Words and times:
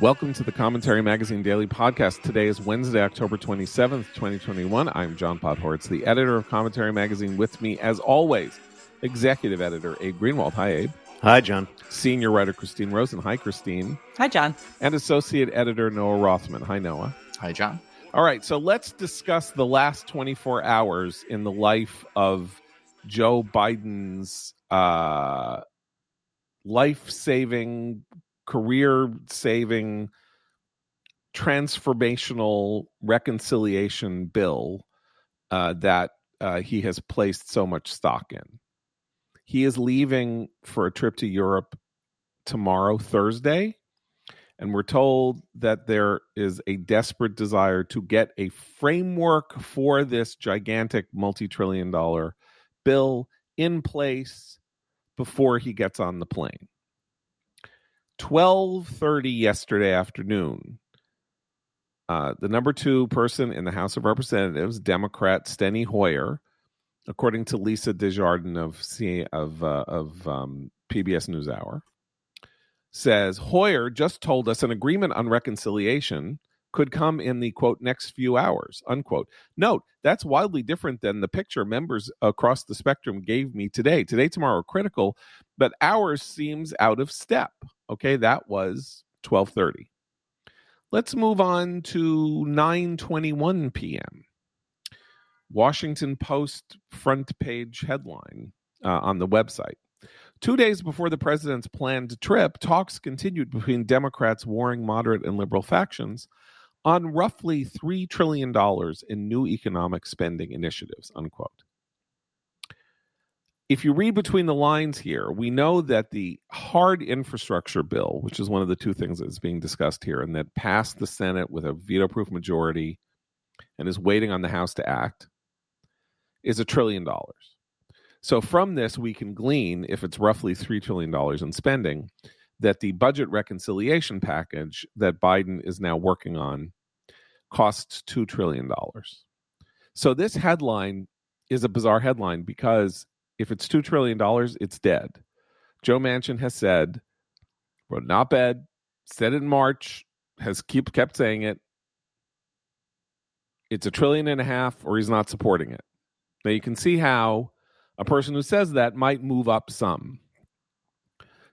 Welcome 0.00 0.32
to 0.32 0.42
the 0.42 0.50
Commentary 0.50 1.02
Magazine 1.02 1.42
Daily 1.42 1.66
Podcast. 1.66 2.22
Today 2.22 2.46
is 2.46 2.58
Wednesday, 2.58 3.02
October 3.02 3.36
27th, 3.36 4.06
2021. 4.14 4.88
I'm 4.94 5.14
John 5.14 5.38
Podhoretz, 5.38 5.90
the 5.90 6.06
editor 6.06 6.36
of 6.36 6.48
Commentary 6.48 6.90
Magazine. 6.90 7.36
With 7.36 7.60
me, 7.60 7.78
as 7.80 7.98
always, 7.98 8.58
executive 9.02 9.60
editor 9.60 9.98
Abe 10.00 10.18
Greenwald. 10.18 10.54
Hi, 10.54 10.72
Abe. 10.72 10.90
Hi, 11.20 11.42
John. 11.42 11.68
Senior 11.90 12.30
writer 12.30 12.54
Christine 12.54 12.90
Rosen. 12.90 13.18
Hi, 13.20 13.36
Christine. 13.36 13.98
Hi, 14.16 14.26
John. 14.26 14.54
And 14.80 14.94
associate 14.94 15.50
editor 15.52 15.90
Noah 15.90 16.16
Rothman. 16.16 16.62
Hi, 16.62 16.78
Noah. 16.78 17.14
Hi, 17.38 17.52
John. 17.52 17.78
All 18.14 18.24
right, 18.24 18.42
so 18.42 18.56
let's 18.56 18.92
discuss 18.92 19.50
the 19.50 19.66
last 19.66 20.06
24 20.08 20.64
hours 20.64 21.26
in 21.28 21.44
the 21.44 21.52
life 21.52 22.06
of 22.16 22.58
Joe 23.06 23.42
Biden's 23.42 24.54
uh, 24.70 25.60
life 26.64 27.10
saving, 27.10 28.02
career 28.50 29.12
saving, 29.28 30.10
transformational 31.34 32.86
reconciliation 33.00 34.26
bill 34.26 34.80
uh, 35.52 35.72
that 35.74 36.10
uh, 36.40 36.60
he 36.60 36.80
has 36.80 36.98
placed 36.98 37.48
so 37.48 37.64
much 37.64 37.92
stock 37.92 38.32
in. 38.32 38.58
He 39.44 39.62
is 39.62 39.78
leaving 39.78 40.48
for 40.64 40.86
a 40.86 40.92
trip 40.92 41.16
to 41.16 41.28
Europe 41.28 41.78
tomorrow, 42.44 42.98
Thursday. 42.98 43.76
And 44.58 44.74
we're 44.74 44.82
told 44.82 45.40
that 45.54 45.86
there 45.86 46.20
is 46.34 46.60
a 46.66 46.76
desperate 46.76 47.36
desire 47.36 47.84
to 47.84 48.02
get 48.02 48.32
a 48.36 48.48
framework 48.48 49.60
for 49.60 50.04
this 50.04 50.34
gigantic 50.34 51.06
multi 51.14 51.46
trillion 51.46 51.92
dollar 51.92 52.34
bill 52.84 53.28
in 53.56 53.80
place 53.80 54.58
before 55.16 55.58
he 55.58 55.72
gets 55.72 56.00
on 56.00 56.18
the 56.18 56.26
plane. 56.26 56.68
12:30 58.20 59.38
yesterday 59.38 59.92
afternoon 59.92 60.78
uh, 62.10 62.34
the 62.40 62.48
number 62.48 62.72
two 62.72 63.06
person 63.06 63.52
in 63.52 63.64
the 63.64 63.70
House 63.70 63.96
of 63.96 64.04
Representatives, 64.04 64.80
Democrat 64.80 65.46
Steny 65.46 65.86
Hoyer, 65.86 66.40
according 67.06 67.44
to 67.44 67.56
Lisa 67.56 67.92
Desjardins 67.92 68.58
of 68.58 68.82
C- 68.82 69.26
of 69.32 69.62
uh, 69.62 69.84
of 69.86 70.26
um, 70.26 70.72
PBS 70.92 71.28
NewsHour, 71.28 71.82
says 72.90 73.38
Hoyer 73.38 73.90
just 73.90 74.20
told 74.20 74.48
us 74.48 74.64
an 74.64 74.72
agreement 74.72 75.12
on 75.12 75.28
reconciliation 75.28 76.40
could 76.72 76.90
come 76.90 77.20
in 77.20 77.40
the 77.40 77.50
quote 77.52 77.80
next 77.80 78.10
few 78.10 78.36
hours 78.36 78.82
unquote. 78.86 79.28
Note 79.56 79.82
that's 80.02 80.24
wildly 80.24 80.62
different 80.62 81.00
than 81.00 81.20
the 81.20 81.28
picture 81.28 81.64
members 81.64 82.10
across 82.22 82.64
the 82.64 82.74
spectrum 82.74 83.20
gave 83.20 83.54
me 83.54 83.68
today. 83.68 84.04
Today 84.04 84.28
tomorrow 84.28 84.62
critical 84.62 85.16
but 85.58 85.72
ours 85.80 86.22
seems 86.22 86.72
out 86.80 87.00
of 87.00 87.10
step. 87.10 87.52
Okay 87.88 88.16
that 88.16 88.48
was 88.48 89.04
1230 89.28 89.90
let's 90.92 91.14
move 91.14 91.40
on 91.40 91.82
to 91.82 92.44
921 92.46 93.70
p.m 93.70 94.24
Washington 95.52 96.16
Post 96.16 96.78
front 96.90 97.36
page 97.38 97.84
headline 97.86 98.52
uh, 98.84 98.88
on 98.88 99.18
the 99.18 99.28
website. 99.28 99.74
Two 100.40 100.56
days 100.56 100.80
before 100.80 101.10
the 101.10 101.18
president's 101.18 101.66
planned 101.66 102.18
trip, 102.20 102.58
talks 102.58 102.98
continued 102.98 103.50
between 103.50 103.84
Democrats 103.84 104.46
warring 104.46 104.86
moderate 104.86 105.24
and 105.26 105.36
liberal 105.36 105.62
factions 105.62 106.28
on 106.84 107.06
roughly 107.06 107.64
$3 107.64 108.08
trillion 108.08 108.54
in 109.08 109.28
new 109.28 109.46
economic 109.46 110.06
spending 110.06 110.52
initiatives, 110.52 111.12
unquote. 111.14 111.50
If 113.68 113.84
you 113.84 113.92
read 113.92 114.14
between 114.14 114.46
the 114.46 114.54
lines 114.54 114.98
here, 114.98 115.30
we 115.30 115.48
know 115.50 115.80
that 115.82 116.10
the 116.10 116.40
hard 116.50 117.02
infrastructure 117.02 117.84
bill, 117.84 118.18
which 118.22 118.40
is 118.40 118.50
one 118.50 118.62
of 118.62 118.68
the 118.68 118.74
two 118.74 118.92
things 118.92 119.20
that's 119.20 119.38
being 119.38 119.60
discussed 119.60 120.02
here, 120.02 120.20
and 120.20 120.34
that 120.34 120.54
passed 120.56 120.98
the 120.98 121.06
Senate 121.06 121.50
with 121.50 121.64
a 121.64 121.72
veto 121.72 122.08
proof 122.08 122.32
majority 122.32 122.98
and 123.78 123.88
is 123.88 123.98
waiting 123.98 124.32
on 124.32 124.42
the 124.42 124.48
House 124.48 124.74
to 124.74 124.88
act, 124.88 125.28
is 126.42 126.58
a 126.58 126.64
trillion 126.64 127.04
dollars. 127.04 127.54
So 128.22 128.40
from 128.40 128.74
this, 128.74 128.98
we 128.98 129.14
can 129.14 129.34
glean, 129.34 129.86
if 129.88 130.02
it's 130.02 130.18
roughly 130.18 130.54
$3 130.54 130.82
trillion 130.82 131.14
in 131.42 131.52
spending, 131.52 132.10
that 132.60 132.80
the 132.80 132.92
budget 132.92 133.28
reconciliation 133.30 134.20
package 134.20 134.86
that 134.96 135.20
Biden 135.20 135.66
is 135.66 135.80
now 135.80 135.96
working 135.96 136.36
on 136.36 136.72
costs 137.52 138.02
$2 138.06 138.28
trillion. 138.28 138.70
So 139.94 140.14
this 140.14 140.34
headline 140.34 141.08
is 141.50 141.64
a 141.64 141.68
bizarre 141.68 142.00
headline 142.00 142.42
because 142.42 143.06
if 143.38 143.50
it's 143.50 143.66
$2 143.66 143.82
trillion, 143.82 144.18
it's 144.60 144.78
dead. 144.78 145.08
Joe 145.82 145.98
Manchin 145.98 146.38
has 146.40 146.54
said, 146.54 147.00
wrote 147.88 148.08
op 148.10 148.32
ed, 148.34 148.66
said 149.06 149.32
it 149.32 149.42
in 149.42 149.48
March, 149.48 150.04
has 150.38 150.62
keep, 150.62 150.92
kept 150.92 151.16
saying 151.16 151.42
it. 151.42 151.58
It's 153.70 153.86
a 153.86 153.90
trillion 153.90 154.28
and 154.28 154.40
a 154.40 154.44
half, 154.44 154.76
or 154.84 154.96
he's 154.96 155.08
not 155.08 155.30
supporting 155.30 155.72
it. 155.72 155.82
Now 156.44 156.50
you 156.50 156.60
can 156.60 156.76
see 156.76 156.98
how 156.98 157.52
a 157.98 158.04
person 158.04 158.34
who 158.34 158.42
says 158.42 158.72
that 158.72 158.94
might 158.94 159.22
move 159.22 159.48
up 159.48 159.70
some 159.70 160.20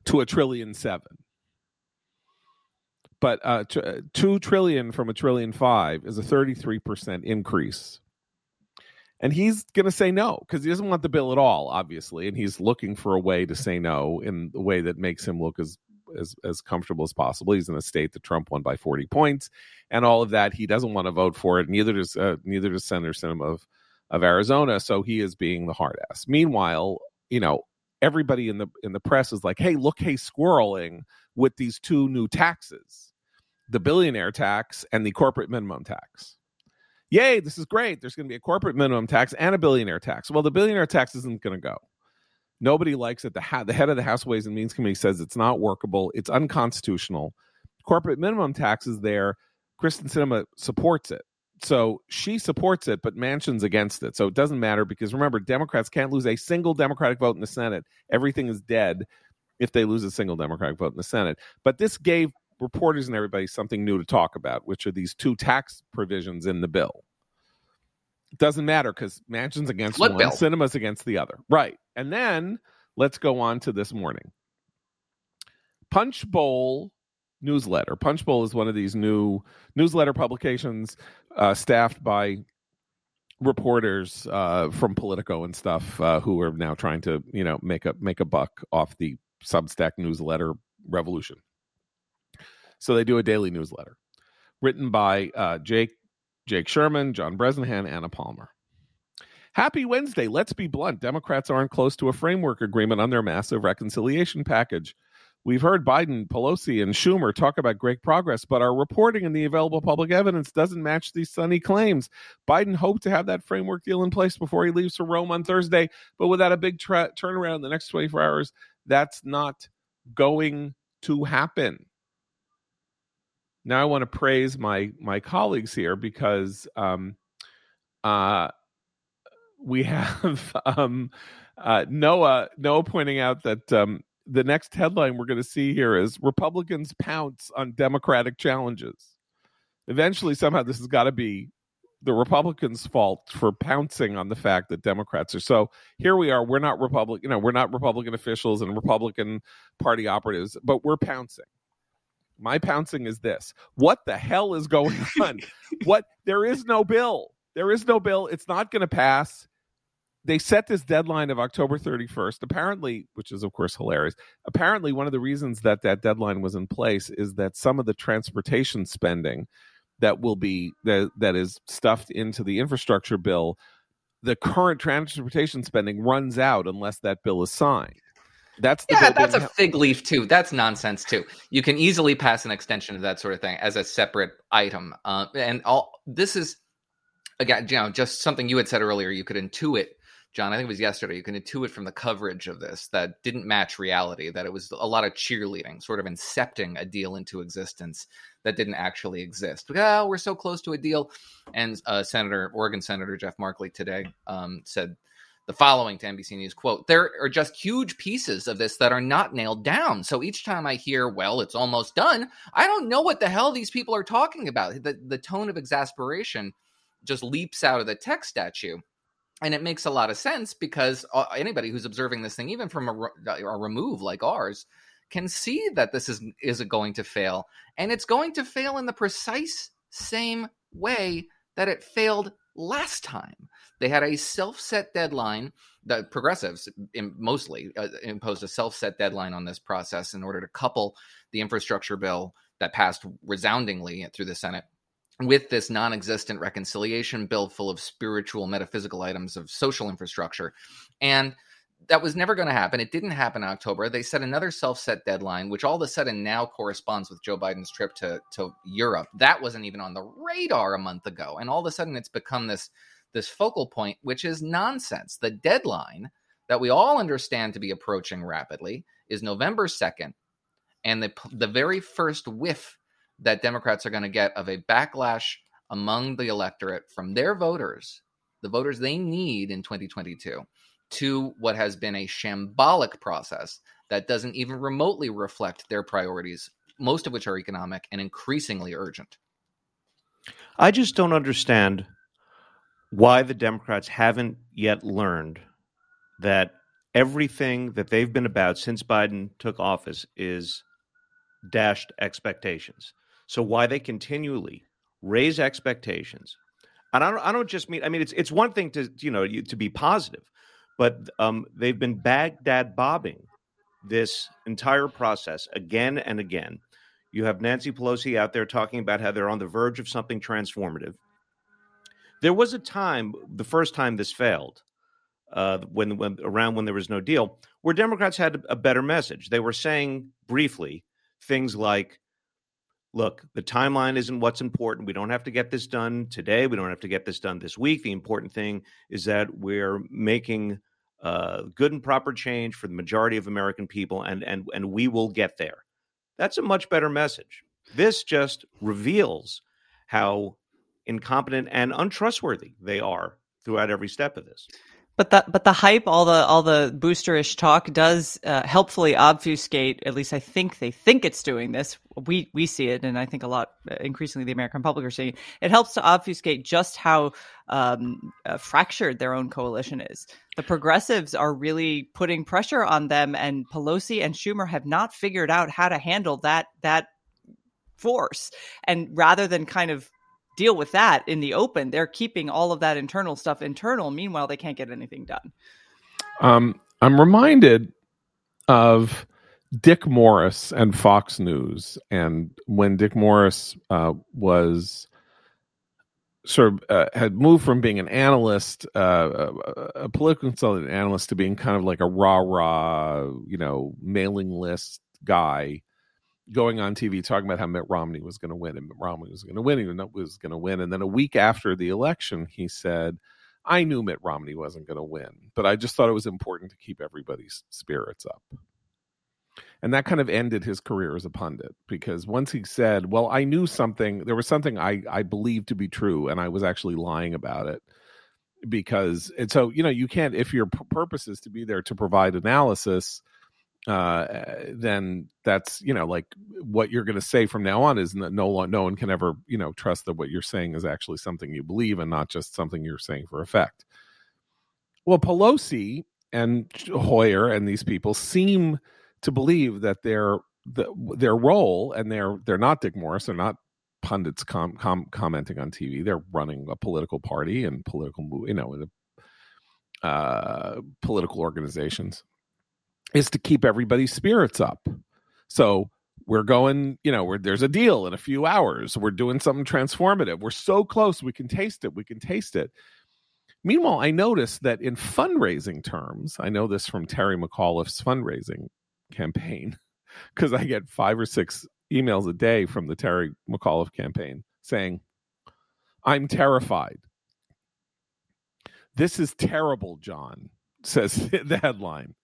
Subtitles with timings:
[0.08, 1.18] to a trillion seven.
[3.20, 3.82] But uh, t-
[4.14, 8.00] two trillion from a trillion five is a 33% increase.
[9.20, 12.28] And he's going to say no because he doesn't want the bill at all, obviously.
[12.28, 15.42] And he's looking for a way to say no in the way that makes him
[15.42, 15.80] look as,
[16.20, 17.54] as, as comfortable as possible.
[17.54, 19.50] He's in a state that Trump won by 40 points
[19.90, 20.54] and all of that.
[20.54, 21.68] He doesn't want to vote for it.
[21.68, 23.68] Neither does, uh, neither does Senator Sinema of,
[24.12, 24.80] of Arizona.
[24.80, 26.26] So he is being the hard ass.
[26.28, 27.00] Meanwhile,
[27.32, 27.64] you know,
[28.02, 31.02] everybody in the in the press is like, hey, look, hey, squirreling
[31.36, 33.12] with these two new taxes,
[33.70, 36.38] the billionaire tax and the corporate minimum tax.
[37.10, 38.02] Yay, this is great.
[38.02, 40.30] There's going to be a corporate minimum tax and a billionaire tax.
[40.30, 41.78] Well, the billionaire tax isn't going to go.
[42.60, 43.34] Nobody likes it.
[43.34, 46.12] The, ha- the head of the House Ways and Means Committee says it's not workable.
[46.16, 47.34] It's unconstitutional.
[47.86, 49.36] Corporate minimum tax is there.
[49.82, 51.22] Kyrsten Sinema supports it
[51.64, 54.16] so she supports it, but Manchin's against it.
[54.16, 57.48] So it doesn't matter because remember, Democrats can't lose a single Democratic vote in the
[57.48, 57.86] Senate.
[58.12, 59.06] Everything is dead
[59.60, 61.40] if they lose a single Democratic vote in the Senate.
[61.64, 65.36] But this gave reporters and everybody something new to talk about, which are these two
[65.36, 67.04] tax provisions in the bill.
[68.32, 70.32] It doesn't matter because Manchin's against Flip one, bill.
[70.32, 71.40] Sinema's against the other.
[71.50, 71.78] Right.
[71.96, 72.60] And then
[72.98, 74.32] let's go on to this morning.
[75.90, 76.92] Punchbowl
[77.42, 77.96] newsletter.
[77.96, 79.42] Punchbowl is one of these new
[79.76, 80.98] newsletter publications
[81.36, 82.38] uh, staffed by
[83.40, 87.86] reporters uh, from Politico and stuff uh, who are now trying to you know make
[87.86, 90.54] a make a buck off the Substack newsletter
[90.88, 91.38] revolution.
[92.80, 93.98] So they do a daily newsletter
[94.62, 95.92] written by uh, Jake
[96.48, 98.50] Jake Sherman, John Bresnahan, Anna Palmer.
[99.54, 100.28] Happy Wednesday.
[100.28, 101.00] Let's be blunt.
[101.00, 104.96] Democrats aren't close to a framework agreement on their massive reconciliation package.
[105.48, 109.46] We've heard Biden, Pelosi, and Schumer talk about great progress, but our reporting and the
[109.46, 112.10] available public evidence doesn't match these sunny claims.
[112.46, 115.46] Biden hoped to have that framework deal in place before he leaves for Rome on
[115.46, 115.88] Thursday,
[116.20, 118.52] but without a big tra- turnaround in the next 24 hours,
[118.88, 119.70] that's not
[120.14, 121.86] going to happen.
[123.64, 127.16] Now I want to praise my my colleagues here because um,
[128.04, 128.50] uh,
[129.64, 131.10] we have um,
[131.58, 135.96] uh, Noah Noah pointing out that um, the next headline we're going to see here
[135.96, 138.96] is Republicans pounce on Democratic challenges.
[139.88, 141.50] Eventually, somehow, this has got to be
[142.04, 145.70] the Republicans' fault for pouncing on the fact that Democrats are so.
[145.98, 146.44] Here we are.
[146.44, 147.24] We're not Republican.
[147.24, 149.42] You know, we're not Republican officials and Republican
[149.80, 151.46] Party operatives, but we're pouncing.
[152.38, 155.40] My pouncing is this: What the hell is going on?
[155.86, 156.06] what?
[156.26, 157.32] There is no bill.
[157.56, 158.28] There is no bill.
[158.28, 159.48] It's not going to pass
[160.28, 162.40] they set this deadline of October 31st.
[162.44, 164.14] Apparently, which is of course hilarious.
[164.46, 167.86] Apparently, one of the reasons that that deadline was in place is that some of
[167.86, 169.48] the transportation spending
[170.00, 173.58] that will be that that is stuffed into the infrastructure bill,
[174.22, 178.02] the current transportation spending runs out unless that bill is signed.
[178.60, 180.26] That's yeah, that's a fig leaf too.
[180.26, 181.24] That's nonsense too.
[181.52, 184.94] You can easily pass an extension of that sort of thing as a separate item,
[185.06, 186.58] uh, and all this is
[187.40, 189.10] again, you know, just something you had said earlier.
[189.10, 189.88] You could intuit
[190.38, 193.24] John, I think it was yesterday, you can intuit from the coverage of this that
[193.24, 197.16] didn't match reality, that it was a lot of cheerleading, sort of incepting a deal
[197.16, 198.06] into existence
[198.44, 199.72] that didn't actually exist.
[199.74, 201.10] Well, we're so close to a deal.
[201.56, 204.96] And uh, Senator, Oregon Senator Jeff Merkley today um, said
[205.48, 209.02] the following to NBC News quote, there are just huge pieces of this that are
[209.02, 210.04] not nailed down.
[210.04, 213.52] So each time I hear, well, it's almost done, I don't know what the hell
[213.52, 214.84] these people are talking about.
[214.84, 216.54] The, the tone of exasperation
[217.04, 218.84] just leaps out of the text at you
[219.42, 222.70] and it makes a lot of sense because uh, anybody who's observing this thing even
[222.70, 224.66] from a, a, remove like ours
[225.10, 227.48] can see that this is is going to fail.
[227.78, 233.48] And it's going to fail in the precise same way that it failed last time.
[233.80, 235.54] They had a self-set deadline.
[235.86, 240.96] The progressives mostly uh, imposed a self-set deadline on this process in order to couple
[241.32, 244.66] the infrastructure bill that passed resoundingly through the senate
[245.22, 250.54] with this non existent reconciliation bill full of spiritual, metaphysical items of social infrastructure.
[251.02, 251.36] And
[251.90, 252.80] that was never going to happen.
[252.80, 253.90] It didn't happen in October.
[253.90, 257.38] They set another self set deadline, which all of a sudden now corresponds with Joe
[257.38, 259.08] Biden's trip to, to Europe.
[259.18, 261.38] That wasn't even on the radar a month ago.
[261.40, 262.70] And all of a sudden it's become this,
[263.14, 265.18] this focal point, which is nonsense.
[265.18, 266.10] The deadline
[266.50, 270.14] that we all understand to be approaching rapidly is November 2nd.
[270.84, 272.78] And the, the very first whiff
[273.20, 275.36] that Democrats are going to get of a backlash
[275.70, 278.02] among the electorate from their voters,
[278.42, 280.42] the voters they need in 2022,
[280.90, 283.60] to what has been a shambolic process
[283.90, 286.50] that doesn't even remotely reflect their priorities,
[286.80, 289.18] most of which are economic and increasingly urgent.
[290.58, 291.86] I just don't understand
[292.92, 295.40] why the Democrats haven't yet learned
[296.20, 296.52] that
[296.96, 300.64] everything that they've been about since Biden took office is
[301.52, 302.94] dashed expectations.
[303.28, 304.64] So why they continually
[305.02, 306.36] raise expectations.
[306.94, 309.12] And I don't, I don't just mean, I mean, it's, it's one thing to, you
[309.12, 310.24] know, you, to be positive,
[310.78, 313.22] but um, they've been Baghdad bobbing
[313.88, 316.60] this entire process again and again.
[317.12, 320.20] You have Nancy Pelosi out there talking about how they're on the verge of something
[320.20, 320.96] transformative.
[322.22, 324.62] There was a time, the first time this failed,
[325.34, 329.30] uh, when, when around when there was no deal, where Democrats had a better message.
[329.30, 330.84] They were saying briefly
[331.24, 332.00] things like,
[332.98, 334.88] look, the timeline isn't what's important.
[334.88, 336.48] We don't have to get this done today.
[336.48, 337.84] We don't have to get this done this week.
[337.84, 340.60] The important thing is that we're making
[341.04, 344.88] uh, good and proper change for the majority of American people, and and and we
[344.88, 345.64] will get there.
[346.18, 347.44] That's a much better message.
[347.76, 349.44] This just reveals
[349.86, 350.36] how
[350.88, 354.48] incompetent and untrustworthy they are throughout every step of this.
[354.98, 359.84] But the but the hype, all the all the boosterish talk does uh, helpfully obfuscate.
[359.86, 361.78] At least I think they think it's doing this.
[361.96, 364.92] We we see it, and I think a lot uh, increasingly the American public are
[364.92, 365.18] seeing it.
[365.40, 367.12] It helps to obfuscate just how
[367.48, 370.08] um, uh, fractured their own coalition is.
[370.36, 375.30] The progressives are really putting pressure on them, and Pelosi and Schumer have not figured
[375.30, 376.88] out how to handle that that
[377.76, 378.32] force.
[378.64, 379.92] And rather than kind of
[380.38, 381.72] deal with that in the open.
[381.72, 383.92] They're keeping all of that internal stuff internal.
[383.92, 385.34] Meanwhile, they can't get anything done.
[386.22, 387.74] Um, I'm reminded
[388.48, 389.06] of
[389.60, 394.88] Dick Morris and Fox News, and when Dick Morris uh, was
[396.26, 401.10] sort of uh, had moved from being an analyst, uh, a, a political consultant analyst,
[401.10, 405.62] to being kind of like a rah rah, you know, mailing list guy
[406.32, 409.12] going on TV talking about how Mitt Romney was going to win and Mitt Romney
[409.12, 410.60] was going to win, he was going to win.
[410.60, 412.98] And then a week after the election, he said,
[413.46, 416.52] I knew Mitt Romney wasn't going to win, but I just thought it was important
[416.52, 418.22] to keep everybody's spirits up.
[419.62, 423.08] And that kind of ended his career as a pundit because once he said, Well,
[423.08, 426.44] I knew something, there was something I, I believed to be true, and I was
[426.44, 427.64] actually lying about it.
[428.48, 431.76] Because, and so, you know, you can't, if your purpose is to be there to
[431.76, 433.02] provide analysis,
[433.68, 436.06] uh, then that's you know like
[436.42, 439.14] what you're going to say from now on is no no no one can ever
[439.28, 442.34] you know trust that what you're saying is actually something you believe and not just
[442.34, 443.66] something you're saying for effect.
[444.86, 445.84] Well, Pelosi
[446.14, 448.58] and Hoyer and these people seem
[449.02, 453.36] to believe that their the, their role and they're they're not Dick Morris, they're not
[453.82, 455.84] pundits com, com, commenting on TV.
[455.84, 458.66] They're running a political party and political you know
[459.84, 462.04] uh, political organizations
[462.94, 464.68] is to keep everybody's spirits up.
[465.28, 465.70] So
[466.06, 468.78] we're going, you know, there's a deal in a few hours.
[468.78, 470.20] We're doing something transformative.
[470.20, 471.04] We're so close.
[471.04, 471.76] We can taste it.
[471.76, 472.52] We can taste it.
[473.44, 478.48] Meanwhile, I noticed that in fundraising terms, I know this from Terry McAuliffe's fundraising
[478.92, 479.58] campaign,
[480.16, 484.80] because I get five or six emails a day from the Terry McAuliffe campaign saying,
[485.84, 486.78] I'm terrified.
[488.76, 490.30] This is terrible, John,
[490.64, 491.96] says the headline.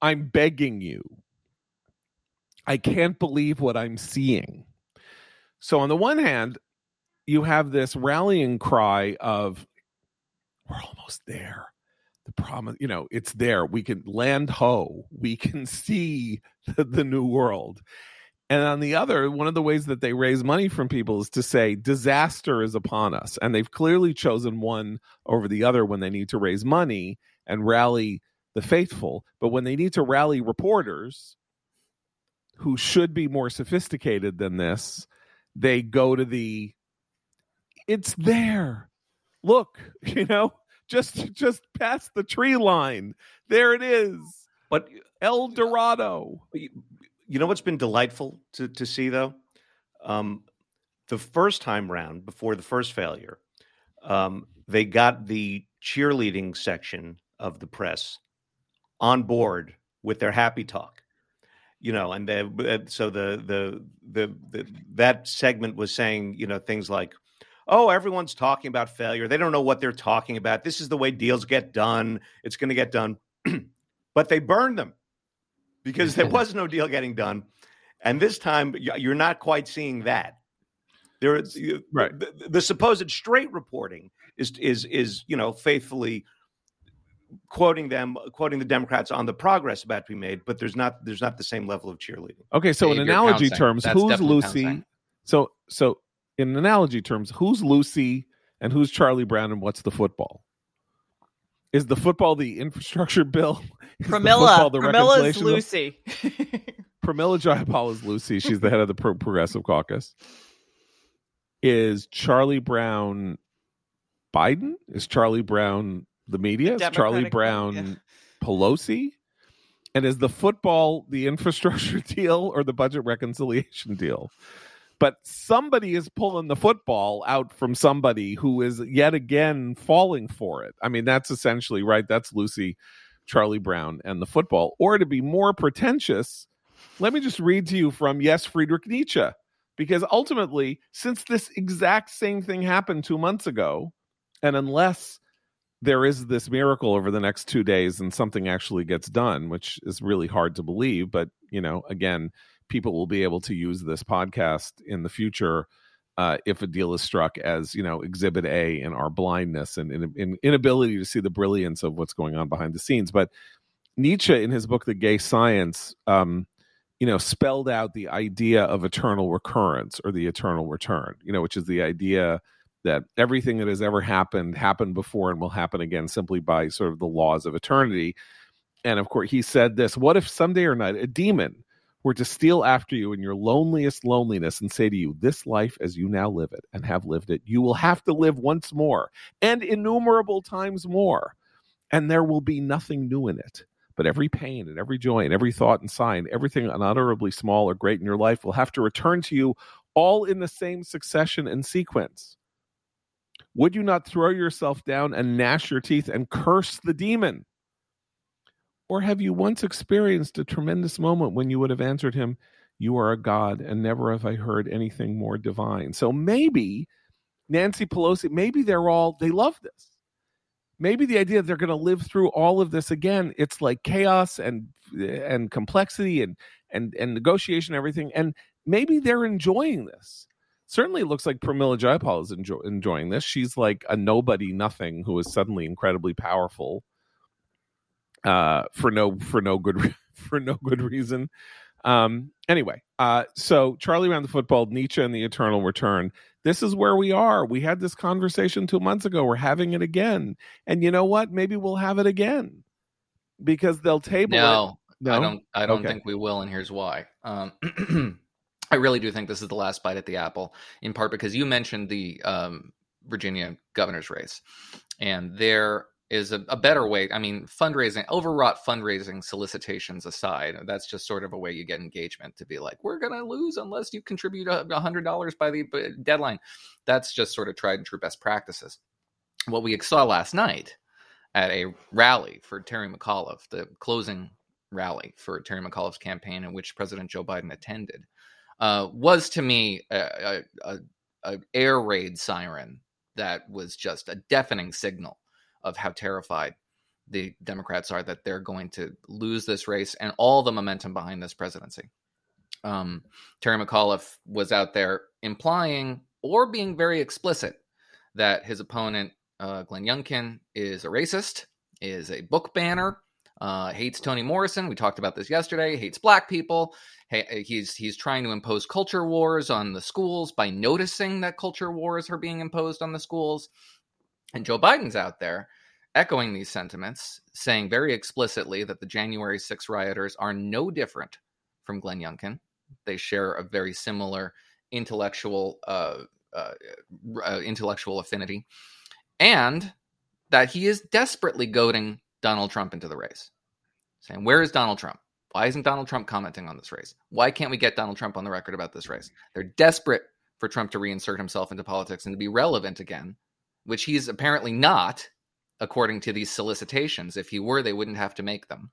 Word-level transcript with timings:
I'm 0.00 0.28
begging 0.28 0.80
you. 0.80 1.02
I 2.66 2.76
can't 2.76 3.18
believe 3.18 3.60
what 3.60 3.76
I'm 3.76 3.96
seeing. 3.96 4.64
So, 5.60 5.80
on 5.80 5.88
the 5.88 5.96
one 5.96 6.18
hand, 6.18 6.58
you 7.26 7.42
have 7.42 7.70
this 7.70 7.96
rallying 7.96 8.58
cry 8.58 9.16
of, 9.20 9.66
we're 10.68 10.76
almost 10.76 11.22
there. 11.26 11.66
The 12.26 12.32
promise, 12.32 12.76
you 12.78 12.88
know, 12.88 13.08
it's 13.10 13.32
there. 13.32 13.64
We 13.64 13.82
can 13.82 14.02
land 14.06 14.50
ho. 14.50 15.06
We 15.10 15.36
can 15.36 15.66
see 15.66 16.42
the, 16.76 16.84
the 16.84 17.04
new 17.04 17.24
world. 17.24 17.80
And 18.50 18.62
on 18.62 18.80
the 18.80 18.94
other, 18.94 19.30
one 19.30 19.46
of 19.46 19.54
the 19.54 19.62
ways 19.62 19.86
that 19.86 20.00
they 20.00 20.14
raise 20.14 20.42
money 20.42 20.68
from 20.68 20.88
people 20.88 21.20
is 21.20 21.30
to 21.30 21.42
say 21.42 21.74
disaster 21.74 22.62
is 22.62 22.74
upon 22.74 23.12
us. 23.12 23.38
And 23.42 23.54
they've 23.54 23.70
clearly 23.70 24.14
chosen 24.14 24.60
one 24.60 25.00
over 25.26 25.48
the 25.48 25.64
other 25.64 25.84
when 25.84 26.00
they 26.00 26.10
need 26.10 26.30
to 26.30 26.38
raise 26.38 26.64
money 26.64 27.18
and 27.46 27.66
rally 27.66 28.22
the 28.54 28.62
faithful. 28.62 29.24
But 29.40 29.48
when 29.48 29.64
they 29.64 29.76
need 29.76 29.94
to 29.94 30.02
rally 30.02 30.40
reporters 30.40 31.36
who 32.56 32.76
should 32.76 33.14
be 33.14 33.28
more 33.28 33.50
sophisticated 33.50 34.38
than 34.38 34.56
this, 34.56 35.06
they 35.54 35.82
go 35.82 36.16
to 36.16 36.24
the 36.24 36.72
it's 37.86 38.14
there. 38.14 38.90
Look, 39.42 39.78
you 40.02 40.26
know, 40.26 40.52
just 40.88 41.32
just 41.32 41.62
past 41.78 42.10
the 42.14 42.24
tree 42.24 42.56
line. 42.56 43.14
There 43.48 43.74
it 43.74 43.82
is. 43.82 44.18
But 44.70 44.88
El 45.20 45.48
Dorado. 45.48 46.42
You 46.52 47.38
know 47.38 47.46
what's 47.46 47.60
been 47.60 47.76
delightful 47.76 48.40
to, 48.54 48.68
to 48.68 48.86
see 48.86 49.08
though? 49.08 49.34
Um, 50.04 50.44
the 51.08 51.18
first 51.18 51.62
time 51.62 51.90
round 51.90 52.24
before 52.24 52.54
the 52.54 52.62
first 52.62 52.92
failure, 52.92 53.38
um, 54.02 54.46
they 54.66 54.84
got 54.84 55.26
the 55.26 55.64
cheerleading 55.82 56.56
section 56.56 57.18
of 57.38 57.58
the 57.58 57.66
press 57.66 58.18
on 59.00 59.22
board 59.22 59.74
with 60.02 60.18
their 60.18 60.32
happy 60.32 60.64
talk 60.64 61.02
you 61.80 61.92
know 61.92 62.12
and 62.12 62.28
they, 62.28 62.40
uh, 62.40 62.78
so 62.86 63.10
the, 63.10 63.42
the 63.44 63.84
the 64.10 64.34
the 64.50 64.66
that 64.94 65.28
segment 65.28 65.76
was 65.76 65.94
saying 65.94 66.34
you 66.36 66.46
know 66.46 66.58
things 66.58 66.90
like 66.90 67.14
oh 67.66 67.90
everyone's 67.90 68.34
talking 68.34 68.68
about 68.68 68.96
failure. 68.96 69.28
They 69.28 69.36
don't 69.36 69.52
know 69.52 69.60
what 69.60 69.80
they're 69.80 69.92
talking 69.92 70.36
about. 70.36 70.64
This 70.64 70.80
is 70.80 70.88
the 70.88 70.96
way 70.96 71.10
deals 71.10 71.44
get 71.44 71.72
done. 71.72 72.20
It's 72.42 72.56
going 72.56 72.70
to 72.70 72.74
get 72.74 72.92
done. 72.92 73.16
But 74.14 74.28
they 74.28 74.40
burned 74.40 74.76
them 74.76 74.94
because 75.84 76.16
there 76.16 76.26
was 76.38 76.52
no 76.52 76.66
deal 76.66 76.88
getting 76.88 77.14
done 77.14 77.44
and 78.00 78.20
this 78.20 78.38
time 78.38 78.74
you're 78.78 79.14
not 79.14 79.38
quite 79.38 79.68
seeing 79.68 80.04
that. 80.04 80.38
There 81.20 81.36
is 81.36 81.58
right. 81.92 82.16
the, 82.16 82.32
the 82.48 82.60
supposed 82.60 83.10
straight 83.10 83.52
reporting 83.52 84.10
is 84.36 84.52
is 84.58 84.84
is 84.84 85.24
you 85.26 85.36
know 85.36 85.52
faithfully 85.52 86.24
quoting 87.48 87.88
them, 87.88 88.16
quoting 88.32 88.58
the 88.58 88.64
Democrats 88.64 89.10
on 89.10 89.26
the 89.26 89.34
progress 89.34 89.84
about 89.84 90.06
to 90.06 90.12
be 90.12 90.18
made, 90.18 90.40
but 90.44 90.58
there's 90.58 90.76
not 90.76 91.04
there's 91.04 91.20
not 91.20 91.36
the 91.36 91.44
same 91.44 91.66
level 91.66 91.90
of 91.90 91.98
cheerleading. 91.98 92.44
Okay, 92.52 92.72
so 92.72 92.92
in 92.92 92.98
analogy 92.98 93.50
terms, 93.50 93.84
That's 93.84 93.98
who's 93.98 94.20
Lucy? 94.20 94.82
So 95.24 95.50
so 95.68 95.98
in 96.38 96.56
analogy 96.56 97.02
terms, 97.02 97.30
who's 97.30 97.62
Lucy 97.62 98.26
and 98.60 98.72
who's 98.72 98.90
Charlie 98.90 99.24
Brown 99.24 99.52
and 99.52 99.60
what's 99.60 99.82
the 99.82 99.90
football? 99.90 100.42
Is 101.72 101.86
the 101.86 101.96
football 101.96 102.34
the 102.34 102.60
infrastructure 102.60 103.24
bill? 103.24 103.62
Is 104.00 104.06
Pramila. 104.06 104.72
The 104.72 104.78
Pramila's 104.78 105.42
Lucy. 105.42 105.98
Pramila 107.04 107.38
Jayapal 107.40 107.92
is 107.92 108.04
Lucy. 108.04 108.38
She's 108.38 108.60
the 108.60 108.70
head 108.70 108.80
of 108.80 108.88
the 108.88 108.94
Pro- 108.94 109.14
Progressive 109.14 109.62
Caucus. 109.62 110.14
Is 111.62 112.06
Charlie 112.06 112.58
Brown 112.58 113.38
Biden? 114.34 114.74
Is 114.88 115.06
Charlie 115.06 115.42
Brown 115.42 116.06
the 116.28 116.38
media? 116.38 116.78
Charlie 116.90 117.28
Brown, 117.28 117.74
yeah. 117.74 117.94
Pelosi? 118.42 119.12
And 119.94 120.04
is 120.04 120.18
the 120.18 120.28
football 120.28 121.06
the 121.08 121.26
infrastructure 121.28 122.00
deal 122.00 122.52
or 122.54 122.62
the 122.62 122.72
budget 122.72 123.04
reconciliation 123.04 123.94
deal? 123.94 124.30
But 125.00 125.16
somebody 125.22 125.94
is 125.94 126.08
pulling 126.08 126.48
the 126.48 126.56
football 126.56 127.24
out 127.26 127.52
from 127.52 127.74
somebody 127.74 128.34
who 128.34 128.62
is 128.62 128.80
yet 128.80 129.14
again 129.14 129.76
falling 129.76 130.26
for 130.26 130.64
it. 130.64 130.74
I 130.82 130.88
mean, 130.88 131.04
that's 131.04 131.30
essentially 131.30 131.82
right. 131.84 132.06
That's 132.08 132.32
Lucy, 132.32 132.76
Charlie 133.26 133.58
Brown, 133.58 134.00
and 134.04 134.20
the 134.20 134.26
football. 134.26 134.74
Or 134.80 134.98
to 134.98 135.06
be 135.06 135.20
more 135.20 135.54
pretentious, 135.54 136.48
let 136.98 137.12
me 137.12 137.20
just 137.20 137.38
read 137.38 137.68
to 137.68 137.76
you 137.76 137.92
from 137.92 138.20
Yes, 138.20 138.44
Friedrich 138.44 138.86
Nietzsche. 138.88 139.24
Because 139.76 140.04
ultimately, 140.10 140.80
since 140.90 141.22
this 141.22 141.50
exact 141.56 142.10
same 142.10 142.42
thing 142.42 142.62
happened 142.62 143.04
two 143.04 143.18
months 143.18 143.46
ago, 143.46 143.92
and 144.42 144.56
unless 144.56 145.20
there 145.80 146.04
is 146.04 146.26
this 146.26 146.50
miracle 146.50 146.94
over 146.94 147.10
the 147.10 147.20
next 147.20 147.46
two 147.46 147.62
days 147.62 148.00
and 148.00 148.12
something 148.12 148.48
actually 148.48 148.84
gets 148.84 149.08
done, 149.08 149.48
which 149.48 149.78
is 149.84 150.02
really 150.02 150.26
hard 150.26 150.56
to 150.56 150.62
believe. 150.62 151.10
But, 151.10 151.28
you 151.50 151.60
know, 151.60 151.82
again, 151.88 152.30
people 152.68 152.92
will 152.92 153.06
be 153.06 153.22
able 153.22 153.40
to 153.42 153.54
use 153.54 153.82
this 153.82 154.02
podcast 154.02 154.72
in 154.84 155.02
the 155.02 155.08
future 155.08 155.66
uh, 156.16 156.38
if 156.44 156.62
a 156.62 156.66
deal 156.66 156.94
is 156.94 157.02
struck 157.02 157.38
as, 157.38 157.76
you 157.76 157.82
know, 157.82 158.00
exhibit 158.00 158.44
A 158.44 158.80
in 158.80 158.92
our 158.92 159.08
blindness 159.08 159.76
and 159.76 159.92
in, 159.92 160.12
in, 160.16 160.36
inability 160.42 160.98
to 160.98 161.04
see 161.04 161.20
the 161.20 161.30
brilliance 161.30 161.84
of 161.84 161.94
what's 161.94 162.12
going 162.12 162.34
on 162.34 162.48
behind 162.48 162.74
the 162.74 162.80
scenes. 162.80 163.12
But 163.12 163.30
Nietzsche, 163.96 164.42
in 164.42 164.50
his 164.50 164.66
book, 164.66 164.84
The 164.84 164.94
Gay 164.94 165.18
Science, 165.18 165.94
um, 166.08 166.48
you 166.98 167.06
know, 167.06 167.18
spelled 167.18 167.68
out 167.68 167.94
the 167.94 168.08
idea 168.08 168.64
of 168.64 168.84
eternal 168.84 169.30
recurrence 169.30 170.00
or 170.04 170.10
the 170.10 170.26
eternal 170.26 170.66
return, 170.66 171.14
you 171.22 171.32
know, 171.32 171.40
which 171.40 171.56
is 171.56 171.66
the 171.66 171.82
idea 171.82 172.40
that 172.84 173.04
everything 173.16 173.58
that 173.58 173.68
has 173.68 173.82
ever 173.82 174.00
happened 174.00 174.56
happened 174.56 174.94
before 174.94 175.30
and 175.30 175.40
will 175.40 175.48
happen 175.48 175.80
again 175.80 176.08
simply 176.08 176.40
by 176.40 176.68
sort 176.68 176.92
of 176.92 176.98
the 176.98 177.06
laws 177.06 177.46
of 177.46 177.54
eternity. 177.54 178.14
And 178.84 178.98
of 178.98 179.08
course, 179.08 179.30
he 179.30 179.42
said 179.42 179.76
this 179.76 179.96
What 179.96 180.16
if 180.16 180.28
someday 180.28 180.64
or 180.64 180.74
night 180.74 180.96
a 180.96 181.06
demon 181.06 181.64
were 182.04 182.14
to 182.14 182.24
steal 182.24 182.64
after 182.64 182.96
you 182.96 183.12
in 183.12 183.20
your 183.20 183.34
loneliest 183.34 184.04
loneliness 184.04 184.60
and 184.60 184.72
say 184.72 184.88
to 184.88 184.96
you, 184.96 185.16
This 185.20 185.46
life 185.46 185.76
as 185.80 185.96
you 185.96 186.08
now 186.08 186.30
live 186.30 186.50
it 186.52 186.64
and 186.72 186.84
have 186.86 187.04
lived 187.04 187.30
it, 187.30 187.42
you 187.44 187.60
will 187.60 187.74
have 187.74 188.02
to 188.04 188.12
live 188.12 188.38
once 188.38 188.72
more 188.72 189.10
and 189.42 189.62
innumerable 189.62 190.40
times 190.40 190.86
more, 190.86 191.34
and 191.92 192.10
there 192.10 192.24
will 192.24 192.40
be 192.40 192.60
nothing 192.60 193.08
new 193.08 193.28
in 193.28 193.38
it. 193.38 193.64
But 193.96 194.06
every 194.06 194.30
pain 194.30 194.68
and 194.68 194.78
every 194.78 194.96
joy 194.96 195.24
and 195.24 195.34
every 195.34 195.50
thought 195.52 195.80
and 195.80 195.90
sign, 195.90 196.28
everything 196.32 196.66
unutterably 196.66 197.32
small 197.32 197.68
or 197.68 197.74
great 197.74 197.98
in 197.98 198.06
your 198.06 198.16
life 198.16 198.44
will 198.44 198.52
have 198.52 198.70
to 198.72 198.80
return 198.80 199.20
to 199.22 199.34
you 199.34 199.54
all 199.94 200.24
in 200.24 200.38
the 200.38 200.46
same 200.46 200.84
succession 200.84 201.48
and 201.48 201.66
sequence. 201.66 202.37
Would 203.58 203.74
you 203.74 203.82
not 203.82 204.06
throw 204.06 204.30
yourself 204.30 204.84
down 204.84 205.12
and 205.12 205.36
gnash 205.36 205.68
your 205.68 205.80
teeth 205.80 206.08
and 206.08 206.30
curse 206.30 206.78
the 206.84 206.94
demon? 206.94 207.44
Or 208.88 209.00
have 209.00 209.20
you 209.20 209.32
once 209.32 209.64
experienced 209.64 210.38
a 210.38 210.44
tremendous 210.44 211.00
moment 211.00 211.32
when 211.32 211.50
you 211.50 211.58
would 211.58 211.70
have 211.70 211.80
answered 211.80 212.14
him, 212.14 212.38
You 212.78 212.96
are 212.98 213.10
a 213.10 213.20
God, 213.20 213.60
and 213.60 213.82
never 213.82 214.12
have 214.12 214.24
I 214.24 214.36
heard 214.36 214.68
anything 214.68 215.18
more 215.18 215.36
divine? 215.36 215.92
So 215.92 216.12
maybe 216.12 216.86
Nancy 217.48 217.84
Pelosi, 217.84 218.30
maybe 218.30 218.62
they're 218.62 218.88
all, 218.88 219.16
they 219.18 219.30
love 219.30 219.58
this. 219.60 219.88
Maybe 220.78 221.04
the 221.04 221.18
idea 221.18 221.42
that 221.42 221.48
they're 221.48 221.56
going 221.56 221.68
to 221.68 221.74
live 221.74 222.02
through 222.02 222.28
all 222.28 222.60
of 222.60 222.70
this 222.70 222.92
again, 222.92 223.34
it's 223.36 223.60
like 223.60 223.82
chaos 223.82 224.38
and 224.38 224.68
and 224.96 225.50
complexity 225.50 226.22
and 226.22 226.36
and 226.70 226.94
and 226.94 227.12
negotiation, 227.12 227.74
everything, 227.74 228.12
and 228.14 228.36
maybe 228.64 229.00
they're 229.00 229.24
enjoying 229.24 229.86
this 229.86 230.28
certainly 230.68 231.02
looks 231.02 231.26
like 231.26 231.40
Pramila 231.40 231.76
Jayapal 231.76 232.22
is 232.22 232.30
enjoy- 232.30 232.60
enjoying 232.64 233.08
this. 233.10 233.24
She's 233.24 233.56
like 233.56 233.84
a 233.90 233.96
nobody, 233.96 234.52
nothing 234.52 235.02
who 235.04 235.18
is 235.18 235.32
suddenly 235.32 235.64
incredibly 235.64 236.14
powerful. 236.14 236.84
uh, 238.24 238.64
for 238.72 238.90
no 238.90 239.16
for 239.18 239.40
no 239.40 239.58
good 239.58 239.94
for 240.14 240.38
no 240.40 240.58
good 240.64 240.80
reason. 240.82 241.30
Um, 241.84 242.32
anyway, 242.48 242.82
uh, 242.98 243.24
so 243.36 243.76
Charlie 243.76 244.08
around 244.08 244.24
the 244.24 244.28
football, 244.28 244.66
Nietzsche 244.66 245.00
and 245.02 245.14
the 245.14 245.22
Eternal 245.24 245.62
Return. 245.62 246.12
This 246.44 246.62
is 246.62 246.74
where 246.74 246.96
we 246.96 247.12
are. 247.12 247.44
We 247.46 247.60
had 247.60 247.78
this 247.80 247.94
conversation 247.94 248.66
two 248.66 248.80
months 248.80 249.04
ago. 249.04 249.24
We're 249.24 249.36
having 249.36 249.72
it 249.74 249.82
again, 249.82 250.36
and 250.66 250.82
you 250.82 250.90
know 250.90 251.04
what? 251.04 251.30
Maybe 251.32 251.56
we'll 251.56 251.76
have 251.76 251.98
it 251.98 252.06
again 252.06 252.64
because 253.42 253.80
they'll 253.80 254.00
table 254.00 254.36
no, 254.36 254.78
it. 255.00 255.04
No, 255.04 255.12
I 255.16 255.20
don't. 255.20 255.42
I 255.54 255.66
don't 255.66 255.78
Okay. 255.80 255.88
think 255.88 256.04
we 256.04 256.14
will, 256.16 256.40
and 256.42 256.50
here's 256.50 256.70
why. 256.72 257.06
Um, 257.22 257.52
I 258.70 258.76
really 258.76 259.00
do 259.00 259.10
think 259.10 259.28
this 259.28 259.42
is 259.42 259.48
the 259.48 259.54
last 259.54 259.82
bite 259.82 259.96
at 259.96 260.06
the 260.06 260.16
apple, 260.16 260.54
in 260.82 260.92
part 260.92 261.10
because 261.10 261.34
you 261.34 261.46
mentioned 261.46 261.88
the 261.88 262.20
um, 262.22 262.72
Virginia 263.06 263.56
governor's 263.74 264.10
race, 264.10 264.42
and 265.00 265.36
there 265.36 265.86
is 266.10 266.32
a, 266.32 266.42
a 266.48 266.56
better 266.56 266.88
way. 266.88 267.08
I 267.12 267.18
mean, 267.18 267.46
fundraising, 267.46 268.08
overwrought 268.08 268.64
fundraising 268.66 269.22
solicitations 269.22 270.06
aside, 270.06 270.56
that's 270.66 270.88
just 270.88 271.06
sort 271.06 271.22
of 271.22 271.32
a 271.32 271.38
way 271.38 271.52
you 271.52 271.64
get 271.64 271.80
engagement 271.80 272.36
to 272.38 272.46
be 272.46 272.58
like, 272.58 272.82
we're 272.82 272.98
going 272.98 273.12
to 273.12 273.24
lose 273.24 273.58
unless 273.58 273.92
you 273.92 274.00
contribute 274.02 274.48
a 274.48 274.66
a 274.70 274.80
hundred 274.80 275.04
dollars 275.04 275.34
by 275.34 275.50
the 275.50 275.64
deadline. 276.02 276.38
That's 276.86 277.12
just 277.12 277.34
sort 277.34 277.48
of 277.48 277.56
tried 277.56 277.78
and 277.78 277.86
true 277.86 277.98
best 277.98 278.20
practices. 278.20 278.78
What 279.46 279.62
we 279.62 279.78
saw 279.80 280.04
last 280.04 280.34
night 280.34 280.76
at 281.34 281.50
a 281.50 281.74
rally 281.92 282.40
for 282.42 282.60
Terry 282.60 282.88
McAuliffe, 282.88 283.48
the 283.50 283.66
closing 283.78 284.30
rally 284.72 285.14
for 285.16 285.40
Terry 285.40 285.62
McAuliffe's 285.62 285.98
campaign, 285.98 286.44
in 286.44 286.52
which 286.52 286.76
President 286.76 287.10
Joe 287.10 287.24
Biden 287.24 287.52
attended, 287.52 288.04
uh, 288.60 288.88
was 288.92 289.30
to 289.30 289.42
me 289.42 289.82
a, 289.90 290.42
a, 290.64 290.78
a, 291.24 291.38
air 291.54 291.80
raid 291.80 292.18
siren 292.18 292.80
that 293.16 293.48
was 293.50 293.76
just 293.76 294.08
a 294.08 294.22
deafening 294.28 294.72
signal 294.72 295.18
of 295.62 295.76
how 295.76 295.90
terrified 295.90 296.54
the 297.10 297.34
Democrats 297.42 297.90
are 297.90 298.02
that 298.02 298.24
they're 298.24 298.40
going 298.40 298.70
to 298.70 298.94
lose 299.08 299.46
this 299.46 299.68
race 299.68 299.94
and 299.94 300.12
all 300.18 300.42
the 300.42 300.52
momentum 300.52 300.92
behind 300.92 301.22
this 301.22 301.34
presidency. 301.34 301.88
Um, 302.64 303.04
Terry 303.40 303.64
McAuliffe 303.64 304.16
was 304.26 304.52
out 304.52 304.74
there 304.74 305.02
implying 305.22 306.02
or 306.22 306.50
being 306.50 306.76
very 306.76 307.00
explicit 307.00 307.60
that 308.14 308.44
his 308.44 308.60
opponent, 308.60 309.12
uh, 309.40 309.62
Glenn 309.62 309.84
Youngkin, 309.84 310.40
is 310.54 310.84
a 310.84 310.88
racist, 310.88 311.46
is 311.80 312.10
a 312.10 312.22
book 312.22 312.52
banner, 312.54 312.98
uh, 313.40 313.72
hates 313.72 314.00
Toni 314.00 314.22
Morrison. 314.22 314.68
We 314.68 314.74
talked 314.74 314.98
about 314.98 315.14
this 315.14 315.30
yesterday. 315.30 315.76
Hates 315.76 315.98
black 315.98 316.28
people. 316.28 316.74
Hey, 317.08 317.42
he's 317.46 317.74
he's 317.74 317.96
trying 317.96 318.24
to 318.24 318.30
impose 318.30 318.66
culture 318.66 319.06
wars 319.06 319.50
on 319.50 319.72
the 319.72 319.80
schools 319.80 320.32
by 320.32 320.50
noticing 320.50 321.20
that 321.20 321.38
culture 321.38 321.72
wars 321.72 322.10
are 322.10 322.18
being 322.18 322.40
imposed 322.40 322.82
on 322.82 322.92
the 322.92 322.98
schools. 322.98 323.48
And 324.34 324.44
Joe 324.44 324.58
Biden's 324.58 324.96
out 324.96 325.20
there 325.20 325.48
echoing 325.94 326.32
these 326.32 326.50
sentiments, 326.50 327.20
saying 327.32 327.70
very 327.70 327.94
explicitly 327.94 328.62
that 328.64 328.78
the 328.78 328.86
January 328.86 329.38
6 329.38 329.68
rioters 329.68 330.16
are 330.16 330.34
no 330.34 330.70
different 330.70 331.18
from 331.64 331.80
Glenn 331.80 332.00
Youngkin. 332.00 332.38
They 332.84 332.96
share 332.96 333.32
a 333.32 333.42
very 333.42 333.72
similar 333.72 334.34
intellectual 334.70 335.58
uh, 335.66 336.02
uh, 336.34 336.52
uh, 337.24 337.40
intellectual 337.42 338.00
affinity, 338.00 338.46
and 339.18 339.72
that 340.30 340.50
he 340.50 340.66
is 340.66 340.82
desperately 340.92 341.46
goading 341.46 342.00
Donald 342.22 342.50
Trump 342.50 342.74
into 342.74 342.88
the 342.88 342.96
race, 342.96 343.30
saying, 344.00 344.24
"Where 344.24 344.42
is 344.42 344.52
Donald 344.52 344.78
Trump? 344.78 345.00
Why 345.32 345.46
isn't 345.46 345.62
Donald 345.62 345.88
Trump 345.88 346.06
commenting 346.06 346.48
on 346.48 346.56
this 346.56 346.72
race? 346.72 346.94
Why 347.10 347.30
can't 347.30 347.50
we 347.50 347.56
get 347.56 347.76
Donald 347.76 347.96
Trump 347.96 348.16
on 348.16 348.24
the 348.24 348.30
record 348.30 348.54
about 348.54 348.72
this 348.72 348.88
race?" 348.88 349.10
They're 349.34 349.44
desperate 349.44 350.02
for 350.38 350.48
Trump 350.48 350.70
to 350.70 350.78
reinsert 350.78 351.18
himself 351.18 351.50
into 351.50 351.64
politics 351.64 352.06
and 352.06 352.12
to 352.12 352.18
be 352.18 352.28
relevant 352.28 352.80
again, 352.80 353.16
which 353.64 353.84
he's 353.84 354.08
apparently 354.08 354.52
not, 354.52 355.08
according 355.60 356.00
to 356.00 356.12
these 356.12 356.30
solicitations. 356.30 357.16
If 357.16 357.28
he 357.28 357.40
were, 357.40 357.62
they 357.62 357.72
wouldn't 357.72 357.96
have 357.96 358.14
to 358.16 358.22
make 358.22 358.48
them. 358.48 358.70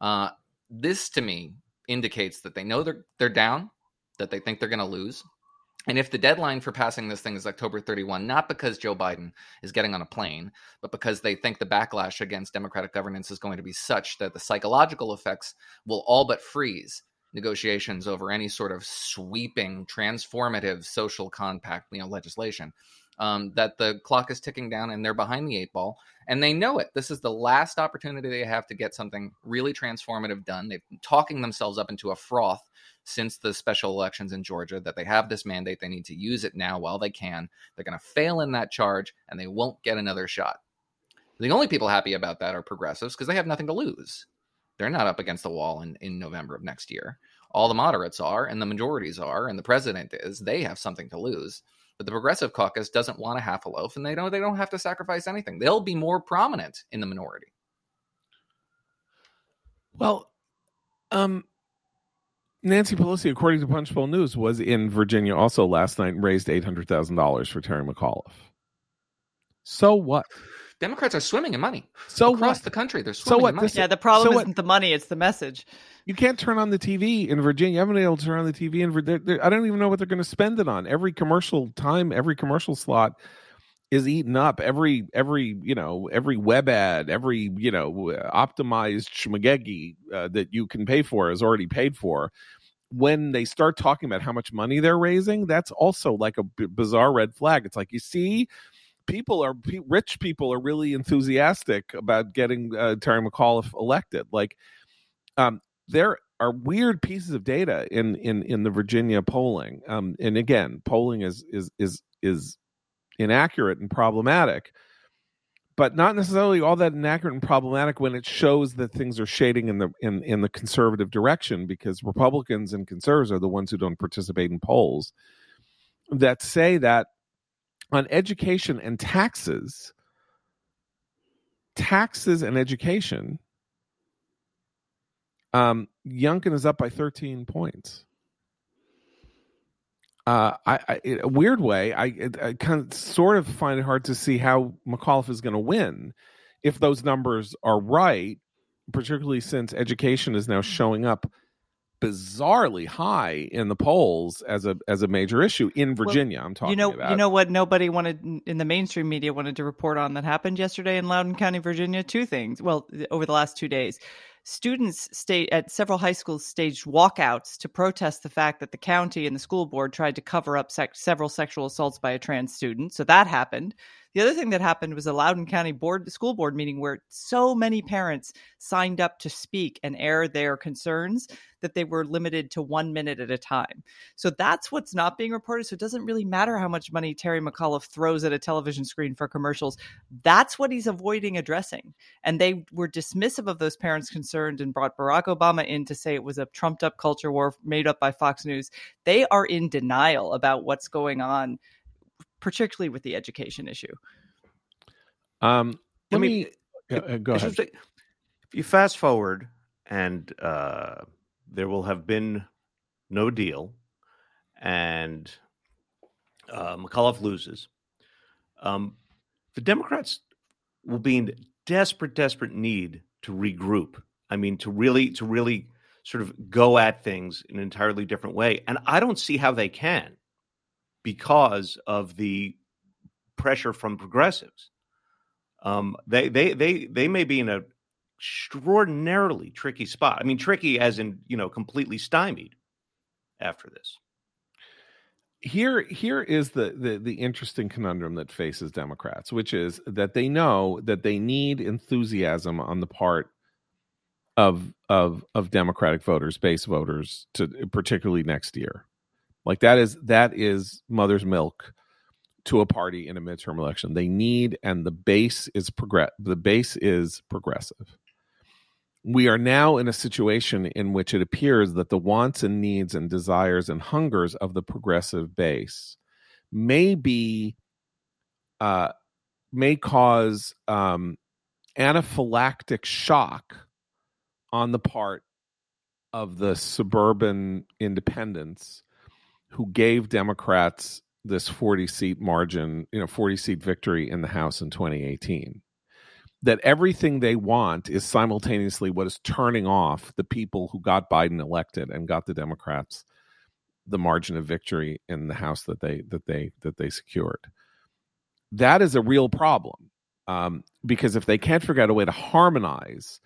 Uh, 0.00 0.30
this, 0.70 1.08
to 1.10 1.20
me, 1.20 1.54
indicates 1.88 2.40
that 2.40 2.54
they 2.54 2.64
know 2.64 2.82
they're 2.82 3.04
they're 3.18 3.28
down, 3.28 3.70
that 4.18 4.30
they 4.30 4.38
think 4.38 4.58
they're 4.58 4.68
going 4.68 4.78
to 4.78 4.84
lose. 4.84 5.22
And 5.88 5.98
if 5.98 6.10
the 6.10 6.18
deadline 6.18 6.60
for 6.60 6.70
passing 6.70 7.08
this 7.08 7.20
thing 7.20 7.36
is 7.36 7.46
October 7.46 7.80
31, 7.80 8.26
not 8.26 8.48
because 8.48 8.78
Joe 8.78 8.94
Biden 8.94 9.32
is 9.62 9.72
getting 9.72 9.94
on 9.94 10.02
a 10.02 10.06
plane, 10.06 10.52
but 10.80 10.92
because 10.92 11.20
they 11.20 11.34
think 11.34 11.58
the 11.58 11.66
backlash 11.66 12.20
against 12.20 12.52
democratic 12.52 12.92
governance 12.92 13.30
is 13.30 13.38
going 13.38 13.56
to 13.56 13.62
be 13.62 13.72
such 13.72 14.18
that 14.18 14.32
the 14.32 14.40
psychological 14.40 15.12
effects 15.12 15.54
will 15.86 16.04
all 16.06 16.24
but 16.24 16.40
freeze 16.40 17.02
negotiations 17.34 18.06
over 18.06 18.30
any 18.30 18.48
sort 18.48 18.72
of 18.72 18.84
sweeping, 18.84 19.86
transformative 19.86 20.84
social 20.84 21.30
compact, 21.30 21.88
you 21.90 21.98
know, 21.98 22.06
legislation. 22.06 22.72
Um, 23.18 23.52
that 23.54 23.76
the 23.78 24.00
clock 24.04 24.30
is 24.30 24.40
ticking 24.40 24.70
down 24.70 24.90
and 24.90 25.04
they're 25.04 25.14
behind 25.14 25.46
the 25.46 25.56
eight 25.58 25.72
ball, 25.72 25.98
and 26.28 26.42
they 26.42 26.52
know 26.52 26.78
it. 26.78 26.88
This 26.94 27.10
is 27.10 27.20
the 27.20 27.30
last 27.30 27.78
opportunity 27.78 28.28
they 28.28 28.44
have 28.44 28.66
to 28.68 28.74
get 28.74 28.94
something 28.94 29.32
really 29.44 29.72
transformative 29.72 30.44
done. 30.44 30.68
They've 30.68 30.88
been 30.88 30.98
talking 31.02 31.40
themselves 31.40 31.78
up 31.78 31.90
into 31.90 32.10
a 32.10 32.16
froth 32.16 32.62
since 33.04 33.36
the 33.36 33.52
special 33.52 33.92
elections 33.92 34.32
in 34.32 34.42
Georgia 34.42 34.80
that 34.80 34.96
they 34.96 35.04
have 35.04 35.28
this 35.28 35.44
mandate. 35.44 35.78
They 35.80 35.88
need 35.88 36.06
to 36.06 36.14
use 36.14 36.44
it 36.44 36.54
now 36.54 36.78
while 36.78 36.98
they 36.98 37.10
can. 37.10 37.48
They're 37.76 37.84
going 37.84 37.98
to 37.98 38.04
fail 38.04 38.40
in 38.40 38.52
that 38.52 38.70
charge 38.70 39.14
and 39.28 39.38
they 39.38 39.46
won't 39.46 39.82
get 39.82 39.98
another 39.98 40.26
shot. 40.26 40.58
The 41.38 41.50
only 41.50 41.66
people 41.66 41.88
happy 41.88 42.14
about 42.14 42.38
that 42.40 42.54
are 42.54 42.62
progressives 42.62 43.14
because 43.14 43.26
they 43.26 43.34
have 43.34 43.46
nothing 43.46 43.66
to 43.66 43.72
lose. 43.72 44.26
They're 44.78 44.90
not 44.90 45.06
up 45.06 45.18
against 45.18 45.42
the 45.42 45.50
wall 45.50 45.82
in, 45.82 45.96
in 46.00 46.18
November 46.18 46.54
of 46.54 46.62
next 46.62 46.90
year. 46.90 47.18
All 47.50 47.68
the 47.68 47.74
moderates 47.74 48.20
are, 48.20 48.46
and 48.46 48.62
the 48.62 48.66
majorities 48.66 49.18
are, 49.18 49.48
and 49.48 49.58
the 49.58 49.62
president 49.62 50.14
is. 50.14 50.38
They 50.38 50.62
have 50.62 50.78
something 50.78 51.08
to 51.10 51.18
lose. 51.18 51.62
But 52.02 52.06
the 52.06 52.10
progressive 52.10 52.52
caucus 52.52 52.90
doesn't 52.90 53.20
want 53.20 53.38
a 53.38 53.40
half 53.40 53.64
a 53.64 53.68
loaf, 53.68 53.94
and 53.94 54.04
they 54.04 54.16
don't. 54.16 54.32
They 54.32 54.40
don't 54.40 54.56
have 54.56 54.70
to 54.70 54.78
sacrifice 54.80 55.28
anything. 55.28 55.60
They'll 55.60 55.78
be 55.78 55.94
more 55.94 56.20
prominent 56.20 56.82
in 56.90 56.98
the 56.98 57.06
minority. 57.06 57.46
Well, 59.96 60.28
um, 61.12 61.44
Nancy 62.64 62.96
Pelosi, 62.96 63.30
according 63.30 63.60
to 63.60 63.68
Punchbowl 63.68 64.08
News, 64.08 64.36
was 64.36 64.58
in 64.58 64.90
Virginia 64.90 65.36
also 65.36 65.64
last 65.64 66.00
night 66.00 66.14
and 66.14 66.24
raised 66.24 66.50
eight 66.50 66.64
hundred 66.64 66.88
thousand 66.88 67.14
dollars 67.14 67.48
for 67.48 67.60
Terry 67.60 67.84
McAuliffe. 67.84 68.32
So 69.62 69.94
what? 69.94 70.26
Democrats 70.80 71.14
are 71.14 71.20
swimming 71.20 71.54
in 71.54 71.60
money 71.60 71.88
So 72.08 72.34
across 72.34 72.56
what? 72.56 72.64
the 72.64 72.70
country. 72.72 73.02
They're 73.02 73.14
So 73.14 73.22
swimming 73.28 73.42
what? 73.42 73.48
in 73.50 73.54
money. 73.54 73.70
Yeah, 73.74 73.86
the 73.86 73.96
problem 73.96 74.32
So 74.32 74.34
what- 74.34 74.42
isn't 74.42 74.56
the 74.56 74.64
money; 74.64 74.92
it's 74.92 75.06
the 75.06 75.14
message. 75.14 75.66
You 76.04 76.14
can't 76.14 76.38
turn 76.38 76.58
on 76.58 76.70
the 76.70 76.78
TV 76.78 77.28
in 77.28 77.40
Virginia. 77.40 77.74
You 77.74 77.78
haven't 77.78 77.94
been 77.94 78.04
able 78.04 78.16
to 78.16 78.24
turn 78.24 78.38
on 78.40 78.46
the 78.46 78.52
TV 78.52 78.82
in 78.82 78.90
Virginia. 78.90 79.38
I 79.42 79.48
don't 79.48 79.66
even 79.66 79.78
know 79.78 79.88
what 79.88 79.98
they're 79.98 80.06
going 80.06 80.18
to 80.18 80.24
spend 80.24 80.58
it 80.58 80.68
on. 80.68 80.86
Every 80.86 81.12
commercial 81.12 81.70
time, 81.76 82.12
every 82.12 82.34
commercial 82.34 82.74
slot 82.74 83.20
is 83.92 84.08
eaten 84.08 84.36
up. 84.36 84.60
Every 84.60 85.06
every 85.14 85.56
you 85.62 85.74
know 85.74 86.08
every 86.12 86.36
web 86.36 86.68
ad, 86.68 87.10
every 87.10 87.50
you 87.56 87.70
know 87.70 87.92
optimized 88.34 89.10
schmagegi 89.10 89.96
uh, 90.12 90.28
that 90.28 90.48
you 90.52 90.66
can 90.66 90.86
pay 90.86 91.02
for 91.02 91.30
is 91.30 91.42
already 91.42 91.66
paid 91.66 91.96
for. 91.96 92.32
When 92.90 93.32
they 93.32 93.44
start 93.44 93.76
talking 93.78 94.08
about 94.08 94.22
how 94.22 94.32
much 94.32 94.52
money 94.52 94.80
they're 94.80 94.98
raising, 94.98 95.46
that's 95.46 95.70
also 95.72 96.14
like 96.14 96.38
a 96.38 96.42
b- 96.42 96.66
bizarre 96.66 97.12
red 97.12 97.34
flag. 97.34 97.64
It's 97.66 97.76
like 97.76 97.92
you 97.92 97.98
see, 98.00 98.48
people 99.06 99.42
are 99.44 99.54
rich 99.88 100.20
people 100.20 100.52
are 100.52 100.60
really 100.60 100.94
enthusiastic 100.94 101.94
about 101.94 102.32
getting 102.34 102.74
uh, 102.76 102.96
Terry 102.96 103.22
McAuliffe 103.22 103.72
elected. 103.74 104.26
Like, 104.32 104.56
um, 105.36 105.60
there 105.92 106.18
are 106.40 106.52
weird 106.52 107.00
pieces 107.00 107.30
of 107.30 107.44
data 107.44 107.86
in 107.90 108.16
in 108.16 108.42
in 108.42 108.64
the 108.64 108.70
Virginia 108.70 109.22
polling. 109.22 109.80
Um, 109.86 110.16
and 110.18 110.36
again, 110.36 110.82
polling 110.84 111.22
is 111.22 111.44
is 111.50 111.70
is 111.78 112.02
is 112.22 112.58
inaccurate 113.18 113.78
and 113.78 113.90
problematic, 113.90 114.72
but 115.76 115.94
not 115.94 116.16
necessarily 116.16 116.60
all 116.60 116.76
that 116.76 116.94
inaccurate 116.94 117.34
and 117.34 117.42
problematic 117.42 118.00
when 118.00 118.14
it 118.14 118.26
shows 118.26 118.74
that 118.74 118.92
things 118.92 119.20
are 119.20 119.26
shading 119.26 119.68
in 119.68 119.78
the 119.78 119.90
in 120.00 120.22
in 120.24 120.40
the 120.40 120.48
conservative 120.48 121.10
direction 121.10 121.66
because 121.66 122.02
Republicans 122.02 122.72
and 122.72 122.88
conservatives 122.88 123.30
are 123.30 123.38
the 123.38 123.48
ones 123.48 123.70
who 123.70 123.76
don't 123.76 123.98
participate 123.98 124.50
in 124.50 124.58
polls 124.58 125.12
that 126.10 126.42
say 126.42 126.76
that 126.78 127.06
on 127.92 128.06
education 128.10 128.80
and 128.80 128.98
taxes 128.98 129.92
taxes 131.74 132.42
and 132.42 132.58
education 132.58 133.38
um, 135.52 135.88
Youngkin 136.06 136.52
is 136.52 136.66
up 136.66 136.78
by 136.78 136.88
13 136.88 137.46
points. 137.46 138.04
Uh, 140.26 140.56
I, 140.64 140.78
I 140.88 141.00
in 141.02 141.20
a 141.22 141.28
weird 141.28 141.60
way, 141.60 141.92
I, 141.92 142.30
I 142.40 142.52
kind 142.52 142.80
of 142.80 142.94
sort 142.94 143.38
of 143.38 143.46
find 143.46 143.80
it 143.80 143.82
hard 143.82 144.04
to 144.04 144.14
see 144.14 144.38
how 144.38 144.74
McAuliffe 144.86 145.28
is 145.28 145.40
going 145.40 145.54
to 145.54 145.58
win 145.58 146.14
if 146.62 146.78
those 146.78 147.02
numbers 147.02 147.56
are 147.62 147.80
right, 147.80 148.38
particularly 148.92 149.40
since 149.40 149.74
education 149.74 150.36
is 150.36 150.46
now 150.46 150.60
showing 150.60 151.04
up 151.04 151.26
bizarrely 152.02 152.86
high 152.86 153.48
in 153.52 153.68
the 153.68 153.76
polls 153.76 154.42
as 154.42 154.66
a 154.66 154.76
as 154.88 155.02
a 155.02 155.06
major 155.06 155.40
issue 155.40 155.70
in 155.76 155.94
Virginia. 155.94 156.42
I'm 156.44 156.54
talking 156.54 156.70
you 156.70 156.76
know, 156.76 156.92
about. 156.92 157.10
you 157.10 157.16
know 157.16 157.28
what 157.28 157.48
nobody 157.48 157.88
wanted 157.88 158.42
in 158.44 158.58
the 158.58 158.64
mainstream 158.64 159.08
media 159.08 159.32
wanted 159.32 159.56
to 159.56 159.64
report 159.64 159.98
on 159.98 160.14
that 160.14 160.24
happened 160.24 160.58
yesterday 160.58 160.98
in 160.98 161.06
Loudoun 161.06 161.36
County, 161.36 161.58
Virginia. 161.58 162.02
Two 162.02 162.26
things. 162.26 162.60
Well, 162.60 162.88
over 163.10 163.24
the 163.24 163.32
last 163.32 163.56
two 163.56 163.68
days, 163.68 164.00
students 164.44 165.08
stayed 165.12 165.48
at 165.52 165.70
several 165.70 165.98
high 165.98 166.12
schools 166.12 166.44
staged 166.44 166.84
walkouts 166.84 167.56
to 167.58 167.68
protest 167.68 168.22
the 168.22 168.28
fact 168.28 168.60
that 168.60 168.72
the 168.72 168.78
county 168.78 169.26
and 169.26 169.34
the 169.36 169.40
school 169.40 169.66
board 169.66 169.92
tried 169.92 170.16
to 170.16 170.22
cover 170.22 170.56
up 170.56 170.70
sec- 170.70 170.94
several 170.94 171.28
sexual 171.28 171.66
assaults 171.66 171.98
by 171.98 172.10
a 172.12 172.18
trans 172.18 172.54
student. 172.54 172.92
So 172.92 173.04
that 173.04 173.26
happened. 173.26 173.74
The 174.14 174.20
other 174.20 174.34
thing 174.34 174.50
that 174.50 174.60
happened 174.60 174.94
was 174.94 175.06
a 175.06 175.12
Loudoun 175.12 175.46
County 175.46 175.72
board 175.72 176.10
school 176.12 176.34
board 176.34 176.54
meeting 176.54 176.80
where 176.80 177.02
so 177.08 177.54
many 177.54 177.80
parents 177.80 178.32
signed 178.58 179.00
up 179.00 179.18
to 179.20 179.30
speak 179.30 179.80
and 179.82 179.96
air 179.96 180.28
their 180.28 180.56
concerns 180.56 181.28
that 181.62 181.74
they 181.74 181.84
were 181.84 182.04
limited 182.04 182.50
to 182.50 182.60
one 182.60 182.92
minute 182.92 183.20
at 183.20 183.30
a 183.30 183.38
time. 183.38 183.82
So 184.16 184.30
that's 184.30 184.70
what's 184.70 184.94
not 184.94 185.16
being 185.16 185.30
reported. 185.30 185.64
So 185.64 185.74
it 185.74 185.80
doesn't 185.80 186.04
really 186.04 186.24
matter 186.24 186.58
how 186.58 186.68
much 186.68 186.92
money 186.92 187.14
Terry 187.14 187.40
McAuliffe 187.40 187.86
throws 187.86 188.24
at 188.24 188.32
a 188.32 188.38
television 188.38 188.84
screen 188.84 189.14
for 189.14 189.28
commercials. 189.28 189.78
That's 190.24 190.58
what 190.58 190.72
he's 190.72 190.88
avoiding 190.88 191.38
addressing. 191.38 191.94
And 192.24 192.40
they 192.40 192.64
were 192.72 192.88
dismissive 192.88 193.46
of 193.46 193.60
those 193.60 193.76
parents 193.76 194.10
concerned 194.10 194.60
and 194.60 194.74
brought 194.74 194.96
Barack 194.96 195.24
Obama 195.24 195.64
in 195.64 195.84
to 195.86 195.94
say 195.94 196.14
it 196.14 196.24
was 196.24 196.38
a 196.38 196.46
trumped 196.46 196.82
up 196.82 196.98
culture 196.98 197.32
war 197.32 197.54
made 197.64 197.86
up 197.86 198.00
by 198.00 198.10
Fox 198.10 198.44
News. 198.44 198.70
They 199.04 199.24
are 199.26 199.46
in 199.46 199.68
denial 199.68 200.34
about 200.34 200.64
what's 200.64 200.88
going 200.88 201.20
on, 201.20 201.58
particularly 202.42 202.90
with 202.90 203.02
the 203.02 203.16
education 203.16 203.68
issue. 203.68 203.94
Um, 205.40 205.78
let 206.10 206.18
I 206.18 206.20
mean, 206.20 206.46
me 206.90 206.96
uh, 206.98 207.16
go 207.16 207.34
ahead. 207.34 207.54
If 207.58 207.68
you 208.52 208.62
fast 208.62 208.98
forward 208.98 209.48
and 209.86 210.30
uh, 210.42 210.96
there 211.50 211.68
will 211.68 211.84
have 211.84 212.06
been 212.06 212.44
no 213.08 213.30
deal 213.30 213.72
and 214.60 215.30
uh, 216.52 216.76
McAuliffe 216.76 217.22
loses, 217.22 217.68
um, 218.60 218.96
the 219.54 219.62
Democrats 219.62 220.20
will 220.84 220.98
be 220.98 221.16
in 221.16 221.34
desperate, 221.64 222.14
desperate 222.14 222.52
need 222.52 223.02
to 223.22 223.32
regroup. 223.32 224.02
I 224.28 224.36
mean, 224.36 224.58
to 224.58 224.70
really, 224.70 225.10
to 225.10 225.24
really 225.24 225.68
sort 226.02 226.22
of 226.22 226.50
go 226.50 226.76
at 226.76 227.04
things 227.04 227.44
in 227.48 227.56
an 227.56 227.62
entirely 227.62 228.04
different 228.04 228.34
way. 228.34 228.62
And 228.66 228.78
I 228.84 228.98
don't 228.98 229.18
see 229.18 229.36
how 229.36 229.52
they 229.52 229.68
can 229.68 230.16
because 231.02 231.78
of 231.86 232.16
the 232.16 232.56
pressure 233.36 233.72
from 233.72 233.96
progressives. 233.98 234.70
Um, 235.62 235.96
they, 236.06 236.28
they, 236.28 236.54
they, 236.54 236.86
they 236.86 237.08
may 237.08 237.24
be 237.24 237.40
in 237.40 237.48
an 237.48 237.64
extraordinarily 238.18 239.50
tricky 239.50 239.86
spot. 239.86 240.18
I 240.20 240.24
mean, 240.24 240.38
tricky 240.38 240.78
as 240.78 240.98
in 240.98 241.20
you 241.26 241.36
know 241.36 241.48
completely 241.48 241.98
stymied 241.98 242.54
after 243.40 243.68
this. 243.68 243.98
here 245.40 245.82
here 245.82 246.22
is 246.22 246.50
the, 246.50 246.74
the 246.76 246.98
the 246.98 247.14
interesting 247.14 247.68
conundrum 247.68 248.14
that 248.14 248.30
faces 248.30 248.70
democrats 248.70 249.32
which 249.32 249.52
is 249.52 249.80
that 249.86 250.14
they 250.14 250.28
know 250.28 250.80
that 250.84 251.02
they 251.02 251.18
need 251.18 251.60
enthusiasm 251.60 252.60
on 252.60 252.78
the 252.80 252.86
part 252.86 253.30
of 254.36 254.72
of 254.88 255.24
of 255.34 255.50
democratic 255.50 256.02
voters 256.04 256.38
base 256.38 256.64
voters 256.64 257.26
to 257.34 257.48
particularly 257.72 258.22
next 258.22 258.56
year 258.56 258.86
like 259.44 259.60
that 259.60 259.78
is 259.78 259.96
that 260.04 260.34
is 260.34 260.82
mother's 260.88 261.24
milk 261.24 261.72
to 262.44 262.60
a 262.60 262.66
party 262.66 263.08
in 263.08 263.16
a 263.16 263.20
midterm 263.20 263.58
election. 263.58 263.94
They 263.94 264.08
need 264.08 264.58
and 264.62 264.84
the 264.84 264.90
base 264.90 265.48
is 265.54 265.70
progress 265.70 266.10
the 266.18 266.36
base 266.36 266.76
is 266.76 267.22
progressive. 267.28 267.96
We 269.04 269.28
are 269.28 269.38
now 269.38 269.78
in 269.78 269.88
a 269.88 269.92
situation 269.92 270.66
in 270.66 270.92
which 270.92 271.12
it 271.12 271.22
appears 271.22 271.72
that 271.74 271.88
the 271.88 271.98
wants 271.98 272.44
and 272.44 272.60
needs 272.60 272.94
and 272.94 273.10
desires 273.10 273.68
and 273.68 273.82
hungers 273.82 274.36
of 274.36 274.54
the 274.54 274.62
progressive 274.62 275.34
base 275.34 275.96
may 276.52 276.94
be 276.94 277.56
uh, 278.60 278.92
may 279.52 279.74
cause 279.74 280.54
um, 280.68 281.16
anaphylactic 281.76 282.84
shock 282.84 283.56
on 284.52 284.70
the 284.70 284.78
part 284.78 285.24
of 286.12 286.38
the 286.38 286.54
suburban 286.54 287.64
independents 287.80 288.82
who 289.52 289.66
gave 289.70 290.08
Democrats 290.08 291.02
this 291.24 291.48
40 291.48 291.86
seat 291.86 292.20
margin, 292.20 292.86
you 292.92 293.00
know, 293.00 293.06
40 293.06 293.36
seat 293.36 293.62
victory 293.62 294.10
in 294.10 294.22
the 294.22 294.28
House 294.28 294.60
in 294.60 294.70
2018 294.70 295.62
that 296.42 296.60
everything 296.64 297.20
they 297.20 297.36
want 297.36 297.88
is 297.88 298.04
simultaneously 298.04 298.90
what 298.90 299.06
is 299.06 299.20
turning 299.22 299.66
off 299.66 300.12
the 300.16 300.24
people 300.24 300.68
who 300.72 300.80
got 300.80 301.08
Biden 301.08 301.40
elected 301.40 301.90
and 301.90 302.08
got 302.08 302.26
the 302.26 302.34
Democrats 302.34 303.04
the 303.86 303.98
margin 303.98 304.36
of 304.36 304.44
victory 304.44 305.00
in 305.08 305.28
the 305.28 305.34
House 305.34 305.64
that 305.64 305.80
they 305.80 306.02
that 306.08 306.26
they 306.26 306.50
that 306.60 306.76
they 306.76 306.90
secured. 306.90 307.46
That 308.52 308.82
is 308.82 308.94
a 308.94 309.02
real 309.02 309.28
problem 309.28 309.90
um, 310.28 310.64
because 310.84 311.16
if 311.16 311.26
they 311.26 311.38
can't 311.38 311.64
figure 311.64 311.82
out 311.82 311.90
a 311.90 311.94
way 311.94 312.04
to 312.04 312.12
harmonize 312.12 313.20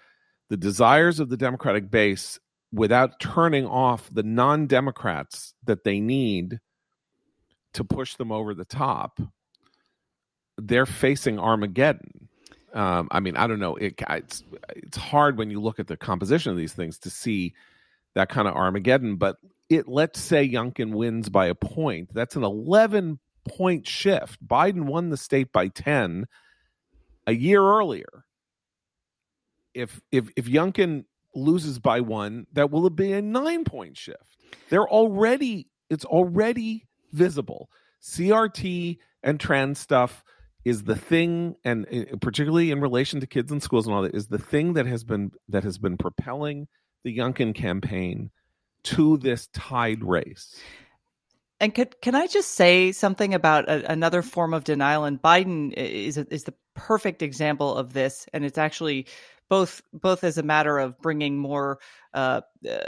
the 0.49 0.57
desires 0.57 1.21
of 1.21 1.29
the 1.29 1.37
Democratic 1.37 1.91
base 1.91 2.39
without 2.77 3.19
turning 3.19 3.67
off 3.67 4.09
the 4.13 4.23
non-Democrats 4.23 5.55
that 5.65 5.83
they 5.83 5.99
need 5.99 6.61
to 7.73 7.85
push 7.85 8.17
them 8.17 8.31
over 8.31 8.55
the 8.55 8.65
top, 8.67 9.19
they're 10.59 10.87
facing 10.87 11.39
Armageddon. 11.39 12.29
Um, 12.75 13.09
I 13.11 13.21
mean, 13.21 13.37
I 13.37 13.47
don't 13.47 13.61
know. 13.61 13.77
It, 13.77 13.95
it's 14.11 14.45
it's 14.69 14.97
hard 14.99 15.39
when 15.39 15.51
you 15.51 15.61
look 15.61 15.81
at 15.81 15.87
the 15.87 15.97
composition 15.97 16.53
of 16.53 16.59
these 16.59 16.75
things 16.75 16.99
to 17.01 17.11
see 17.11 17.55
that 18.15 18.29
kind 18.29 18.47
of 18.47 18.55
Armageddon. 18.55 19.17
But 19.17 19.37
it 19.71 19.89
let's 19.89 20.21
say 20.21 20.47
Youngkin 20.47 20.93
wins 20.93 21.31
by 21.31 21.47
a 21.47 21.55
point. 21.55 22.13
That's 22.13 22.37
an 22.37 22.45
eleven 22.45 23.19
point 23.49 23.87
shift. 23.87 24.47
Biden 24.47 24.85
won 24.85 25.09
the 25.09 25.17
state 25.17 25.53
by 25.53 25.69
ten 25.69 26.27
a 27.27 27.33
year 27.33 27.63
earlier. 27.63 28.25
If 29.73 30.01
if 30.13 30.29
if 30.37 30.45
Youngkin 30.47 31.05
loses 31.37 31.79
by 31.79 32.01
one, 32.01 32.47
that 32.53 32.71
will 32.71 32.89
be 32.91 33.13
a 33.13 33.23
nine 33.23 33.65
point 33.65 33.97
shift. 33.97 34.37
They're 34.71 34.89
already 34.89 35.69
it's 35.89 36.05
already 36.05 36.87
visible. 37.13 37.71
CRT 38.03 38.99
and 39.23 39.39
trans 39.39 39.79
stuff 39.79 40.25
is 40.65 40.85
the 40.85 40.97
thing 40.97 41.55
and 41.65 41.87
uh, 41.93 42.17
particularly 42.21 42.71
in 42.71 42.81
relation 42.81 43.21
to 43.21 43.27
kids 43.27 43.53
in 43.53 43.61
schools 43.61 43.87
and 43.87 43.95
all 43.95 44.03
that 44.03 44.15
is 44.15 44.27
the 44.27 44.39
thing 44.39 44.73
that 44.73 44.87
has 44.87 45.05
been 45.05 45.31
that 45.49 45.63
has 45.63 45.79
been 45.79 45.97
propelling 45.97 46.67
the 47.05 47.17
Youngkin 47.17 47.55
campaign 47.55 48.31
to 48.83 49.17
this 49.19 49.49
tide 49.53 50.03
race. 50.03 50.61
And 51.59 51.75
could, 51.75 52.01
can 52.03 52.15
I 52.15 52.27
just 52.27 52.53
say 52.53 52.93
something 52.93 53.33
about 53.33 53.69
a, 53.69 53.91
another 53.91 54.23
form 54.23 54.53
of 54.53 54.65
denial? 54.65 55.05
And 55.05 55.21
Biden 55.21 55.73
is 55.73 56.19
is 56.19 56.45
the 56.45 56.55
perfect 56.75 57.23
example 57.23 57.75
of 57.75 57.95
this, 57.95 58.27
and 58.33 58.45
it's 58.45 58.59
actually 58.59 59.07
both 59.49 59.81
both 59.93 60.25
as 60.25 60.37
a 60.37 60.43
matter 60.43 60.79
of 60.79 60.99
bringing 61.01 61.39
more 61.39 61.79
uh, 62.13 62.43
uh, 62.69 62.79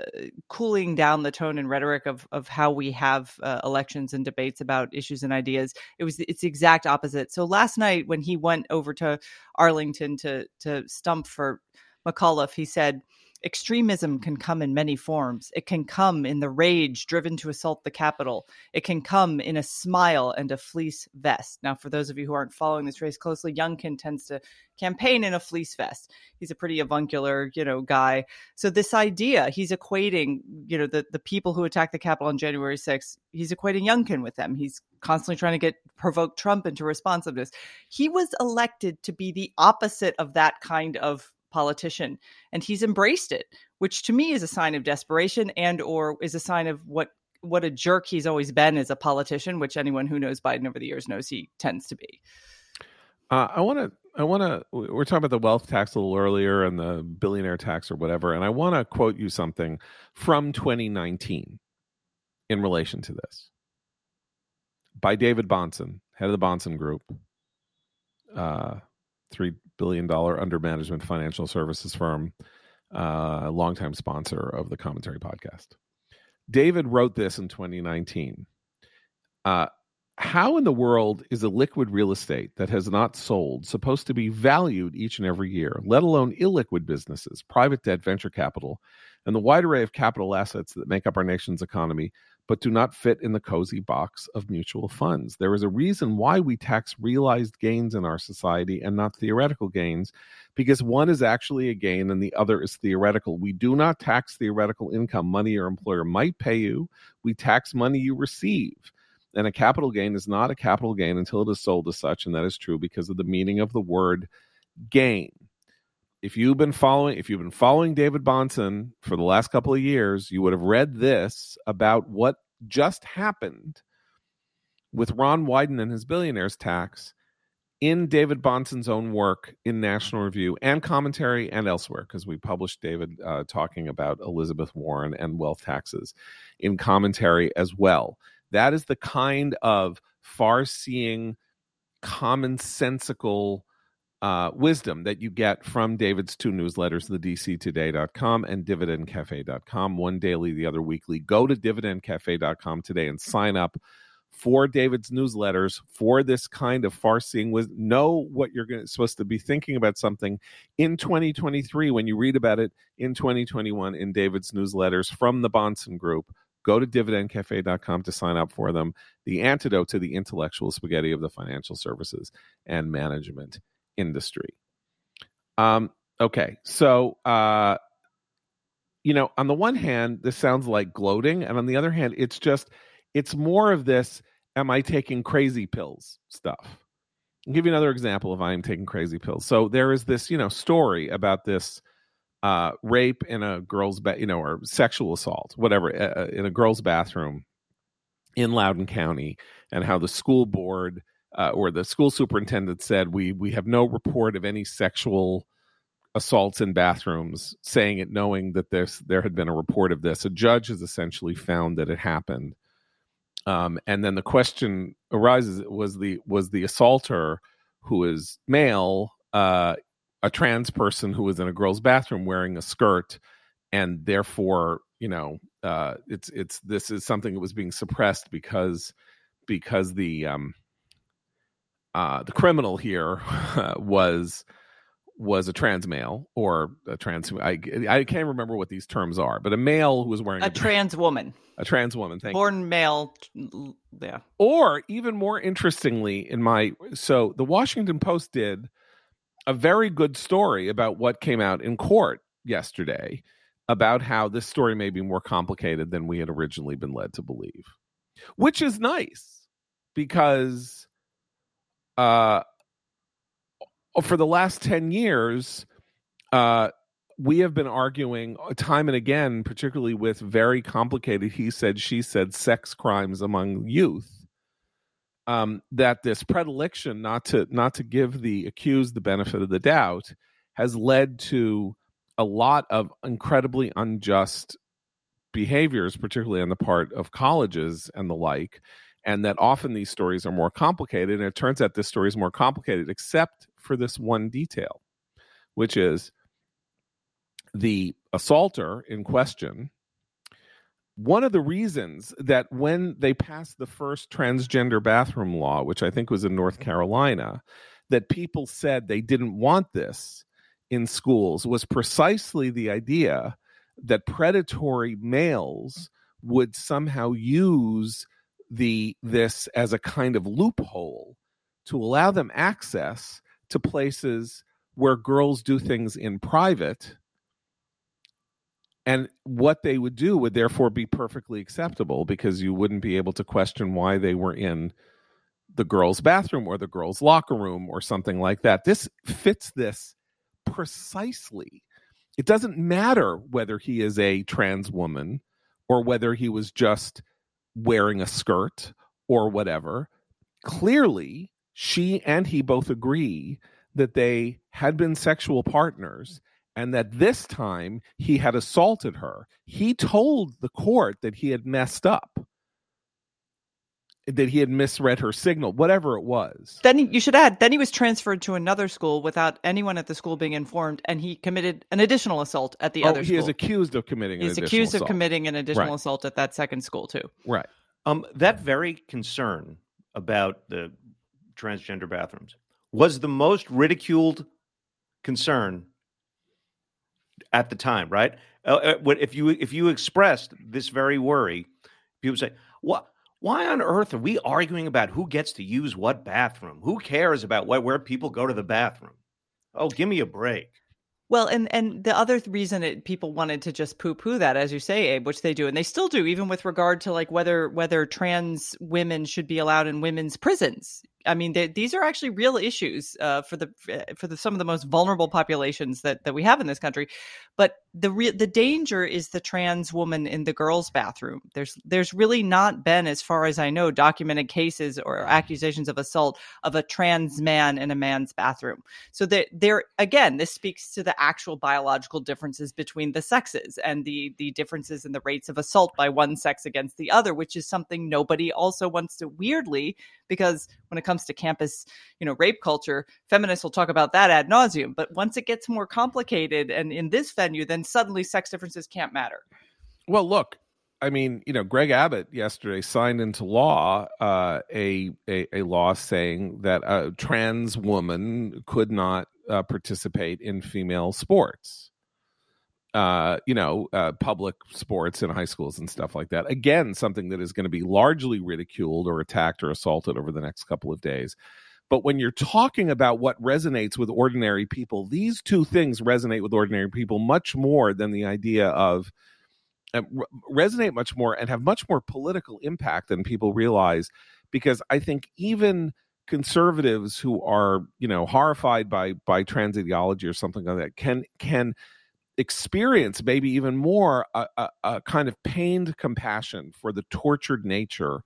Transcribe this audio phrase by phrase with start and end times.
[0.49, 4.61] cooling down the tone and rhetoric of of how we have uh, elections and debates
[4.61, 5.73] about issues and ideas.
[5.99, 7.33] It was it's the exact opposite.
[7.33, 9.19] So last night when he went over to
[9.55, 11.61] Arlington to to stump for
[12.07, 13.01] McAuliffe, he said.
[13.45, 15.53] Extremism can come in many forms.
[15.55, 18.49] It can come in the rage driven to assault the Capitol.
[18.73, 21.61] It can come in a smile and a fleece vest.
[21.63, 24.41] Now, for those of you who aren't following this race closely, Youngkin tends to
[24.79, 26.11] campaign in a fleece vest.
[26.39, 28.25] He's a pretty avuncular, you know, guy.
[28.55, 32.39] So this idea, he's equating, you know, the, the people who attacked the Capitol on
[32.39, 34.57] January 6th, he's equating Youngkin with them.
[34.57, 37.51] He's constantly trying to get provoke Trump into responsiveness.
[37.89, 42.19] He was elected to be the opposite of that kind of politician
[42.53, 43.47] and he's embraced it
[43.79, 47.11] which to me is a sign of desperation and or is a sign of what
[47.41, 50.79] what a jerk he's always been as a politician which anyone who knows biden over
[50.79, 52.21] the years knows he tends to be.
[53.31, 56.17] Uh, i want to i want to we're talking about the wealth tax a little
[56.17, 59.79] earlier and the billionaire tax or whatever and i want to quote you something
[60.15, 61.59] from 2019
[62.51, 63.51] in relation to this.
[64.99, 67.03] By david Bahnsen head of the Bahnsen group
[68.35, 68.77] uh,
[69.31, 72.33] three billion dollar under management financial services firm,
[72.95, 75.69] uh, longtime sponsor of the Commentary podcast.
[76.51, 78.47] David wrote this in 2019.
[79.45, 79.67] Uh,
[80.19, 84.15] how in the world is a liquid real estate that has not sold supposed to
[84.15, 88.81] be valued each and every year, let alone illiquid businesses, private debt, venture capital,
[89.27, 92.13] and the wide array of capital assets that make up our nation's economy,
[92.49, 95.37] but do not fit in the cozy box of mutual funds?
[95.37, 99.69] There is a reason why we tax realized gains in our society and not theoretical
[99.69, 100.13] gains,
[100.57, 103.39] because one is actually a gain and the other is theoretical.
[103.39, 106.89] We do not tax theoretical income, money your employer might pay you,
[107.23, 108.75] we tax money you receive
[109.35, 112.27] and a capital gain is not a capital gain until it is sold as such,
[112.27, 114.29] and that is true because of the meaning of the word
[114.91, 115.31] gain.
[116.21, 119.81] If you've been following, if you've been following David Bahnsen for the last couple of
[119.81, 123.83] years, you would have read this about what just happened
[124.93, 127.15] with Ron Wyden and his billionaires tax
[127.81, 132.81] in David Bahnsen's own work in National Review and commentary and elsewhere, because we published
[132.83, 136.15] David uh, talking about Elizabeth Warren and wealth taxes
[136.59, 138.19] in commentary as well.
[138.51, 141.37] That is the kind of far seeing,
[142.03, 143.61] commonsensical
[144.23, 150.53] uh, wisdom that you get from David's two newsletters, the DCToday.com and dividendcafe.com, one daily,
[150.53, 151.21] the other weekly.
[151.21, 153.77] Go to dividendcafe.com today and sign up
[154.31, 157.77] for David's newsletters for this kind of far seeing wisdom.
[157.79, 160.39] Know what you're gonna, supposed to be thinking about something
[160.77, 165.97] in 2023 when you read about it in 2021 in David's newsletters from the Bahnsen
[165.97, 166.27] Group
[166.69, 168.93] Go to dividendcafe.com to sign up for them.
[169.25, 172.31] The antidote to the intellectual spaghetti of the financial services
[172.67, 173.61] and management
[173.99, 174.49] industry.
[175.59, 177.77] Um, okay, so uh,
[179.05, 182.15] you know, on the one hand, this sounds like gloating, and on the other hand,
[182.17, 182.71] it's just
[183.15, 184.23] it's more of this
[184.57, 186.79] am I taking crazy pills stuff.
[187.47, 189.47] I'll give you another example of I am taking crazy pills.
[189.47, 191.81] So there is this, you know, story about this
[192.43, 196.47] uh, rape in a girl's ba- you know or sexual assault whatever uh, uh, in
[196.47, 197.45] a girl's bathroom
[198.37, 199.37] in Loudoun County
[199.73, 201.03] and how the school board
[201.37, 205.47] uh, or the school superintendent said we we have no report of any sexual
[206.15, 210.25] assaults in bathrooms saying it knowing that there's there had been a report of this.
[210.25, 212.55] A judge has essentially found that it happened.
[213.47, 217.41] Um, and then the question arises was the was the assaulter
[217.83, 219.77] who is male uh,
[220.23, 223.19] a trans person who was in a girl's bathroom wearing a skirt
[223.73, 228.93] and therefore you know uh it's it's this is something that was being suppressed because
[229.47, 230.55] because the um
[231.99, 233.21] uh the criminal here
[233.77, 234.45] was
[235.19, 237.59] was a trans male or a trans I
[237.89, 240.51] I can't remember what these terms are, but a male who was wearing a, a
[240.51, 241.35] trans woman.
[241.59, 242.67] A trans woman, thank Born you.
[242.67, 243.15] male
[244.01, 244.19] yeah.
[244.39, 248.69] Or even more interestingly in my so the Washington Post did
[249.47, 253.23] a very good story about what came out in court yesterday
[253.69, 257.23] about how this story may be more complicated than we had originally been led to
[257.23, 257.65] believe,
[258.37, 259.47] which is nice
[259.95, 260.87] because
[261.99, 262.43] uh,
[264.03, 265.67] for the last 10 years,
[266.33, 266.69] uh,
[267.19, 272.33] we have been arguing time and again, particularly with very complicated he said, she said
[272.33, 274.19] sex crimes among youth
[275.29, 279.59] um, that this predilection not to not to give the accused the benefit of the
[279.59, 280.15] doubt
[280.55, 281.77] has led to
[282.17, 284.57] a lot of incredibly unjust
[285.33, 288.63] behaviors, particularly on the part of colleges and the like,
[289.05, 291.21] and that often these stories are more complicated.
[291.21, 294.83] And it turns out this story is more complicated, except for this one detail,
[295.55, 296.13] which is
[297.55, 299.71] the assaulter in question
[300.99, 305.91] one of the reasons that when they passed the first transgender bathroom law, which I
[305.91, 307.41] think was in North Carolina,
[307.89, 310.25] that people said they didn't want this
[310.71, 313.37] in schools was precisely the idea
[313.85, 315.89] that predatory males
[316.21, 318.05] would somehow use
[318.51, 321.17] the this as a kind of loophole
[321.67, 324.43] to allow them access to places
[324.75, 326.97] where girls do things in private
[328.89, 333.13] and what they would do would therefore be perfectly acceptable because you wouldn't be able
[333.13, 334.73] to question why they were in
[335.55, 338.65] the girls' bathroom or the girls' locker room or something like that.
[338.65, 339.95] This fits this
[340.47, 341.63] precisely.
[342.17, 345.21] It doesn't matter whether he is a trans woman
[345.69, 347.03] or whether he was just
[347.65, 348.73] wearing a skirt
[349.09, 349.89] or whatever.
[350.45, 353.39] Clearly, she and he both agree
[353.75, 356.21] that they had been sexual partners
[356.57, 359.27] and that this time he had assaulted her.
[359.45, 362.19] He told the court that he had messed up,
[364.09, 366.59] that he had misread her signal, whatever it was.
[366.63, 369.87] Then he, you should add, then he was transferred to another school without anyone at
[369.87, 373.07] the school being informed, and he committed an additional assault at the oh, other he
[373.07, 373.15] school.
[373.17, 374.47] He is accused of committing He's assault.
[374.47, 375.75] accused of committing an additional right.
[375.75, 377.03] assault at that second school, too.
[377.27, 377.47] Right.
[377.85, 379.59] Um, that very concern
[379.95, 380.73] about the
[381.37, 382.37] transgender bathrooms
[382.73, 384.25] was the most ridiculed
[385.05, 385.67] concern
[387.33, 388.15] at the time, right?
[388.45, 391.47] Uh, uh, if you if you expressed this very worry,
[392.01, 392.89] people say, "What?
[393.21, 396.61] Why on earth are we arguing about who gets to use what bathroom?
[396.63, 398.95] Who cares about what, where people go to the bathroom?
[399.55, 400.51] Oh, give me a break."
[401.11, 404.53] Well, and and the other reason it, people wanted to just poo poo that, as
[404.53, 407.11] you say, Abe, which they do, and they still do, even with regard to like
[407.11, 410.83] whether whether trans women should be allowed in women's prisons.
[411.07, 413.49] I mean, they, these are actually real issues uh, for the
[413.97, 416.89] for the some of the most vulnerable populations that that we have in this country.
[417.39, 421.21] But the re- the danger is the trans woman in the girls' bathroom.
[421.35, 425.79] There's there's really not been, as far as I know, documented cases or accusations of
[425.79, 428.63] assault of a trans man in a man's bathroom.
[428.93, 433.85] So that there again, this speaks to the actual biological differences between the sexes and
[433.85, 437.37] the the differences in the rates of assault by one sex against the other, which
[437.37, 439.77] is something nobody also wants to weirdly
[440.09, 441.67] because when it comes to campus,
[442.01, 444.75] you know, rape culture, feminists will talk about that ad nauseum.
[444.75, 448.93] But once it gets more complicated and in this venue, then suddenly sex differences can't
[448.93, 449.21] matter.
[449.87, 450.37] Well, look,
[450.81, 455.73] I mean, you know, Greg Abbott yesterday signed into law uh, a, a, a law
[455.75, 461.71] saying that a trans woman could not uh, participate in female sports
[462.75, 466.31] uh, you know, uh, public sports in high schools and stuff like that.
[466.31, 470.21] Again, something that is going to be largely ridiculed or attacked or assaulted over the
[470.21, 471.17] next couple of days.
[471.71, 476.33] But when you're talking about what resonates with ordinary people, these two things resonate with
[476.33, 478.91] ordinary people much more than the idea of
[479.75, 479.83] uh,
[480.31, 483.91] resonate much more and have much more political impact than people realize.
[484.31, 485.73] Because I think even
[486.07, 491.05] conservatives who are, you know, horrified by by trans ideology or something like that can
[491.19, 491.55] can
[492.17, 498.01] experience maybe even more a, a, a, kind of pained compassion for the tortured nature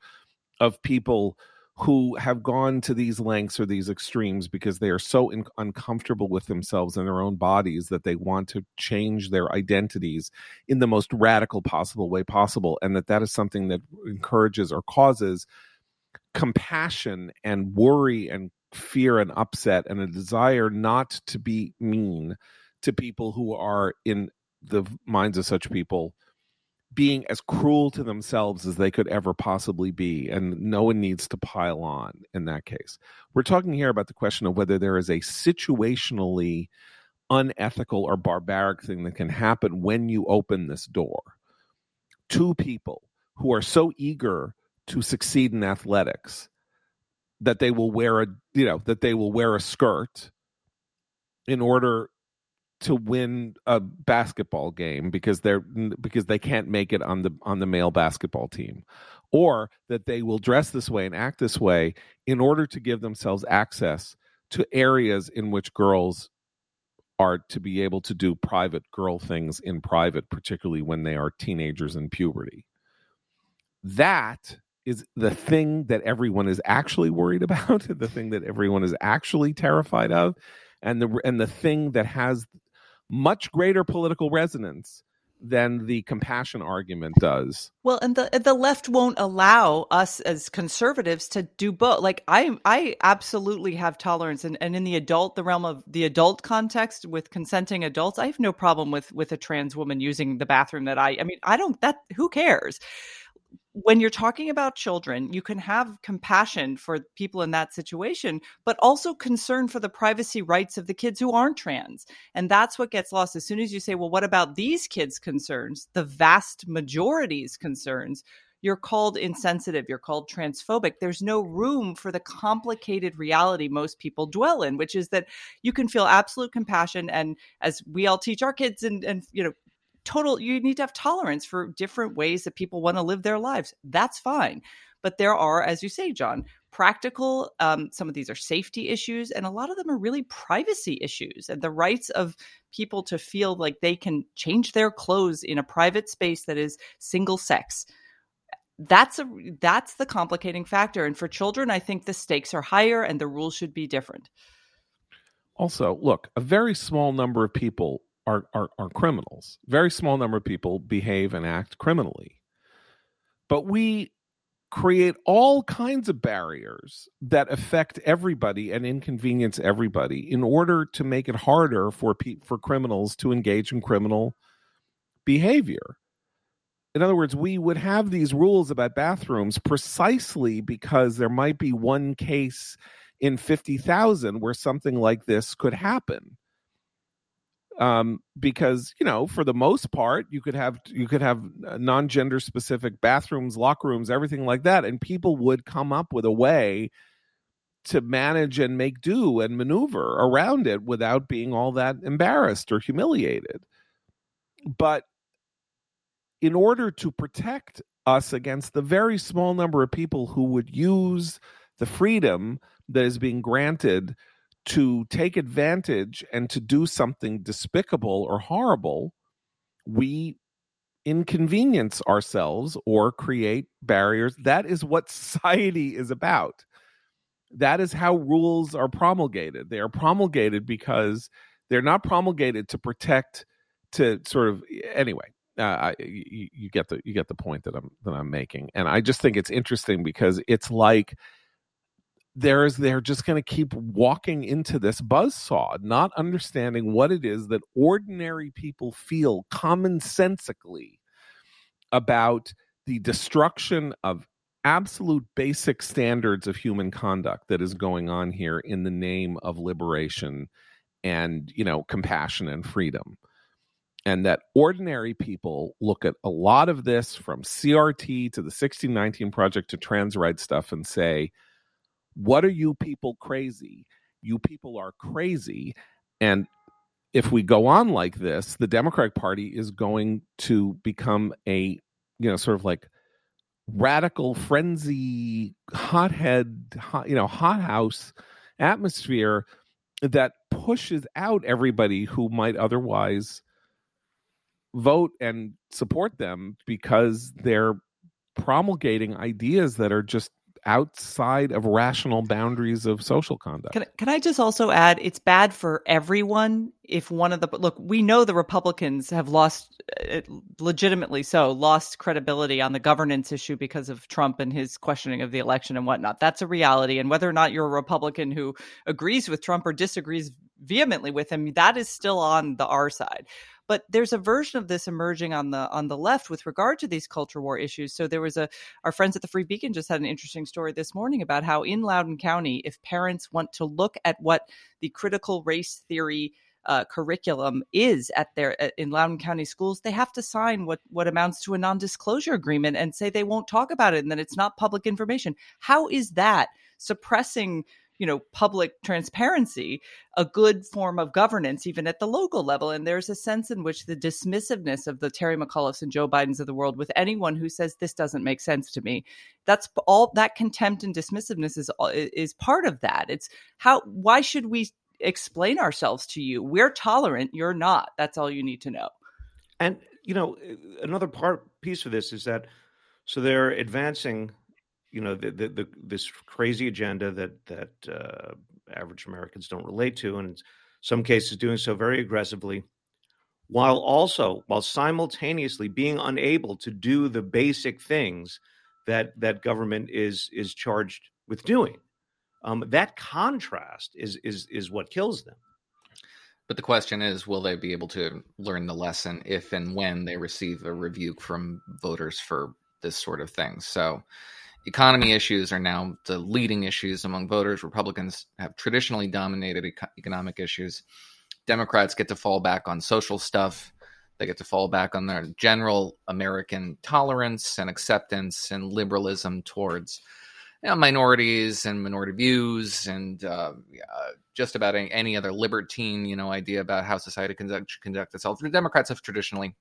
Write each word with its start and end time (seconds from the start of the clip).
of 0.61 0.81
people 0.83 1.39
who 1.77 2.17
have 2.17 2.43
gone 2.43 2.81
to 2.83 2.93
these 2.93 3.19
lengths 3.19 3.59
or 3.59 3.65
these 3.65 3.89
extremes 3.89 4.47
because 4.47 4.79
they 4.79 4.91
are 4.91 4.99
so 4.99 5.31
in, 5.31 5.45
uncomfortable 5.57 6.29
with 6.29 6.47
themselves 6.47 6.97
and 6.97 7.07
their 7.07 7.23
own 7.23 7.37
bodies 7.37 7.89
that 7.89 8.05
they 8.05 8.15
want 8.15 8.49
to 8.49 8.65
change 8.77 9.31
their 9.31 9.51
identities 9.55 10.31
in 10.69 10.81
the 10.81 10.87
most 10.87 11.11
radical 11.15 11.63
possible 11.63 12.11
way 12.11 12.23
possible 12.23 12.79
and 12.83 12.95
that 12.95 13.07
that 13.07 13.23
is 13.23 13.33
something 13.33 13.69
that 13.69 13.81
encourages 14.07 14.71
or 14.71 14.83
causes 14.83 15.47
compassion 16.35 17.33
and 17.43 17.75
worry 17.75 18.29
and 18.29 18.51
fear 18.75 19.19
and 19.19 19.33
upset 19.37 19.87
and 19.89 20.01
a 20.01 20.07
desire 20.07 20.69
not 20.69 21.21
to 21.27 21.39
be 21.39 21.73
mean 21.81 22.37
to 22.83 22.93
people 22.93 23.33
who 23.33 23.55
are 23.55 23.95
in 24.05 24.31
the 24.63 24.85
minds 25.07 25.39
of 25.39 25.47
such 25.47 25.71
people 25.71 26.15
being 26.95 27.25
as 27.31 27.41
cruel 27.41 27.91
to 27.91 28.03
themselves 28.03 28.67
as 28.67 28.77
they 28.77 28.91
could 28.91 29.09
ever 29.09 29.33
possibly 29.33 29.91
be 29.91 30.29
and 30.29 30.61
no 30.61 30.83
one 30.83 31.01
needs 31.01 31.29
to 31.29 31.37
pile 31.37 31.83
on 31.83 32.23
in 32.35 32.45
that 32.47 32.65
case. 32.65 32.99
We're 33.35 33.43
talking 33.43 33.73
here 33.73 33.89
about 33.89 34.09
the 34.09 34.15
question 34.15 34.47
of 34.47 34.57
whether 34.57 34.79
there 34.79 34.99
is 34.99 35.09
a 35.09 35.21
situationally 35.21 36.69
unethical 37.31 38.05
or 38.05 38.17
barbaric 38.17 38.83
thing 38.83 39.05
that 39.05 39.15
can 39.15 39.29
happen 39.29 39.81
when 39.81 40.09
you 40.09 40.27
open 40.27 40.67
this 40.67 40.87
door. 40.87 41.23
Two 42.29 42.55
people 42.55 43.03
who 43.37 43.53
are 43.55 43.63
so 43.63 43.93
eager 43.97 44.55
to 44.89 45.01
succeed 45.03 45.53
in 45.53 45.65
athletics 45.65 46.49
that 47.41 47.59
they 47.59 47.71
will 47.71 47.91
wear 47.91 48.23
a 48.23 48.27
you 48.55 48.65
know 48.65 48.81
that 48.85 49.01
they 49.01 49.15
will 49.15 49.33
wear 49.33 49.55
a 49.55 49.61
skirt 49.61 50.31
in 51.47 51.61
order 51.61 52.11
to 52.83 52.95
win 52.95 53.55
a 53.67 53.81
basketball 53.81 54.71
game 54.71 55.11
because 55.11 55.41
they're 55.41 55.61
because 55.61 56.27
they 56.27 56.39
can't 56.39 56.69
make 56.69 56.93
it 56.93 57.03
on 57.03 57.23
the 57.23 57.31
on 57.43 57.59
the 57.59 57.67
male 57.67 57.91
basketball 57.91 58.49
team. 58.49 58.85
Or 59.31 59.71
that 59.89 60.05
they 60.07 60.23
will 60.23 60.39
dress 60.39 60.71
this 60.71 60.91
way 60.91 61.07
and 61.07 61.15
act 61.15 61.39
this 61.39 61.59
way 61.59 61.95
in 62.27 62.39
order 62.39 62.67
to 62.67 62.81
give 62.81 63.01
themselves 63.01 63.45
access 63.49 64.15
to 64.51 64.67
areas 64.73 65.31
in 65.31 65.51
which 65.51 65.73
girls 65.73 66.29
are 67.19 67.39
to 67.39 67.61
be 67.61 67.83
able 67.83 68.03
to 68.03 68.15
do 68.15 68.35
private 68.35 68.91
girl 68.91 69.19
things 69.19 69.61
in 69.61 69.81
private 69.81 70.29
particularly 70.29 70.83
when 70.83 71.05
they 71.05 71.17
are 71.17 71.31
teenagers 71.31 71.97
in 71.97 72.11
puberty. 72.11 72.67
That 73.83 74.59
is 74.85 75.07
the 75.17 75.35
thing 75.35 75.85
that 75.85 76.03
everyone 76.03 76.49
is 76.49 76.61
actually 76.65 77.11
worried 77.11 77.43
about 77.49 77.87
the 77.89 78.09
thing 78.09 78.31
that 78.31 78.45
everyone 78.45 78.85
is 78.85 78.95
actually 79.01 79.55
terrified 79.55 80.13
of 80.13 80.35
and 80.83 81.01
the 81.01 81.21
and 81.25 81.41
the 81.41 81.47
thing 81.47 81.93
that 81.93 82.07
has 82.07 82.47
much 83.13 83.53
greater 83.53 83.85
political 83.85 84.31
resonance 84.31 85.05
than 85.43 85.87
the 85.87 86.03
compassion 86.03 86.63
argument 86.63 87.17
does. 87.19 87.71
Well, 87.83 87.99
and 88.01 88.15
the 88.15 88.31
the 88.43 88.55
left 88.55 88.89
won't 88.89 89.19
allow 89.19 89.87
us 89.91 90.21
as 90.21 90.49
conservatives 90.49 91.29
to 91.31 91.43
do 91.43 91.73
both. 91.73 92.01
Like 92.01 92.23
I 92.29 92.57
I 92.65 92.97
absolutely 93.03 93.75
have 93.75 93.99
tolerance 93.99 94.45
and, 94.45 94.57
and 94.61 94.77
in 94.77 94.85
the 94.85 94.97
adult 94.97 95.35
the 95.35 95.43
realm 95.43 95.65
of 95.65 95.83
the 95.87 96.05
adult 96.05 96.43
context 96.43 97.07
with 97.07 97.31
consenting 97.31 97.85
adults, 97.85 98.19
I 98.19 98.27
have 98.27 98.39
no 98.39 98.53
problem 98.53 98.91
with 98.91 99.13
with 99.13 99.33
a 99.33 99.37
trans 99.37 99.75
woman 99.75 100.01
using 100.01 100.39
the 100.39 100.47
bathroom 100.47 100.85
that 100.85 100.99
I 100.99 101.17
I 101.21 101.25
mean, 101.25 101.39
I 101.43 101.57
don't 101.57 101.81
that 101.81 101.97
who 102.15 102.29
cares? 102.29 102.79
When 103.75 104.01
you're 104.01 104.11
talking 104.11 104.51
about 104.51 104.75
children, 104.75 105.33
you 105.33 105.41
can 105.41 105.59
have 105.59 105.97
compassion 106.03 106.77
for 106.77 107.01
people 107.17 107.43
in 107.43 107.53
that 107.53 107.73
situation, 107.73 108.41
but 108.65 108.77
also 108.81 109.15
concern 109.15 109.67
for 109.67 109.81
the 109.81 109.89
privacy 109.89 110.43
rights 110.43 110.77
of 110.77 110.87
the 110.87 110.95
kids 110.95 111.19
who 111.19 111.33
aren't 111.33 111.57
trans. 111.57 112.07
And 112.35 112.51
that's 112.51 112.79
what 112.79 112.91
gets 112.91 113.13
lost. 113.13 113.35
As 113.35 113.47
soon 113.47 113.61
as 113.61 113.73
you 113.73 113.81
say, 113.81 113.95
well, 113.95 114.11
what 114.11 114.25
about 114.25 114.57
these 114.57 114.87
kids' 114.87 115.19
concerns, 115.19 115.89
the 115.95 116.05
vast 116.05 116.69
majority's 116.69 117.57
concerns, 117.57 118.25
you're 118.63 118.77
called 118.77 119.17
insensitive, 119.17 119.87
you're 119.89 119.99
called 119.99 120.31
transphobic. 120.31 120.95
There's 121.01 121.21
no 121.21 121.41
room 121.41 121.95
for 121.95 122.13
the 122.13 122.21
complicated 122.21 123.19
reality 123.19 123.69
most 123.69 123.99
people 123.99 124.27
dwell 124.27 124.63
in, 124.63 124.77
which 124.77 124.95
is 124.95 125.09
that 125.09 125.27
you 125.63 125.73
can 125.73 125.89
feel 125.89 126.05
absolute 126.05 126.53
compassion. 126.53 127.11
And 127.11 127.37
as 127.61 127.83
we 127.91 128.07
all 128.07 128.19
teach 128.19 128.43
our 128.43 128.53
kids 128.53 128.85
and, 128.85 129.03
and 129.03 129.25
you 129.33 129.43
know, 129.43 129.53
total 130.05 130.41
you 130.41 130.61
need 130.61 130.77
to 130.77 130.83
have 130.83 130.93
tolerance 130.93 131.45
for 131.45 131.69
different 131.69 132.17
ways 132.17 132.45
that 132.45 132.57
people 132.57 132.83
want 132.83 132.97
to 132.97 133.03
live 133.03 133.23
their 133.23 133.39
lives 133.39 133.75
that's 133.85 134.19
fine. 134.19 134.63
But 135.03 135.19
there 135.19 135.35
are 135.35 135.63
as 135.63 135.83
you 135.83 135.89
say 135.89 136.13
john 136.13 136.45
practical 136.73 137.53
um, 137.61 137.91
some 137.93 138.09
of 138.09 138.15
these 138.15 138.31
are 138.31 138.35
safety 138.35 138.89
issues 138.89 139.31
and 139.31 139.45
a 139.45 139.51
lot 139.51 139.71
of 139.71 139.77
them 139.77 139.91
are 139.91 139.99
really 139.99 140.23
privacy 140.23 140.99
issues 141.03 141.49
and 141.49 141.61
the 141.61 141.71
rights 141.71 142.09
of 142.11 142.35
people 142.73 143.03
to 143.05 143.19
feel 143.19 143.55
like 143.55 143.81
they 143.81 143.95
can 143.95 144.25
change 144.35 144.73
their 144.73 144.91
clothes 144.91 145.43
in 145.43 145.59
a 145.59 145.63
private 145.63 146.09
space 146.09 146.45
that 146.45 146.57
is 146.57 146.79
single 146.99 147.37
sex. 147.37 147.87
That's 148.79 149.19
a 149.19 149.29
that's 149.61 149.95
the 149.95 150.07
complicating 150.07 150.65
factor 150.65 151.05
and 151.05 151.17
for 151.17 151.29
children 151.29 151.71
i 151.71 151.79
think 151.79 152.05
the 152.05 152.15
stakes 152.15 152.55
are 152.55 152.63
higher 152.63 153.03
and 153.03 153.21
the 153.21 153.29
rules 153.29 153.55
should 153.55 153.75
be 153.75 153.87
different. 153.87 154.31
Also 155.55 155.99
look 156.01 156.29
a 156.35 156.41
very 156.41 156.75
small 156.75 157.13
number 157.13 157.45
of 157.45 157.53
people 157.53 158.03
are, 158.27 158.45
are, 158.55 158.69
are 158.79 158.89
criminals. 158.91 159.59
Very 159.67 159.91
small 159.91 160.17
number 160.17 160.37
of 160.37 160.45
people 160.45 160.79
behave 160.79 161.35
and 161.35 161.47
act 161.47 161.79
criminally. 161.79 162.41
But 163.49 163.67
we 163.67 164.13
create 164.71 165.15
all 165.27 165.63
kinds 165.65 166.09
of 166.09 166.23
barriers 166.23 167.07
that 167.21 167.53
affect 167.53 167.99
everybody 168.07 168.73
and 168.73 168.87
inconvenience 168.87 169.59
everybody 169.59 170.33
in 170.33 170.43
order 170.43 170.87
to 170.87 171.05
make 171.05 171.29
it 171.29 171.35
harder 171.35 171.91
for 171.91 172.15
pe- 172.15 172.39
for 172.43 172.57
criminals 172.57 173.15
to 173.15 173.33
engage 173.33 173.71
in 173.71 173.83
criminal 173.83 174.35
behavior. 175.27 175.97
in 176.95 177.03
other 177.03 177.17
words, 177.17 177.35
we 177.37 177.59
would 177.59 177.77
have 177.79 178.11
these 178.11 178.35
rules 178.35 178.71
about 178.71 178.95
bathrooms 178.95 179.59
precisely 179.59 180.61
because 180.61 181.17
there 181.17 181.29
might 181.29 181.59
be 181.59 181.73
one 181.73 182.15
case 182.15 182.77
in 183.21 183.37
50,000 183.37 184.41
where 184.41 184.55
something 184.55 184.97
like 184.97 185.25
this 185.27 185.55
could 185.55 185.75
happen. 185.75 186.37
Um, 187.79 188.21
because 188.39 188.95
you 189.01 189.07
know, 189.07 189.27
for 189.27 189.45
the 189.45 189.55
most 189.55 189.91
part, 189.93 190.27
you 190.31 190.41
could 190.41 190.55
have 190.55 190.79
you 190.87 191.09
could 191.09 191.23
have 191.23 191.43
uh, 191.67 191.79
non-gender 191.79 192.39
specific 192.39 193.01
bathrooms, 193.01 193.57
locker 193.57 193.89
rooms, 193.89 194.11
everything 194.11 194.45
like 194.45 194.65
that, 194.65 194.85
and 194.85 195.01
people 195.01 195.37
would 195.37 195.65
come 195.65 195.93
up 195.93 196.13
with 196.13 196.25
a 196.25 196.31
way 196.31 196.91
to 197.85 198.01
manage 198.01 198.59
and 198.59 198.79
make 198.79 199.01
do 199.01 199.41
and 199.41 199.57
maneuver 199.57 200.17
around 200.19 200.67
it 200.67 200.83
without 200.83 201.29
being 201.29 201.53
all 201.53 201.73
that 201.73 201.97
embarrassed 202.05 202.71
or 202.71 202.79
humiliated. 202.79 203.63
But 204.79 205.05
in 206.41 206.55
order 206.55 206.91
to 206.91 207.11
protect 207.11 207.83
us 208.07 208.33
against 208.33 208.73
the 208.73 208.83
very 208.83 209.19
small 209.19 209.55
number 209.55 209.83
of 209.83 209.91
people 209.91 210.27
who 210.27 210.45
would 210.45 210.75
use 210.75 211.41
the 211.79 211.87
freedom 211.87 212.61
that 212.89 213.05
is 213.05 213.19
being 213.19 213.41
granted 213.41 214.15
to 214.67 215.05
take 215.07 215.37
advantage 215.37 216.25
and 216.33 216.49
to 216.51 216.61
do 216.61 216.87
something 216.87 217.43
despicable 217.43 218.27
or 218.29 218.39
horrible, 218.39 219.13
we 219.87 220.37
inconvenience 221.05 222.01
ourselves 222.03 222.77
or 222.87 223.11
create 223.11 223.67
barriers. 223.83 224.37
That 224.45 224.67
is 224.67 224.85
what 224.85 225.11
society 225.11 225.97
is 225.97 226.11
about. 226.11 226.65
That 227.57 227.81
is 227.81 227.93
how 227.93 228.17
rules 228.17 228.75
are 228.75 228.89
promulgated. 228.89 229.69
They 229.69 229.81
are 229.81 229.89
promulgated 229.89 230.65
because 230.65 231.29
they're 231.69 231.83
not 231.83 232.03
promulgated 232.03 232.69
to 232.69 232.79
protect 232.79 233.45
to 233.93 234.21
sort 234.27 234.49
of 234.49 234.63
anyway 234.95 235.27
uh, 235.59 235.63
I, 235.63 235.95
you, 235.99 236.49
you, 236.53 236.71
get 236.71 236.89
the 236.89 237.01
you 237.05 237.13
get 237.13 237.29
the 237.29 237.35
point 237.35 237.65
that 237.65 237.75
I'm 237.75 237.91
that 238.05 238.13
I'm 238.13 238.31
making, 238.31 238.71
and 238.75 238.89
I 238.89 239.01
just 239.01 239.21
think 239.21 239.37
it's 239.37 239.51
interesting 239.51 240.03
because 240.03 240.41
it's 240.49 240.71
like 240.71 241.15
there's 242.35 242.77
they're 242.77 243.01
just 243.01 243.27
going 243.27 243.43
to 243.43 243.55
keep 243.55 243.75
walking 243.75 244.45
into 244.45 244.79
this 244.79 245.01
buzz 245.01 245.35
saw, 245.35 245.77
not 245.81 246.13
understanding 246.17 246.93
what 246.93 247.13
it 247.13 247.25
is 247.25 247.49
that 247.49 247.61
ordinary 247.75 248.51
people 248.51 248.93
feel 248.93 249.45
commonsensically 249.53 250.99
about 251.91 252.53
the 252.87 252.99
destruction 252.99 253.95
of 254.03 254.27
absolute 254.65 255.25
basic 255.35 255.83
standards 255.83 256.47
of 256.47 256.57
human 256.57 256.91
conduct 256.91 257.49
that 257.49 257.61
is 257.61 257.75
going 257.75 258.09
on 258.09 258.31
here 258.31 258.61
in 258.61 258.85
the 258.85 258.91
name 258.91 259.37
of 259.43 259.59
liberation 259.59 260.49
and 261.05 261.53
you 261.55 261.65
know 261.65 261.83
compassion 261.83 262.49
and 262.49 262.65
freedom. 262.65 263.19
And 264.05 264.27
that 264.27 264.41
ordinary 264.55 265.15
people 265.15 265.77
look 265.81 266.05
at 266.05 266.15
a 266.25 266.29
lot 266.29 266.69
of 266.69 266.83
this 266.83 267.15
from 267.15 267.43
CRT 267.43 268.33
to 268.33 268.41
the 268.41 268.47
1619 268.47 269.31
Project 269.31 269.71
to 269.71 269.77
trans 269.77 270.17
rights 270.17 270.43
stuff 270.43 270.73
and 270.73 270.85
say, 270.85 271.31
What 272.15 272.45
are 272.45 272.51
you 272.51 272.75
people 272.75 273.17
crazy? 273.21 273.87
You 274.21 274.39
people 274.39 274.79
are 274.79 274.93
crazy. 274.93 275.75
And 276.21 276.47
if 277.13 277.31
we 277.31 277.43
go 277.43 277.67
on 277.67 277.91
like 277.91 278.17
this, 278.17 278.57
the 278.57 278.67
Democratic 278.67 279.15
Party 279.15 279.49
is 279.49 279.71
going 279.71 280.23
to 280.39 280.75
become 280.83 281.35
a, 281.47 281.79
you 282.19 282.31
know, 282.31 282.37
sort 282.37 282.55
of 282.55 282.65
like 282.65 282.89
radical 283.67 284.35
frenzy, 284.35 285.55
hothead, 285.73 286.75
hot, 286.79 287.09
you 287.09 287.15
know, 287.15 287.27
hothouse 287.27 288.13
atmosphere 288.59 289.47
that 290.03 290.33
pushes 290.51 291.07
out 291.17 291.45
everybody 291.45 292.05
who 292.05 292.29
might 292.29 292.57
otherwise 292.57 293.43
vote 294.75 295.13
and 295.21 295.53
support 295.71 296.17
them 296.19 296.57
because 296.67 297.33
they're 297.33 297.75
promulgating 298.35 299.17
ideas 299.17 299.77
that 299.77 299.93
are 299.93 300.03
just 300.03 300.31
outside 300.65 301.53
of 301.53 301.65
rational 301.65 302.23
boundaries 302.23 302.87
of 302.87 303.03
social 303.03 303.37
conduct. 303.37 303.73
Can, 303.73 303.85
can 303.97 304.09
I 304.09 304.19
just 304.19 304.39
also 304.39 304.71
add 304.71 304.99
it's 305.03 305.19
bad 305.19 305.53
for 305.53 305.83
everyone 305.87 306.73
if 306.85 307.11
one 307.11 307.33
of 307.33 307.41
the 307.41 307.49
look 307.53 307.77
we 307.79 308.03
know 308.03 308.25
the 308.25 308.35
Republicans 308.35 309.11
have 309.11 309.29
lost 309.29 309.83
uh, 310.09 310.21
legitimately 310.61 311.23
so 311.23 311.51
lost 311.51 311.99
credibility 311.99 312.61
on 312.61 312.73
the 312.73 312.79
governance 312.79 313.33
issue 313.33 313.57
because 313.57 313.89
of 313.89 314.07
Trump 314.09 314.41
and 314.41 314.53
his 314.53 314.77
questioning 314.77 315.23
of 315.23 315.31
the 315.31 315.39
election 315.39 315.77
and 315.77 315.87
whatnot. 315.87 316.21
That's 316.21 316.43
a 316.43 316.47
reality 316.47 316.99
and 316.99 317.11
whether 317.11 317.29
or 317.29 317.33
not 317.33 317.53
you're 317.53 317.67
a 317.67 317.69
Republican 317.69 318.31
who 318.31 318.55
agrees 318.87 319.29
with 319.29 319.43
Trump 319.43 319.67
or 319.67 319.73
disagrees 319.73 320.31
vehemently 320.65 321.11
with 321.11 321.31
him 321.31 321.53
that 321.55 321.77
is 321.77 321.89
still 321.89 322.21
on 322.21 322.57
the 322.57 322.67
R 322.67 322.89
side 322.89 323.27
but 323.73 323.85
there's 323.89 324.13
a 324.13 324.19
version 324.19 324.59
of 324.59 324.69
this 324.69 324.87
emerging 324.87 325.33
on 325.33 325.51
the 325.51 325.67
on 325.71 325.89
the 325.89 325.97
left 325.97 326.29
with 326.29 326.45
regard 326.45 326.79
to 326.79 326.87
these 326.87 327.07
culture 327.07 327.41
war 327.41 327.57
issues 327.57 327.95
so 327.95 328.07
there 328.07 328.21
was 328.21 328.37
a 328.37 328.47
our 328.85 328.93
friends 328.93 329.17
at 329.17 329.23
the 329.23 329.29
free 329.29 329.45
beacon 329.45 329.73
just 329.73 329.89
had 329.89 329.99
an 329.99 330.07
interesting 330.07 330.45
story 330.45 330.73
this 330.73 330.95
morning 330.95 331.23
about 331.23 331.43
how 331.43 331.63
in 331.63 331.81
loudoun 331.81 332.19
county 332.19 332.61
if 332.67 332.83
parents 332.83 333.33
want 333.33 333.51
to 333.51 333.65
look 333.65 333.97
at 334.05 334.21
what 334.21 334.43
the 334.83 334.91
critical 334.91 335.43
race 335.45 335.83
theory 335.89 336.35
uh, 336.67 336.85
curriculum 336.85 337.63
is 337.73 338.13
at 338.15 338.29
their 338.37 338.55
uh, 338.63 338.69
in 338.77 338.91
Loudoun 338.91 339.19
County 339.19 339.45
schools, 339.45 339.81
they 339.81 339.91
have 339.91 340.13
to 340.13 340.23
sign 340.23 340.65
what 340.65 340.79
what 340.91 341.09
amounts 341.09 341.43
to 341.43 341.55
a 341.55 341.59
non-disclosure 341.59 342.35
agreement 342.35 342.77
and 342.77 342.95
say 342.95 343.11
they 343.11 343.25
won't 343.25 343.49
talk 343.49 343.73
about 343.73 343.95
it 343.95 344.05
and 344.05 344.13
that 344.13 344.21
it's 344.21 344.37
not 344.37 344.57
public 344.57 344.87
information. 344.87 345.35
How 345.59 345.89
is 345.89 346.11
that 346.11 346.51
suppressing 346.79 347.65
you 348.03 348.07
know 348.07 348.19
public 348.33 348.83
transparency 348.83 349.81
a 350.17 350.25
good 350.25 350.67
form 350.67 350.99
of 350.99 351.13
governance 351.13 351.69
even 351.69 351.87
at 351.87 352.01
the 352.01 352.07
local 352.09 352.43
level. 352.43 352.71
And 352.71 352.85
there's 352.85 353.09
a 353.09 353.15
sense 353.15 353.49
in 353.49 353.63
which 353.63 353.87
the 353.87 353.95
dismissiveness 353.95 354.89
of 354.89 354.99
the 354.99 355.09
terry 355.09 355.37
mcauliffes 355.37 355.83
and 355.83 355.93
joe 355.93 356.09
bidens 356.09 356.41
of 356.41 356.47
the 356.47 356.53
world 356.53 356.77
with 356.77 356.91
anyone 356.97 357.37
who 357.37 357.49
says 357.49 357.77
this 357.77 357.95
doesn't 357.95 358.25
make 358.25 358.41
sense 358.41 358.73
to 358.73 358.81
me 358.81 359.05
that's 359.47 359.69
all 359.87 360.11
that 360.17 360.35
contempt 360.35 360.83
and 360.83 360.93
dismissiveness 360.93 361.57
is 361.57 361.71
is 361.95 362.35
part 362.35 362.67
of 362.67 362.81
that. 362.81 363.07
It's 363.09 363.29
how 363.59 363.83
why 363.83 364.21
should 364.21 364.47
we 364.47 364.71
explain 364.99 365.61
ourselves 365.61 366.05
to 366.09 366.21
you? 366.21 366.43
We're 366.43 366.73
tolerant 366.73 367.31
you're 367.35 367.55
not. 367.55 367.91
That's 367.97 368.19
all 368.19 368.29
you 368.29 368.43
need 368.43 368.63
to 368.63 368.73
know. 368.73 368.89
And 369.61 369.79
you 370.03 370.15
know 370.15 370.37
another 370.83 371.07
part 371.07 371.47
piece 371.61 371.87
of 371.87 371.93
this 371.93 372.13
is 372.13 372.25
that 372.25 372.47
so 373.05 373.21
they're 373.21 373.51
advancing 373.51 374.33
you 374.93 375.01
know 375.01 375.15
the, 375.15 375.31
the, 375.31 375.49
the, 375.49 375.69
this 375.83 376.11
crazy 376.27 376.69
agenda 376.69 377.11
that 377.11 377.47
that 377.47 377.71
uh, 377.89 378.35
average 378.75 379.07
Americans 379.07 379.49
don't 379.49 379.67
relate 379.67 379.97
to, 379.97 380.19
and 380.19 380.29
in 380.29 380.37
some 380.81 381.03
cases 381.03 381.37
doing 381.37 381.57
so 381.57 381.75
very 381.75 382.01
aggressively, 382.01 382.63
while 383.49 383.79
also 383.79 384.45
while 384.47 384.63
simultaneously 384.63 385.69
being 385.69 385.99
unable 385.99 386.57
to 386.57 386.71
do 386.71 387.09
the 387.09 387.23
basic 387.23 387.81
things 387.81 388.39
that 388.87 389.19
that 389.19 389.43
government 389.43 389.89
is 389.91 390.29
is 390.33 390.55
charged 390.55 391.09
with 391.29 391.45
doing. 391.45 391.77
Um, 392.45 392.65
that 392.69 392.97
contrast 392.97 393.93
is 393.95 394.17
is 394.25 394.47
is 394.51 394.71
what 394.71 394.91
kills 394.91 395.25
them. 395.25 395.37
But 396.49 396.57
the 396.57 396.63
question 396.63 397.01
is, 397.01 397.27
will 397.27 397.41
they 397.41 397.57
be 397.57 397.73
able 397.73 397.89
to 397.89 398.23
learn 398.39 398.67
the 398.67 398.75
lesson 398.75 399.23
if 399.25 399.53
and 399.53 399.75
when 399.75 400.05
they 400.05 400.17
receive 400.17 400.65
a 400.65 400.75
rebuke 400.75 401.21
from 401.21 401.63
voters 401.81 402.19
for 402.21 402.55
this 402.83 402.97
sort 402.97 403.21
of 403.21 403.31
thing? 403.31 403.61
So 403.61 404.03
economy 404.67 405.13
issues 405.13 405.53
are 405.53 405.59
now 405.59 405.97
the 406.07 406.19
leading 406.19 406.65
issues 406.65 407.05
among 407.05 407.29
voters. 407.29 407.63
Republicans 407.63 408.27
have 408.39 408.57
traditionally 408.57 409.09
dominated 409.09 409.65
eco- 409.65 409.89
economic 409.99 410.39
issues. 410.39 410.83
Democrats 411.47 411.95
get 411.95 412.09
to 412.09 412.17
fall 412.17 412.41
back 412.41 412.69
on 412.69 412.81
social 412.81 413.19
stuff. 413.19 413.73
They 414.19 414.27
get 414.27 414.39
to 414.39 414.45
fall 414.45 414.69
back 414.69 414.95
on 414.95 415.07
their 415.07 415.27
general 415.37 415.97
American 416.07 416.79
tolerance 416.83 417.59
and 417.59 417.69
acceptance 417.69 418.51
and 418.53 418.73
liberalism 418.73 419.43
towards 419.43 420.01
you 420.63 420.69
know, 420.69 420.77
minorities 420.77 421.67
and 421.67 421.83
minority 421.83 422.13
views 422.13 422.87
and 422.87 423.25
uh, 423.25 423.53
uh, 423.53 424.09
just 424.35 424.55
about 424.55 424.77
any, 424.77 424.93
any, 424.93 425.17
other 425.17 425.33
libertine, 425.33 426.07
you 426.07 426.15
know, 426.15 426.31
idea 426.31 426.61
about 426.61 426.85
how 426.85 426.99
society 426.99 427.35
conduct, 427.35 427.79
conduct 427.83 428.15
itself. 428.15 428.39
The 428.39 428.49
Democrats 428.49 428.89
have 428.89 429.03
traditionally 429.03 429.57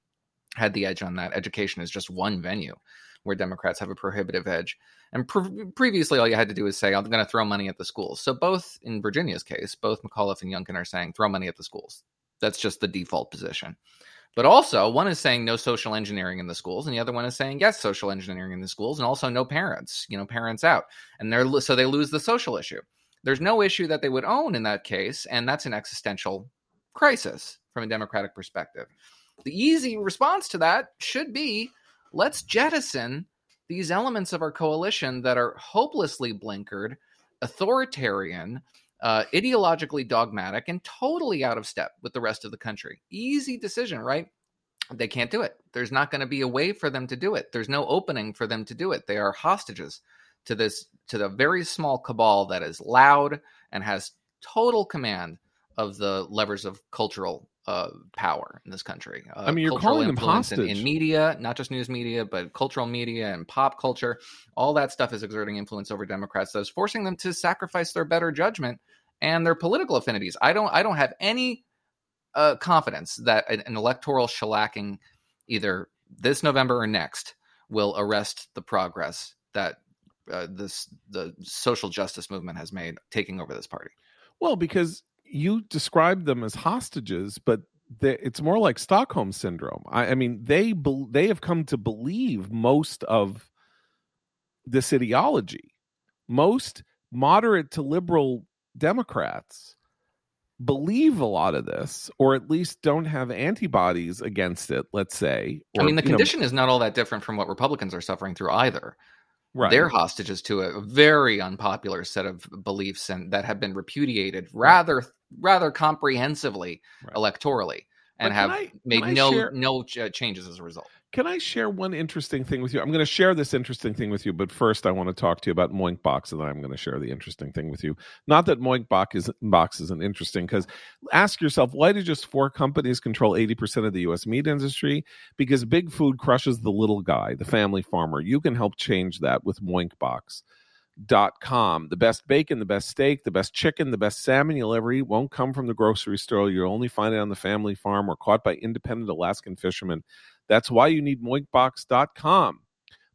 had 0.56 0.74
the 0.74 0.86
edge 0.86 1.02
on 1.02 1.16
that. 1.16 1.34
Education 1.34 1.82
is 1.82 1.89
just 1.89 2.12
one 2.12 2.39
venue 2.39 2.76
where 3.24 3.36
Democrats 3.36 3.80
have 3.80 3.90
a 3.90 3.96
prohibitive 3.96 4.48
edge. 4.48 4.78
And 5.14 5.28
pre- 5.28 5.66
previously, 5.76 6.20
all 6.20 6.28
you 6.28 6.36
had 6.36 6.50
to 6.50 6.56
do 6.56 6.68
is 6.68 6.78
say, 6.78 6.94
I'm 6.94 7.04
going 7.04 7.24
to 7.24 7.30
throw 7.30 7.46
money 7.46 7.68
at 7.68 7.78
the 7.78 7.86
schools. 7.86 8.22
So, 8.22 8.34
both 8.34 8.80
in 8.82 9.02
Virginia's 9.02 9.44
case, 9.44 9.76
both 9.76 10.02
McAuliffe 10.04 10.42
and 10.42 10.52
Youngkin 10.52 10.76
are 10.76 10.86
saying, 10.86 11.14
throw 11.14 11.30
money 11.30 11.48
at 11.48 11.58
the 11.58 11.64
schools. 11.64 12.04
That's 12.40 12.60
just 12.60 12.80
the 12.80 12.88
default 12.88 13.32
position. 13.32 13.76
But 14.36 14.46
also, 14.46 14.90
one 14.90 15.08
is 15.08 15.20
saying 15.20 15.44
no 15.44 15.58
social 15.58 15.94
engineering 15.94 16.40
in 16.40 16.48
the 16.48 16.56
schools, 16.56 16.88
and 16.88 16.96
the 16.96 17.00
other 17.00 17.12
one 17.12 17.26
is 17.26 17.36
saying 17.36 17.60
yes, 17.60 17.82
social 17.82 18.12
engineering 18.12 18.54
in 18.54 18.62
the 18.62 18.68
schools, 18.68 18.98
and 18.98 19.06
also 19.06 19.28
no 19.28 19.44
parents, 19.44 20.06
you 20.08 20.18
know, 20.18 20.26
parents 20.26 20.64
out. 20.64 20.86
And 21.20 21.32
they're 21.32 21.46
so 21.60 21.76
they 21.76 21.86
lose 21.86 22.10
the 22.10 22.20
social 22.20 22.58
issue. 22.58 22.80
There's 23.24 23.42
no 23.42 23.62
issue 23.62 23.88
that 23.88 24.02
they 24.02 24.10
would 24.10 24.24
own 24.24 24.56
in 24.56 24.64
that 24.64 24.86
case, 24.86 25.26
and 25.26 25.48
that's 25.48 25.66
an 25.66 25.74
existential 25.74 26.50
crisis 26.94 27.60
from 27.74 27.84
a 27.84 27.88
democratic 27.88 28.34
perspective. 28.34 28.88
The 29.44 29.58
easy 29.58 29.98
response 29.98 30.48
to 30.50 30.58
that 30.60 30.90
should 31.00 31.34
be 31.34 31.70
let's 32.12 32.43
jettison 32.43 33.26
these 33.68 33.91
elements 33.91 34.34
of 34.34 34.41
our 34.41 34.51
coalition 34.51 35.22
that 35.22 35.38
are 35.38 35.55
hopelessly 35.57 36.34
blinkered, 36.34 36.95
authoritarian, 37.41 38.62
uh, 39.01 39.24
ideologically 39.34 40.07
dogmatic, 40.07 40.66
and 40.68 40.84
totally 40.84 41.43
out 41.43 41.57
of 41.57 41.66
step 41.66 41.91
with 42.01 42.14
the 42.14 42.22
rest 42.22 42.45
of 42.45 42.51
the 42.51 42.57
country. 42.57 43.01
Easy 43.09 43.57
decision, 43.57 43.99
right? 43.99 44.28
they 44.93 45.07
can't 45.07 45.32
do 45.32 45.41
it. 45.41 45.55
There's 45.74 45.91
not 45.91 46.12
going 46.12 46.22
to 46.22 46.28
be 46.28 46.41
a 46.41 46.47
way 46.47 46.74
for 46.74 46.89
them 46.89 47.07
to 47.07 47.16
do 47.16 47.36
it. 47.36 47.51
There's 47.51 47.70
no 47.70 47.86
opening 47.86 48.34
for 48.34 48.47
them 48.47 48.66
to 48.66 48.74
do 48.74 48.91
it. 48.91 49.07
They 49.07 49.18
are 49.18 49.32
hostages 49.32 50.01
to 50.45 50.55
this 50.55 50.86
to 51.07 51.18
the 51.18 51.30
very 51.30 51.64
small 51.64 51.97
cabal 51.97 52.45
that 52.47 52.64
is 52.64 52.82
loud 52.82 53.41
and 53.72 53.84
has 53.84 54.12
total 54.41 54.86
command 54.86 55.38
of 55.78 55.97
the 55.97 56.26
levers 56.30 56.66
of 56.66 56.82
cultural 56.91 57.47
uh, 57.68 57.89
power 58.16 58.62
in 58.66 58.72
this 58.72 58.84
country. 58.84 59.24
Uh, 59.36 59.43
I 59.47 59.51
mean, 59.51 59.64
you're 59.64 59.80
calling 59.80 60.07
them 60.07 60.12
influence 60.12 60.51
in, 60.51 60.59
hostage. 60.59 60.78
in 60.78 60.84
media, 60.84 61.38
not 61.39 61.55
just 61.55 61.72
news 61.72 61.89
media, 61.89 62.26
but 62.26 62.53
cultural 62.53 62.86
media 62.86 63.34
and 63.34 63.47
pop 63.47 63.80
culture. 63.80 64.20
All 64.55 64.74
that 64.74 64.91
stuff 64.91 65.14
is 65.14 65.24
exerting 65.24 65.57
influence 65.57 65.91
over 65.91 66.05
Democrats. 66.05 66.51
That 66.53 66.59
is 66.59 66.70
forcing 66.70 67.03
them 67.03 67.16
to 67.18 67.34
sacrifice 67.34 67.93
their 67.93 68.05
better 68.05 68.32
judgment 68.32 68.80
and 69.22 69.45
their 69.45 69.55
political 69.55 69.95
affinities. 69.95 70.36
I 70.41 70.53
don't. 70.53 70.70
I 70.74 70.84
don't 70.84 70.97
have 70.97 71.14
any 71.20 71.64
uh, 72.34 72.55
confidence 72.55 73.18
that 73.18 73.49
an, 73.49 73.62
an 73.66 73.78
electoral 73.78 74.28
shellacking, 74.28 74.97
either 75.47 75.88
this 76.09 76.43
November 76.43 76.80
or 76.80 76.88
next, 76.88 77.36
will 77.70 77.93
arrest 77.97 78.49
the 78.55 78.62
progress 78.62 79.36
that 79.53 79.76
uh, 80.32 80.47
this 80.49 80.89
the 81.09 81.34
social 81.43 81.89
justice 81.89 82.32
movement 82.32 82.57
has 82.57 82.74
made 82.74 82.95
taking 83.12 83.39
over 83.39 83.53
this 83.53 83.68
party. 83.68 83.91
Well, 84.39 84.55
because 84.55 85.03
you 85.32 85.62
described 85.62 86.26
them 86.26 86.44
as 86.44 86.54
hostages, 86.54 87.38
but 87.38 87.62
it's 88.02 88.42
more 88.42 88.60
like 88.60 88.80
Stockholm 88.80 89.32
syndrome. 89.32 89.84
I, 89.90 90.08
I 90.08 90.16
mean, 90.16 90.40
they 90.44 90.74
bel 90.74 91.08
they 91.10 91.28
have 91.28 91.42
come 91.42 91.64
to 91.66 91.78
believe 91.78 92.52
most 92.52 93.04
of 93.06 93.50
this 94.66 94.94
ideology. 94.94 95.74
Most 96.28 96.84
moderate 97.12 97.72
to 97.72 97.82
liberal 97.82 98.46
Democrats 98.78 99.76
believe 100.64 101.20
a 101.20 101.26
lot 101.26 101.56
of 101.56 101.66
this, 101.66 102.10
or 102.18 102.36
at 102.36 102.50
least 102.50 102.82
don't 102.82 103.06
have 103.06 103.32
antibodies 103.32 104.22
against 104.22 104.72
it. 104.72 104.86
Let's 104.94 105.18
say. 105.18 105.62
I 105.80 105.84
mean, 105.84 105.96
the 105.96 106.04
you 106.04 106.10
know, 106.10 106.18
condition 106.18 106.42
is 106.42 106.54
not 106.54 106.70
all 106.70 106.80
that 106.80 106.94
different 106.94 107.24
from 107.24 107.36
what 107.36 107.48
Republicans 107.48 107.94
are 107.94 108.02
suffering 108.02 108.36
through 108.36 108.52
either. 108.52 108.96
right? 109.54 109.72
They're 109.72 109.90
hostages 109.90 110.42
to 110.44 110.62
a 110.62 110.82
very 110.82 111.42
unpopular 111.42 112.04
set 112.04 112.26
of 112.26 112.48
beliefs 112.64 113.10
and 113.10 113.32
that 113.32 113.44
have 113.44 113.60
been 113.60 113.74
repudiated 113.74 114.50
rather 114.54 115.04
rather 115.40 115.72
comprehensively 115.72 116.82
Right. 117.06 117.16
electorally 117.16 117.86
and 118.20 118.30
But 118.30 118.36
have 118.36 118.50
I- 118.52 118.72
made 118.86 119.04
no 119.16 119.32
share- 119.32 119.52
no 119.52 119.84
ch- 119.84 119.98
uh, 119.98 120.10
changes 120.10 120.48
as 120.48 120.60
a 120.60 120.64
result. 120.64 120.88
Can 121.12 121.28
I 121.28 121.40
share 121.40 121.70
one 121.70 121.94
interesting 121.94 122.46
thing 122.46 122.62
with 122.62 122.74
you? 122.74 122.80
I'm 122.80 122.88
going 122.88 123.00
to 123.00 123.06
share 123.06 123.34
this 123.36 123.54
interesting 123.54 123.94
thing 123.94 124.12
with 124.12 124.26
you, 124.26 124.32
but 124.32 124.50
first 124.50 124.86
I 124.86 124.92
want 124.92 125.10
to 125.10 125.14
talk 125.14 125.42
to 125.42 125.50
you 125.50 125.52
about 125.52 125.74
Moinkbox, 125.74 126.32
and 126.32 126.40
then 126.40 126.48
I'm 126.48 126.60
going 126.62 126.72
to 126.72 126.78
share 126.78 127.00
the 127.00 127.12
interesting 127.12 127.52
thing 127.52 127.70
with 127.70 127.84
you. 127.84 127.98
Not 128.28 128.46
that 128.46 128.62
Moinkbox 128.62 129.16
is 129.16 129.30
box 129.42 129.82
isn't 129.82 130.02
interesting, 130.02 130.46
because 130.46 130.68
ask 131.12 131.42
yourself, 131.42 131.74
why 131.74 131.92
do 131.92 132.02
just 132.02 132.28
four 132.28 132.50
companies 132.50 133.02
control 133.02 133.34
80% 133.34 133.86
of 133.86 133.92
the 133.92 134.02
U.S. 134.02 134.26
meat 134.26 134.48
industry? 134.48 135.04
Because 135.36 135.66
big 135.66 135.92
food 135.92 136.18
crushes 136.18 136.62
the 136.62 136.72
little 136.72 137.02
guy, 137.02 137.36
the 137.36 137.44
family 137.44 137.82
farmer. 137.82 138.22
You 138.22 138.40
can 138.40 138.56
help 138.56 138.78
change 138.78 139.20
that 139.20 139.44
with 139.44 139.62
Moinkbox. 139.62 140.00
Dot 140.00 140.44
com. 141.39 141.88
The 141.89 141.97
best 141.97 142.28
bacon, 142.28 142.60
the 142.60 142.66
best 142.66 142.89
steak, 142.89 143.24
the 143.24 143.32
best 143.32 143.54
chicken, 143.54 143.91
the 143.91 143.97
best 143.97 144.24
salmon 144.24 144.58
you'll 144.58 144.76
ever 144.76 144.91
eat 144.91 145.04
won't 145.04 145.32
come 145.32 145.54
from 145.54 145.68
the 145.68 145.74
grocery 145.74 146.18
store. 146.18 146.49
You'll 146.49 146.72
only 146.72 146.88
find 146.88 147.14
it 147.14 147.20
on 147.20 147.30
the 147.30 147.36
family 147.36 147.76
farm 147.76 148.10
or 148.10 148.16
caught 148.16 148.43
by 148.43 148.56
independent 148.56 149.10
Alaskan 149.10 149.56
fishermen. 149.56 150.04
That's 150.47 150.70
why 150.72 150.88
you 150.88 151.02
need 151.02 151.24
moinkbox.com. 151.24 152.60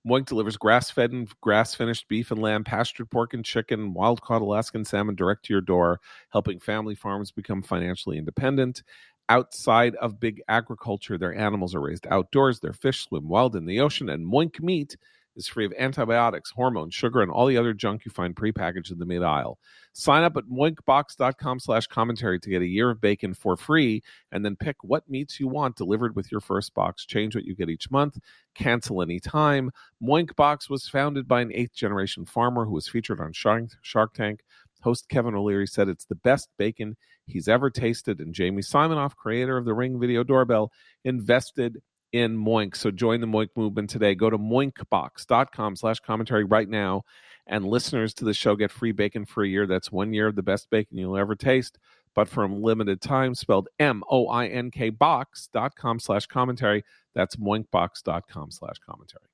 Moink 0.07 0.27
delivers 0.27 0.57
grass 0.57 0.89
fed 0.89 1.11
and 1.11 1.29
grass 1.41 1.75
finished 1.75 2.07
beef 2.09 2.31
and 2.31 2.41
lamb, 2.41 2.63
pastured 2.63 3.11
pork 3.11 3.35
and 3.35 3.45
chicken, 3.45 3.93
wild 3.93 4.23
caught 4.23 4.41
Alaskan 4.41 4.85
salmon 4.85 5.17
direct 5.17 5.45
to 5.47 5.53
your 5.53 5.61
door, 5.61 6.01
helping 6.31 6.61
family 6.61 6.95
farms 6.95 7.33
become 7.33 7.61
financially 7.61 8.17
independent. 8.17 8.85
Outside 9.29 9.97
of 9.97 10.21
big 10.21 10.41
agriculture, 10.47 11.19
their 11.19 11.35
animals 11.35 11.75
are 11.75 11.81
raised 11.81 12.07
outdoors, 12.07 12.61
their 12.61 12.73
fish 12.73 13.05
swim 13.05 13.29
wild 13.29 13.57
in 13.57 13.67
the 13.67 13.81
ocean, 13.81 14.09
and 14.09 14.25
Moink 14.25 14.61
meat 14.61 14.97
is 15.37 15.47
free 15.47 15.67
of 15.67 15.73
antibiotics, 15.79 16.51
hormones, 16.51 16.95
sugar, 16.95 17.23
and 17.23 17.31
all 17.31 17.47
the 17.47 17.57
other 17.57 17.73
junk 17.73 18.05
you 18.05 18.11
find 18.11 18.35
prepackaged 18.35 18.91
in 18.91 18.99
the 18.99 19.07
mid 19.07 19.23
aisle. 19.23 19.59
Sign 19.93 20.25
up 20.25 20.37
at 20.37 20.45
moinkbox.com 20.45 21.61
slash 21.61 21.87
commentary 21.87 22.41
to 22.41 22.51
get 22.51 22.63
a 22.63 22.67
year 22.67 22.91
of 22.91 23.01
bacon 23.01 23.35
for 23.35 23.57
free 23.57 24.03
and 24.33 24.45
then 24.45 24.57
pick 24.57 24.77
what 24.83 25.09
meats 25.09 25.39
you 25.39 25.49
want 25.49 25.77
delivered 25.77 26.17
with 26.17 26.31
your 26.33 26.41
first 26.41 26.75
box. 26.75 27.07
Change 27.07 27.35
what 27.35 27.45
you 27.45 27.55
get 27.55 27.71
each 27.71 27.91
month. 27.91 28.19
Cancel 28.55 29.03
anytime. 29.03 29.71
Moinkbox 30.03 30.69
was 30.69 30.89
founded 30.89 31.29
by 31.29 31.41
an 31.41 31.53
eighth 31.53 31.75
generation 31.75 32.25
farmer 32.25 32.65
who 32.65 32.73
was 32.73 32.89
featured 32.89 33.21
on 33.21 33.33
Shark 33.33 34.15
Tank. 34.15 34.41
Host 34.83 35.09
Kevin 35.09 35.35
O'Leary 35.35 35.67
said 35.67 35.89
it's 35.89 36.05
the 36.05 36.15
best 36.15 36.49
bacon 36.59 36.97
he's 37.27 37.49
ever 37.49 37.71
tasted. 37.71 38.21
And 38.21 38.35
Jamie 38.35 38.63
Siminoff, 38.63 39.17
creator 39.17 39.57
of 39.57 39.65
the 39.65 39.75
Ring 39.75 39.99
Video 39.99 40.23
Doorbell, 40.23 40.71
invested 41.05 41.79
in 42.13 42.37
Moink. 42.37 42.77
So 42.77 42.91
join 42.91 43.21
the 43.21 43.27
Moink 43.27 43.49
movement 43.57 43.91
today. 43.91 44.15
Go 44.15 44.31
to 44.31 44.39
moinkbox.com 44.39 45.77
slash 45.77 46.01
commentary 46.01 46.45
right 46.45 46.69
now. 46.69 47.03
And 47.47 47.65
listeners 47.65 48.13
to 48.15 48.25
the 48.25 48.35
show 48.35 48.57
get 48.57 48.73
free 48.73 48.93
bacon 48.93 49.25
for 49.25 49.45
a 49.45 49.49
year. 49.49 49.67
That's 49.67 49.93
one 49.93 50.13
year 50.13 50.27
of 50.27 50.35
the 50.35 50.43
best 50.43 50.69
bacon 50.71 50.99
you'll 50.99 51.17
ever 51.17 51.37
taste 51.37 51.79
but 52.17 52.29
for 52.29 52.45
a 52.45 52.49
limited 52.49 53.01
time, 53.01 53.35
spelled 53.35 53.69
M 53.79 54.03
O 54.11 54.27
I 54.27 54.47
N 54.47 54.73
K 54.73 54.89
box.com 54.89 56.01
slash 56.01 56.27
commentary. 56.27 56.83
That's 57.15 57.37
moinkbox.com 57.37 58.51
slash 58.51 58.77
commentary. 58.79 59.27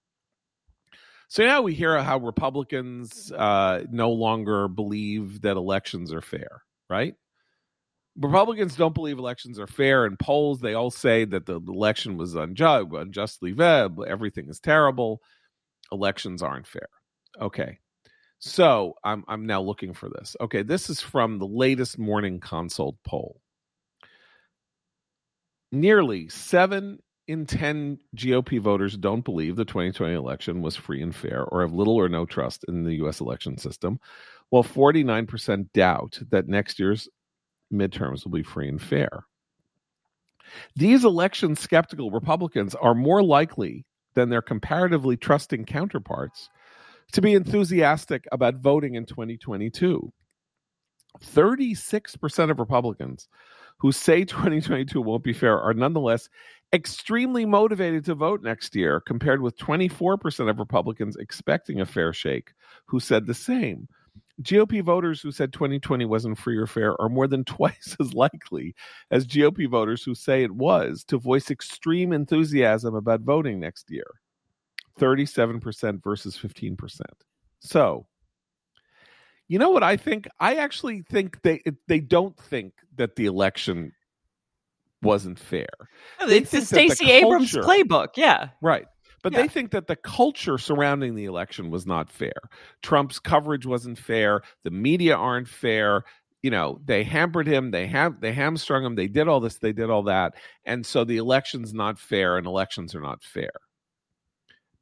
So 1.28 1.46
now 1.46 1.62
we 1.62 1.72
hear 1.72 2.02
how 2.02 2.18
Republicans 2.18 3.32
uh, 3.32 3.84
no 3.90 4.10
longer 4.10 4.68
believe 4.68 5.40
that 5.42 5.56
elections 5.56 6.12
are 6.12 6.20
fair, 6.20 6.62
right? 6.90 7.14
Republicans 8.18 8.76
don't 8.76 8.94
believe 8.94 9.18
elections 9.18 9.58
are 9.58 9.66
fair. 9.66 10.04
In 10.04 10.16
polls, 10.16 10.60
they 10.60 10.74
all 10.74 10.90
say 10.90 11.24
that 11.24 11.46
the 11.46 11.60
election 11.60 12.16
was 12.16 12.34
unjust, 12.34 12.92
unjustly 12.92 13.54
veb, 13.54 14.06
everything 14.06 14.48
is 14.48 14.60
terrible. 14.60 15.22
Elections 15.90 16.42
aren't 16.42 16.66
fair. 16.66 16.88
Okay. 17.40 17.78
So 18.44 18.96
I'm 19.04 19.24
I'm 19.28 19.46
now 19.46 19.62
looking 19.62 19.94
for 19.94 20.08
this. 20.08 20.34
Okay, 20.40 20.62
this 20.62 20.90
is 20.90 21.00
from 21.00 21.38
the 21.38 21.46
latest 21.46 21.96
morning 21.96 22.40
consult 22.40 22.96
poll. 23.04 23.40
Nearly 25.70 26.28
seven 26.28 26.98
in 27.28 27.46
ten 27.46 27.98
GOP 28.16 28.60
voters 28.60 28.96
don't 28.96 29.24
believe 29.24 29.54
the 29.54 29.64
2020 29.64 30.14
election 30.14 30.60
was 30.60 30.74
free 30.74 31.00
and 31.02 31.14
fair 31.14 31.44
or 31.44 31.60
have 31.62 31.72
little 31.72 31.94
or 31.94 32.08
no 32.08 32.26
trust 32.26 32.64
in 32.66 32.82
the 32.82 32.94
US 33.04 33.20
election 33.20 33.58
system, 33.58 34.00
while 34.50 34.64
49% 34.64 35.72
doubt 35.72 36.18
that 36.30 36.48
next 36.48 36.80
year's 36.80 37.08
midterms 37.72 38.24
will 38.24 38.32
be 38.32 38.42
free 38.42 38.68
and 38.68 38.80
fair. 38.80 39.24
These 40.76 41.04
election 41.04 41.56
skeptical 41.56 42.10
Republicans 42.10 42.74
are 42.74 42.94
more 42.94 43.22
likely 43.22 43.86
than 44.14 44.28
their 44.28 44.42
comparatively 44.42 45.16
trusting 45.16 45.64
counterparts 45.64 46.48
to 47.12 47.22
be 47.22 47.34
enthusiastic 47.34 48.24
about 48.32 48.56
voting 48.56 48.94
in 48.94 49.06
2022. 49.06 50.12
36% 51.20 52.50
of 52.50 52.58
Republicans 52.58 53.28
who 53.78 53.92
say 53.92 54.24
2022 54.24 55.00
won't 55.00 55.24
be 55.24 55.32
fair 55.32 55.60
are 55.60 55.74
nonetheless 55.74 56.28
extremely 56.72 57.44
motivated 57.44 58.04
to 58.06 58.14
vote 58.14 58.42
next 58.42 58.74
year, 58.74 59.00
compared 59.00 59.42
with 59.42 59.58
24% 59.58 60.48
of 60.48 60.58
Republicans 60.58 61.16
expecting 61.16 61.80
a 61.80 61.86
fair 61.86 62.12
shake 62.12 62.52
who 62.86 62.98
said 62.98 63.26
the 63.26 63.34
same. 63.34 63.88
GOP 64.40 64.82
voters 64.82 65.20
who 65.20 65.30
said 65.30 65.52
2020 65.52 66.04
wasn't 66.06 66.38
free 66.38 66.56
or 66.56 66.66
fair 66.66 67.00
are 67.00 67.08
more 67.08 67.26
than 67.26 67.44
twice 67.44 67.96
as 68.00 68.14
likely 68.14 68.74
as 69.10 69.26
GOP 69.26 69.68
voters 69.68 70.02
who 70.02 70.14
say 70.14 70.42
it 70.42 70.52
was 70.52 71.04
to 71.04 71.18
voice 71.18 71.50
extreme 71.50 72.12
enthusiasm 72.12 72.94
about 72.94 73.20
voting 73.20 73.60
next 73.60 73.90
year. 73.90 74.06
37% 74.98 76.02
versus 76.02 76.38
15%. 76.38 77.00
So, 77.60 78.06
you 79.48 79.58
know 79.58 79.70
what 79.70 79.82
I 79.82 79.96
think? 79.96 80.28
I 80.40 80.56
actually 80.56 81.02
think 81.02 81.42
they 81.42 81.62
they 81.86 82.00
don't 82.00 82.36
think 82.38 82.72
that 82.96 83.16
the 83.16 83.26
election 83.26 83.92
wasn't 85.02 85.38
fair. 85.38 85.66
They 86.26 86.38
It's 86.38 86.50
the 86.50 86.60
that 86.60 86.68
the 86.70 86.88
Stacey 86.88 87.10
Abrams 87.10 87.52
playbook. 87.52 88.08
Yeah. 88.16 88.48
Right. 88.62 88.86
But 89.22 89.32
Yeah. 89.32 89.42
they 89.42 89.48
think 89.48 89.70
that 89.70 89.86
the 89.86 89.96
culture 89.96 90.58
surrounding 90.58 91.14
the 91.14 91.24
election 91.26 91.70
was 91.70 91.86
not 91.86 92.10
fair. 92.10 92.32
Trump's 92.82 93.18
coverage 93.18 93.66
wasn't 93.66 93.98
fair. 93.98 94.42
The 94.64 94.70
media 94.70 95.16
aren't 95.16 95.48
fair. 95.48 96.04
You 96.42 96.50
know, 96.50 96.80
they 96.84 97.04
hampered 97.04 97.46
him. 97.46 97.70
They 97.70 97.86
have 97.86 98.20
they 98.20 98.32
hamstrung 98.32 98.84
him. 98.84 98.96
They 98.96 99.06
did 99.06 99.28
all 99.28 99.38
this. 99.40 99.58
They 99.58 99.72
did 99.72 99.90
all 99.90 100.02
that. 100.04 100.34
And 100.64 100.84
so 100.84 101.04
the 101.04 101.18
election's 101.18 101.72
not 101.72 101.98
fair, 102.00 102.36
and 102.36 102.46
elections 102.46 102.94
are 102.96 103.00
not 103.00 103.22
fair. 103.22 103.52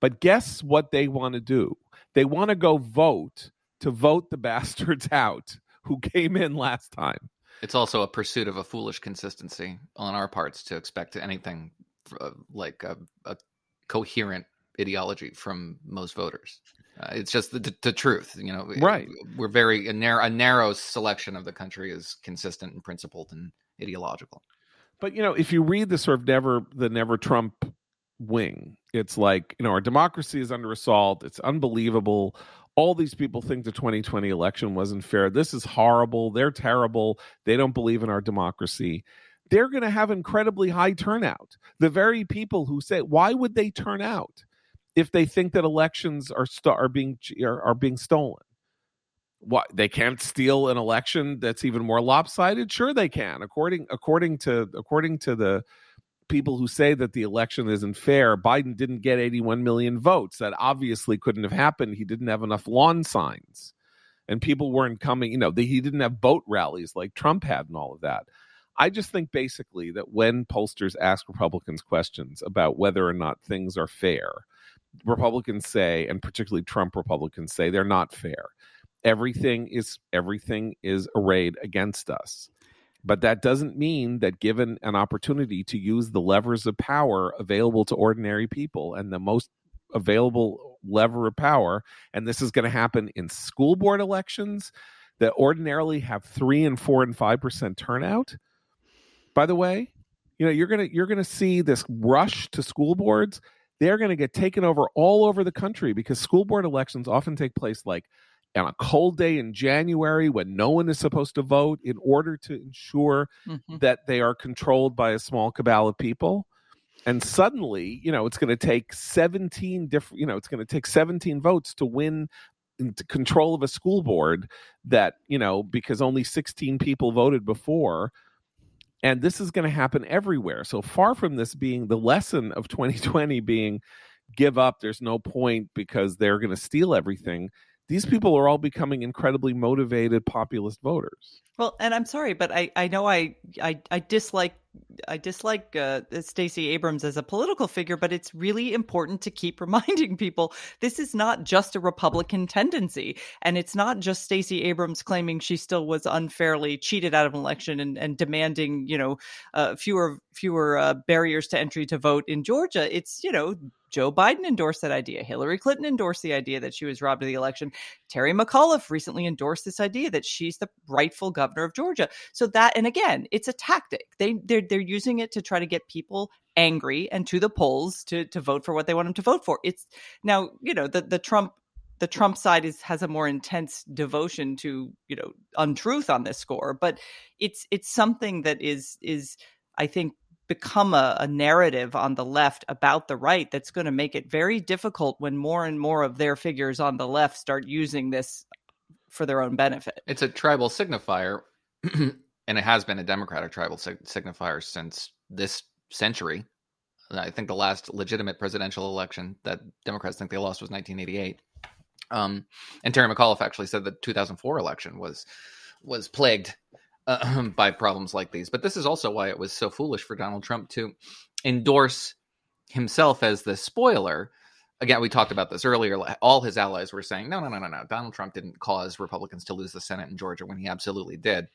But 0.00 0.20
guess 0.20 0.62
what 0.62 0.90
they 0.90 1.08
want 1.08 1.34
to 1.34 1.40
do? 1.40 1.76
They 2.14 2.24
want 2.24 2.48
to 2.48 2.54
go 2.54 2.78
vote 2.78 3.50
to 3.80 3.90
vote 3.90 4.30
the 4.30 4.36
bastards 4.38 5.08
out 5.12 5.56
who 5.84 5.98
came 6.00 6.36
in 6.36 6.54
last 6.54 6.92
time. 6.92 7.28
It's 7.62 7.74
also 7.74 8.00
a 8.00 8.08
pursuit 8.08 8.48
of 8.48 8.56
a 8.56 8.64
foolish 8.64 9.00
consistency 9.00 9.78
on 9.96 10.14
our 10.14 10.28
parts 10.28 10.62
to 10.64 10.76
expect 10.76 11.16
anything 11.16 11.72
uh, 12.18 12.30
like 12.52 12.82
a, 12.84 12.96
a 13.26 13.36
coherent 13.90 14.46
ideology 14.80 15.30
from 15.30 15.76
most 15.84 16.14
voters. 16.14 16.60
Uh, 17.00 17.08
it's 17.12 17.32
just 17.32 17.50
the, 17.50 17.74
the, 17.82 17.92
truth, 17.92 18.36
you 18.38 18.52
know. 18.52 18.72
Right. 18.78 19.08
We're 19.36 19.48
very 19.48 19.88
a 19.88 19.92
narrow, 19.92 20.24
a 20.24 20.30
narrow 20.30 20.72
selection 20.74 21.34
of 21.34 21.44
the 21.44 21.52
country 21.52 21.90
is 21.90 22.16
consistent 22.22 22.72
and 22.72 22.84
principled 22.84 23.32
and 23.32 23.50
ideological. 23.82 24.42
But 25.00 25.16
you 25.16 25.22
know, 25.22 25.32
if 25.32 25.52
you 25.52 25.62
read 25.62 25.88
the 25.88 25.98
sort 25.98 26.20
of 26.20 26.28
never 26.28 26.62
the 26.74 26.88
never 26.88 27.16
Trump 27.16 27.64
wing, 28.20 28.76
it's 28.92 29.18
like 29.18 29.56
you 29.58 29.64
know 29.64 29.70
our 29.70 29.80
democracy 29.80 30.40
is 30.40 30.52
under 30.52 30.70
assault. 30.70 31.24
It's 31.24 31.40
unbelievable. 31.40 32.36
All 32.76 32.94
these 32.94 33.14
people 33.14 33.42
think 33.42 33.64
the 33.64 33.72
2020 33.72 34.28
election 34.28 34.74
wasn't 34.76 35.02
fair. 35.02 35.30
This 35.30 35.52
is 35.52 35.64
horrible. 35.64 36.30
They're 36.30 36.52
terrible. 36.52 37.18
They 37.44 37.56
don't 37.56 37.74
believe 37.74 38.04
in 38.04 38.10
our 38.10 38.20
democracy. 38.20 39.04
They're 39.50 39.68
going 39.68 39.82
to 39.82 39.90
have 39.90 40.10
incredibly 40.10 40.68
high 40.68 40.92
turnout. 40.92 41.56
The 41.78 41.90
very 41.90 42.24
people 42.24 42.66
who 42.66 42.80
say, 42.80 43.02
why 43.02 43.34
would 43.34 43.54
they 43.54 43.70
turn 43.70 44.00
out 44.00 44.44
if 44.94 45.10
they 45.12 45.26
think 45.26 45.52
that 45.52 45.64
elections 45.64 46.30
are 46.30 46.46
st- 46.46 46.76
are 46.76 46.88
being 46.88 47.18
are, 47.42 47.62
are 47.62 47.74
being 47.74 47.96
stolen? 47.96 48.42
what 49.40 49.66
they 49.72 49.88
can't 49.88 50.20
steal 50.20 50.68
an 50.68 50.76
election 50.76 51.40
that's 51.40 51.64
even 51.64 51.84
more 51.84 52.00
lopsided? 52.00 52.70
Sure 52.70 52.94
they 52.94 53.08
can. 53.08 53.42
According 53.42 53.86
according 53.90 54.38
to 54.38 54.68
according 54.74 55.18
to 55.20 55.34
the 55.34 55.64
people 56.28 56.58
who 56.58 56.68
say 56.68 56.94
that 56.94 57.12
the 57.12 57.22
election 57.22 57.68
isn't 57.68 57.96
fair 57.96 58.36
biden 58.36 58.76
didn't 58.76 59.00
get 59.00 59.18
81 59.18 59.64
million 59.64 59.98
votes. 59.98 60.38
That 60.38 60.54
obviously 60.58 61.18
couldn't 61.18 61.42
have 61.42 61.52
happened. 61.52 61.96
He 61.96 62.04
didn't 62.04 62.28
have 62.28 62.42
enough 62.42 62.68
lawn 62.68 63.02
signs. 63.02 63.74
And 64.28 64.40
people 64.40 64.70
weren't 64.70 65.00
coming 65.00 65.32
you 65.32 65.38
know 65.38 65.50
the, 65.50 65.66
he 65.66 65.80
didn't 65.80 66.00
have 66.00 66.20
boat 66.20 66.44
rallies 66.46 66.92
like 66.94 67.14
trump 67.14 67.42
had 67.42 67.66
and 67.66 67.76
all 67.76 67.94
of 67.94 68.02
that 68.02 68.26
i 68.80 68.90
just 68.90 69.10
think 69.10 69.30
basically 69.30 69.92
that 69.92 70.12
when 70.12 70.44
pollsters 70.44 70.96
ask 71.00 71.28
republicans 71.28 71.82
questions 71.82 72.42
about 72.44 72.78
whether 72.78 73.06
or 73.06 73.12
not 73.12 73.40
things 73.42 73.76
are 73.76 73.86
fair 73.86 74.32
republicans 75.04 75.68
say 75.68 76.06
and 76.08 76.22
particularly 76.22 76.62
trump 76.62 76.96
republicans 76.96 77.52
say 77.52 77.70
they're 77.70 77.84
not 77.84 78.14
fair. 78.14 78.46
Everything 79.04 79.68
is 79.68 79.98
everything 80.12 80.74
is 80.82 81.08
arrayed 81.16 81.56
against 81.62 82.10
us. 82.10 82.50
But 83.02 83.22
that 83.22 83.40
doesn't 83.40 83.78
mean 83.78 84.18
that 84.18 84.40
given 84.40 84.78
an 84.82 84.94
opportunity 84.94 85.64
to 85.64 85.78
use 85.78 86.10
the 86.10 86.20
levers 86.20 86.66
of 86.66 86.76
power 86.76 87.32
available 87.38 87.86
to 87.86 87.94
ordinary 87.94 88.46
people 88.46 88.94
and 88.94 89.10
the 89.10 89.18
most 89.18 89.48
available 89.94 90.78
lever 90.86 91.26
of 91.26 91.36
power 91.36 91.82
and 92.14 92.26
this 92.26 92.40
is 92.40 92.50
going 92.50 92.64
to 92.64 92.70
happen 92.70 93.10
in 93.16 93.28
school 93.28 93.74
board 93.74 94.00
elections 94.00 94.70
that 95.18 95.32
ordinarily 95.34 96.00
have 96.00 96.24
3 96.24 96.64
and 96.64 96.80
4 96.80 97.02
and 97.02 97.16
5% 97.16 97.76
turnout 97.76 98.36
by 99.34 99.46
the 99.46 99.54
way 99.54 99.90
you 100.38 100.46
know 100.46 100.52
you're 100.52 100.66
going 100.66 100.86
to 100.86 100.94
you're 100.94 101.06
going 101.06 101.18
to 101.18 101.24
see 101.24 101.60
this 101.60 101.84
rush 101.88 102.48
to 102.50 102.62
school 102.62 102.94
boards 102.94 103.40
they're 103.80 103.98
going 103.98 104.10
to 104.10 104.16
get 104.16 104.32
taken 104.32 104.64
over 104.64 104.84
all 104.94 105.24
over 105.24 105.42
the 105.42 105.52
country 105.52 105.92
because 105.92 106.18
school 106.18 106.44
board 106.44 106.64
elections 106.64 107.08
often 107.08 107.34
take 107.34 107.54
place 107.54 107.86
like 107.86 108.04
on 108.56 108.66
a 108.66 108.74
cold 108.74 109.16
day 109.16 109.38
in 109.38 109.52
January 109.52 110.28
when 110.28 110.56
no 110.56 110.70
one 110.70 110.88
is 110.88 110.98
supposed 110.98 111.34
to 111.36 111.42
vote 111.42 111.78
in 111.84 111.96
order 112.02 112.36
to 112.36 112.54
ensure 112.54 113.28
mm-hmm. 113.46 113.78
that 113.78 114.00
they 114.06 114.20
are 114.20 114.34
controlled 114.34 114.96
by 114.96 115.12
a 115.12 115.18
small 115.18 115.52
cabal 115.52 115.88
of 115.88 115.96
people. 115.96 116.46
And 117.06 117.22
suddenly, 117.22 118.00
you 118.02 118.12
know, 118.12 118.26
it's 118.26 118.38
going 118.38 118.48
to 118.48 118.56
take 118.56 118.92
17 118.92 119.86
different, 119.86 120.20
you 120.20 120.26
know, 120.26 120.36
it's 120.36 120.48
going 120.48 120.58
to 120.58 120.66
take 120.66 120.86
17 120.86 121.40
votes 121.40 121.74
to 121.74 121.86
win 121.86 122.28
control 123.08 123.54
of 123.54 123.62
a 123.62 123.68
school 123.68 124.02
board 124.02 124.50
that, 124.84 125.14
you 125.28 125.38
know, 125.38 125.62
because 125.62 126.02
only 126.02 126.24
16 126.24 126.78
people 126.78 127.12
voted 127.12 127.44
before. 127.44 128.12
And 129.02 129.22
this 129.22 129.40
is 129.40 129.50
going 129.50 129.64
to 129.64 129.74
happen 129.74 130.04
everywhere. 130.06 130.64
So 130.64 130.82
far 130.82 131.14
from 131.14 131.36
this 131.36 131.54
being 131.54 131.86
the 131.86 131.96
lesson 131.96 132.52
of 132.52 132.68
2020 132.68 133.40
being 133.40 133.80
give 134.36 134.58
up, 134.58 134.80
there's 134.80 135.00
no 135.00 135.18
point 135.18 135.68
because 135.74 136.16
they're 136.16 136.38
going 136.38 136.50
to 136.50 136.56
steal 136.56 136.94
everything 136.94 137.50
these 137.90 138.06
people 138.06 138.38
are 138.38 138.48
all 138.48 138.56
becoming 138.56 139.02
incredibly 139.02 139.52
motivated 139.52 140.24
populist 140.24 140.80
voters. 140.80 141.42
Well, 141.58 141.74
and 141.80 141.92
I'm 141.92 142.06
sorry, 142.06 142.34
but 142.34 142.52
I, 142.52 142.70
I 142.76 142.86
know 142.86 143.04
I, 143.04 143.34
I, 143.60 143.80
I 143.90 143.98
dislike 143.98 144.54
I 145.08 145.16
dislike 145.16 145.74
uh, 145.74 146.02
Stacey 146.20 146.68
Abrams 146.68 147.02
as 147.02 147.16
a 147.16 147.24
political 147.24 147.66
figure, 147.66 147.96
but 147.96 148.12
it's 148.12 148.32
really 148.32 148.72
important 148.72 149.20
to 149.22 149.30
keep 149.30 149.60
reminding 149.60 150.16
people 150.16 150.54
this 150.78 151.00
is 151.00 151.14
not 151.14 151.42
just 151.42 151.74
a 151.74 151.80
Republican 151.80 152.46
tendency, 152.46 153.18
and 153.42 153.58
it's 153.58 153.74
not 153.74 153.98
just 153.98 154.22
Stacey 154.22 154.62
Abrams 154.62 155.02
claiming 155.02 155.40
she 155.40 155.56
still 155.56 155.86
was 155.88 156.06
unfairly 156.06 156.78
cheated 156.78 157.14
out 157.14 157.26
of 157.26 157.34
an 157.34 157.40
election 157.40 157.80
and, 157.80 157.98
and 157.98 158.16
demanding 158.16 158.86
you 158.86 158.96
know 158.96 159.18
uh, 159.54 159.74
fewer 159.74 160.20
fewer 160.32 160.78
uh, 160.78 160.94
barriers 161.08 161.48
to 161.48 161.58
entry 161.58 161.86
to 161.86 161.98
vote 161.98 162.22
in 162.28 162.44
Georgia. 162.44 162.94
It's 162.94 163.24
you 163.24 163.32
know 163.32 163.56
Joe 163.90 164.12
Biden 164.12 164.44
endorsed 164.44 164.82
that 164.82 164.90
idea. 164.90 165.22
Hillary 165.22 165.58
Clinton 165.58 165.84
endorsed 165.84 166.22
the 166.22 166.32
idea 166.32 166.60
that 166.60 166.74
she 166.74 166.84
was 166.84 167.02
robbed 167.02 167.22
of 167.22 167.26
the 167.26 167.34
election. 167.34 167.72
Terry 168.08 168.32
McAuliffe 168.32 168.90
recently 168.90 169.26
endorsed 169.26 169.64
this 169.64 169.80
idea 169.80 170.10
that 170.10 170.24
she's 170.24 170.58
the 170.58 170.68
rightful 170.88 171.30
governor 171.30 171.64
of 171.64 171.74
Georgia. 171.74 172.08
So 172.32 172.46
that, 172.48 172.76
and 172.76 172.86
again, 172.86 173.26
it's 173.30 173.48
a 173.48 173.52
tactic. 173.52 174.06
They 174.18 174.36
they're 174.44 174.62
they're 174.62 174.80
using 174.80 175.18
it 175.18 175.32
to 175.32 175.42
try 175.42 175.58
to 175.58 175.66
get 175.66 175.88
people 175.88 176.30
angry 176.56 177.10
and 177.12 177.26
to 177.26 177.40
the 177.40 177.50
polls 177.50 178.04
to 178.04 178.24
to 178.26 178.40
vote 178.40 178.64
for 178.64 178.74
what 178.74 178.86
they 178.86 178.94
want 178.94 179.06
them 179.06 179.14
to 179.14 179.22
vote 179.22 179.44
for. 179.44 179.58
It's 179.64 179.86
now 180.22 180.50
you 180.60 180.74
know 180.74 180.86
the 180.86 181.02
the 181.02 181.18
Trump 181.18 181.52
the 182.00 182.06
Trump 182.06 182.36
side 182.36 182.64
is 182.64 182.80
has 182.82 183.02
a 183.02 183.08
more 183.08 183.28
intense 183.28 183.84
devotion 183.84 184.56
to 184.56 184.92
you 185.08 185.16
know 185.16 185.32
untruth 185.56 186.10
on 186.10 186.24
this 186.24 186.38
score, 186.38 186.74
but 186.74 186.98
it's 187.38 187.66
it's 187.70 187.92
something 187.92 188.42
that 188.42 188.60
is 188.60 188.98
is 189.00 189.36
I 189.76 189.86
think 189.86 190.14
become 190.50 190.94
a, 190.94 191.16
a, 191.20 191.28
narrative 191.28 191.94
on 191.94 192.16
the 192.16 192.24
left 192.24 192.64
about 192.66 193.06
the 193.06 193.16
right 193.16 193.52
that's 193.52 193.70
going 193.70 193.84
to 193.84 193.92
make 193.92 194.16
it 194.16 194.28
very 194.28 194.58
difficult 194.58 195.14
when 195.20 195.36
more 195.36 195.64
and 195.64 195.78
more 195.78 196.02
of 196.02 196.18
their 196.18 196.34
figures 196.34 196.80
on 196.80 196.96
the 196.96 197.06
left 197.06 197.38
start 197.38 197.68
using 197.68 198.10
this 198.10 198.46
for 199.08 199.26
their 199.26 199.42
own 199.42 199.54
benefit. 199.54 200.00
It's 200.08 200.22
a 200.22 200.28
tribal 200.28 200.68
signifier, 200.68 201.42
and 201.94 202.58
it 202.58 202.64
has 202.64 202.84
been 202.84 202.98
a 202.98 203.04
Democratic 203.04 203.52
tribal 203.52 203.76
sig- 203.76 204.02
signifier 204.02 204.60
since 204.60 205.12
this 205.30 205.62
century. 205.90 206.44
I 207.12 207.30
think 207.30 207.46
the 207.46 207.54
last 207.54 207.94
legitimate 207.94 208.40
presidential 208.40 208.88
election 208.88 209.36
that 209.44 209.60
Democrats 209.84 210.18
think 210.18 210.32
they 210.32 210.36
lost 210.36 210.60
was 210.60 210.70
1988. 210.70 211.38
Um, 212.10 212.44
and 212.82 212.92
Terry 212.92 213.12
McAuliffe 213.14 213.40
actually 213.40 213.68
said 213.68 213.84
the 213.84 213.92
2004 214.02 214.58
election 214.58 214.98
was 214.98 215.26
was 215.84 216.08
plagued 216.08 216.56
uh, 217.06 217.42
by 217.56 217.70
problems 217.70 218.14
like 218.14 218.30
these. 218.30 218.50
But 218.50 218.62
this 218.62 218.76
is 218.76 218.86
also 218.86 219.10
why 219.10 219.28
it 219.28 219.38
was 219.38 219.52
so 219.52 219.70
foolish 219.70 220.02
for 220.02 220.16
Donald 220.16 220.42
Trump 220.42 220.68
to 220.70 220.92
endorse 221.44 222.14
himself 222.68 223.22
as 223.22 223.42
the 223.42 223.56
spoiler. 223.56 224.30
Again, 224.80 225.00
we 225.00 225.08
talked 225.08 225.32
about 225.32 225.50
this 225.50 225.64
earlier. 225.64 225.98
All 226.22 226.40
his 226.40 226.56
allies 226.56 226.92
were 226.92 227.02
saying, 227.02 227.28
no, 227.28 227.40
no, 227.40 227.48
no, 227.48 227.58
no, 227.58 227.66
no. 227.68 227.84
Donald 227.88 228.14
Trump 228.14 228.32
didn't 228.32 228.58
cause 228.60 228.98
Republicans 228.98 229.44
to 229.44 229.54
lose 229.54 229.72
the 229.72 229.80
Senate 229.80 230.08
in 230.08 230.16
Georgia 230.16 230.46
when 230.46 230.58
he 230.58 230.68
absolutely 230.68 231.16
did, 231.16 231.48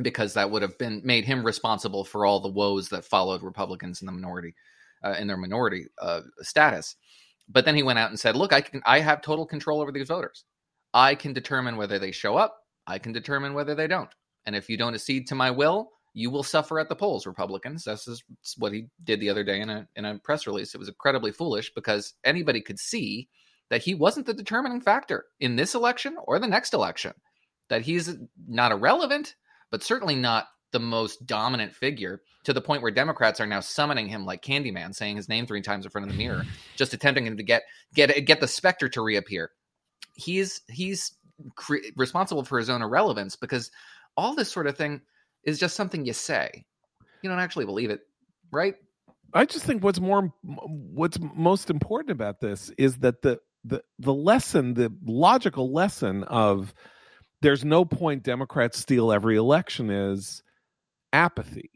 because 0.00 0.34
that 0.34 0.50
would 0.50 0.62
have 0.62 0.78
been 0.78 1.02
made 1.04 1.24
him 1.24 1.44
responsible 1.44 2.04
for 2.04 2.24
all 2.24 2.40
the 2.40 2.48
woes 2.48 2.88
that 2.88 3.04
followed 3.04 3.42
Republicans 3.42 4.00
in 4.00 4.06
the 4.06 4.12
minority, 4.12 4.54
uh, 5.04 5.14
in 5.18 5.26
their 5.26 5.36
minority 5.36 5.86
uh, 6.00 6.22
status. 6.40 6.96
But 7.48 7.66
then 7.66 7.76
he 7.76 7.82
went 7.82 7.98
out 7.98 8.08
and 8.08 8.18
said, 8.18 8.36
look, 8.36 8.54
I 8.54 8.62
can, 8.62 8.80
I 8.86 9.00
have 9.00 9.20
total 9.20 9.44
control 9.44 9.82
over 9.82 9.92
these 9.92 10.08
voters. 10.08 10.44
I 10.94 11.14
can 11.16 11.34
determine 11.34 11.76
whether 11.76 11.98
they 11.98 12.12
show 12.12 12.36
up. 12.36 12.56
I 12.86 12.98
can 12.98 13.12
determine 13.12 13.52
whether 13.52 13.74
they 13.74 13.86
don't. 13.86 14.10
And 14.46 14.54
if 14.54 14.68
you 14.68 14.76
don't 14.76 14.94
accede 14.94 15.26
to 15.28 15.34
my 15.34 15.50
will, 15.50 15.90
you 16.14 16.30
will 16.30 16.42
suffer 16.42 16.78
at 16.78 16.88
the 16.88 16.96
polls, 16.96 17.26
Republicans. 17.26 17.84
This 17.84 18.06
is 18.06 18.22
what 18.56 18.72
he 18.72 18.86
did 19.02 19.20
the 19.20 19.30
other 19.30 19.42
day 19.42 19.60
in 19.60 19.68
a 19.68 19.88
in 19.96 20.04
a 20.04 20.18
press 20.18 20.46
release. 20.46 20.74
It 20.74 20.78
was 20.78 20.88
incredibly 20.88 21.32
foolish 21.32 21.72
because 21.74 22.14
anybody 22.24 22.60
could 22.60 22.78
see 22.78 23.28
that 23.70 23.82
he 23.82 23.94
wasn't 23.94 24.26
the 24.26 24.34
determining 24.34 24.80
factor 24.80 25.24
in 25.40 25.56
this 25.56 25.74
election 25.74 26.16
or 26.24 26.38
the 26.38 26.46
next 26.46 26.72
election. 26.72 27.12
That 27.68 27.82
he's 27.82 28.14
not 28.46 28.72
irrelevant, 28.72 29.34
but 29.70 29.82
certainly 29.82 30.14
not 30.14 30.46
the 30.70 30.80
most 30.80 31.24
dominant 31.26 31.74
figure 31.74 32.20
to 32.44 32.52
the 32.52 32.60
point 32.60 32.82
where 32.82 32.90
Democrats 32.90 33.40
are 33.40 33.46
now 33.46 33.60
summoning 33.60 34.08
him 34.08 34.24
like 34.24 34.42
Candyman, 34.42 34.94
saying 34.94 35.16
his 35.16 35.28
name 35.28 35.46
three 35.46 35.62
times 35.62 35.84
in 35.84 35.90
front 35.90 36.06
of 36.06 36.12
the 36.12 36.18
mirror, 36.18 36.44
just 36.76 36.92
attempting 36.92 37.26
him 37.26 37.36
to 37.36 37.42
get 37.42 37.62
get 37.94 38.24
get 38.24 38.40
the 38.40 38.48
specter 38.48 38.88
to 38.88 39.02
reappear. 39.02 39.50
He's 40.14 40.60
he's 40.68 41.16
cre- 41.56 41.76
responsible 41.96 42.44
for 42.44 42.58
his 42.58 42.70
own 42.70 42.82
irrelevance 42.82 43.36
because 43.36 43.70
all 44.16 44.34
this 44.34 44.50
sort 44.50 44.66
of 44.66 44.76
thing 44.76 45.00
is 45.44 45.58
just 45.58 45.76
something 45.76 46.04
you 46.04 46.12
say. 46.12 46.64
You 47.22 47.30
don't 47.30 47.38
actually 47.38 47.64
believe 47.64 47.90
it, 47.90 48.00
right? 48.52 48.74
I 49.32 49.44
just 49.44 49.64
think 49.64 49.82
what's 49.82 50.00
more 50.00 50.32
what's 50.42 51.18
most 51.20 51.70
important 51.70 52.10
about 52.10 52.40
this 52.40 52.70
is 52.78 52.98
that 52.98 53.22
the 53.22 53.40
the 53.64 53.82
the 53.98 54.14
lesson, 54.14 54.74
the 54.74 54.92
logical 55.04 55.72
lesson 55.72 56.22
of 56.24 56.74
there's 57.42 57.64
no 57.64 57.84
point 57.84 58.22
Democrats 58.22 58.78
steal 58.78 59.12
every 59.12 59.36
election 59.36 59.90
is 59.90 60.42
apathy. 61.12 61.70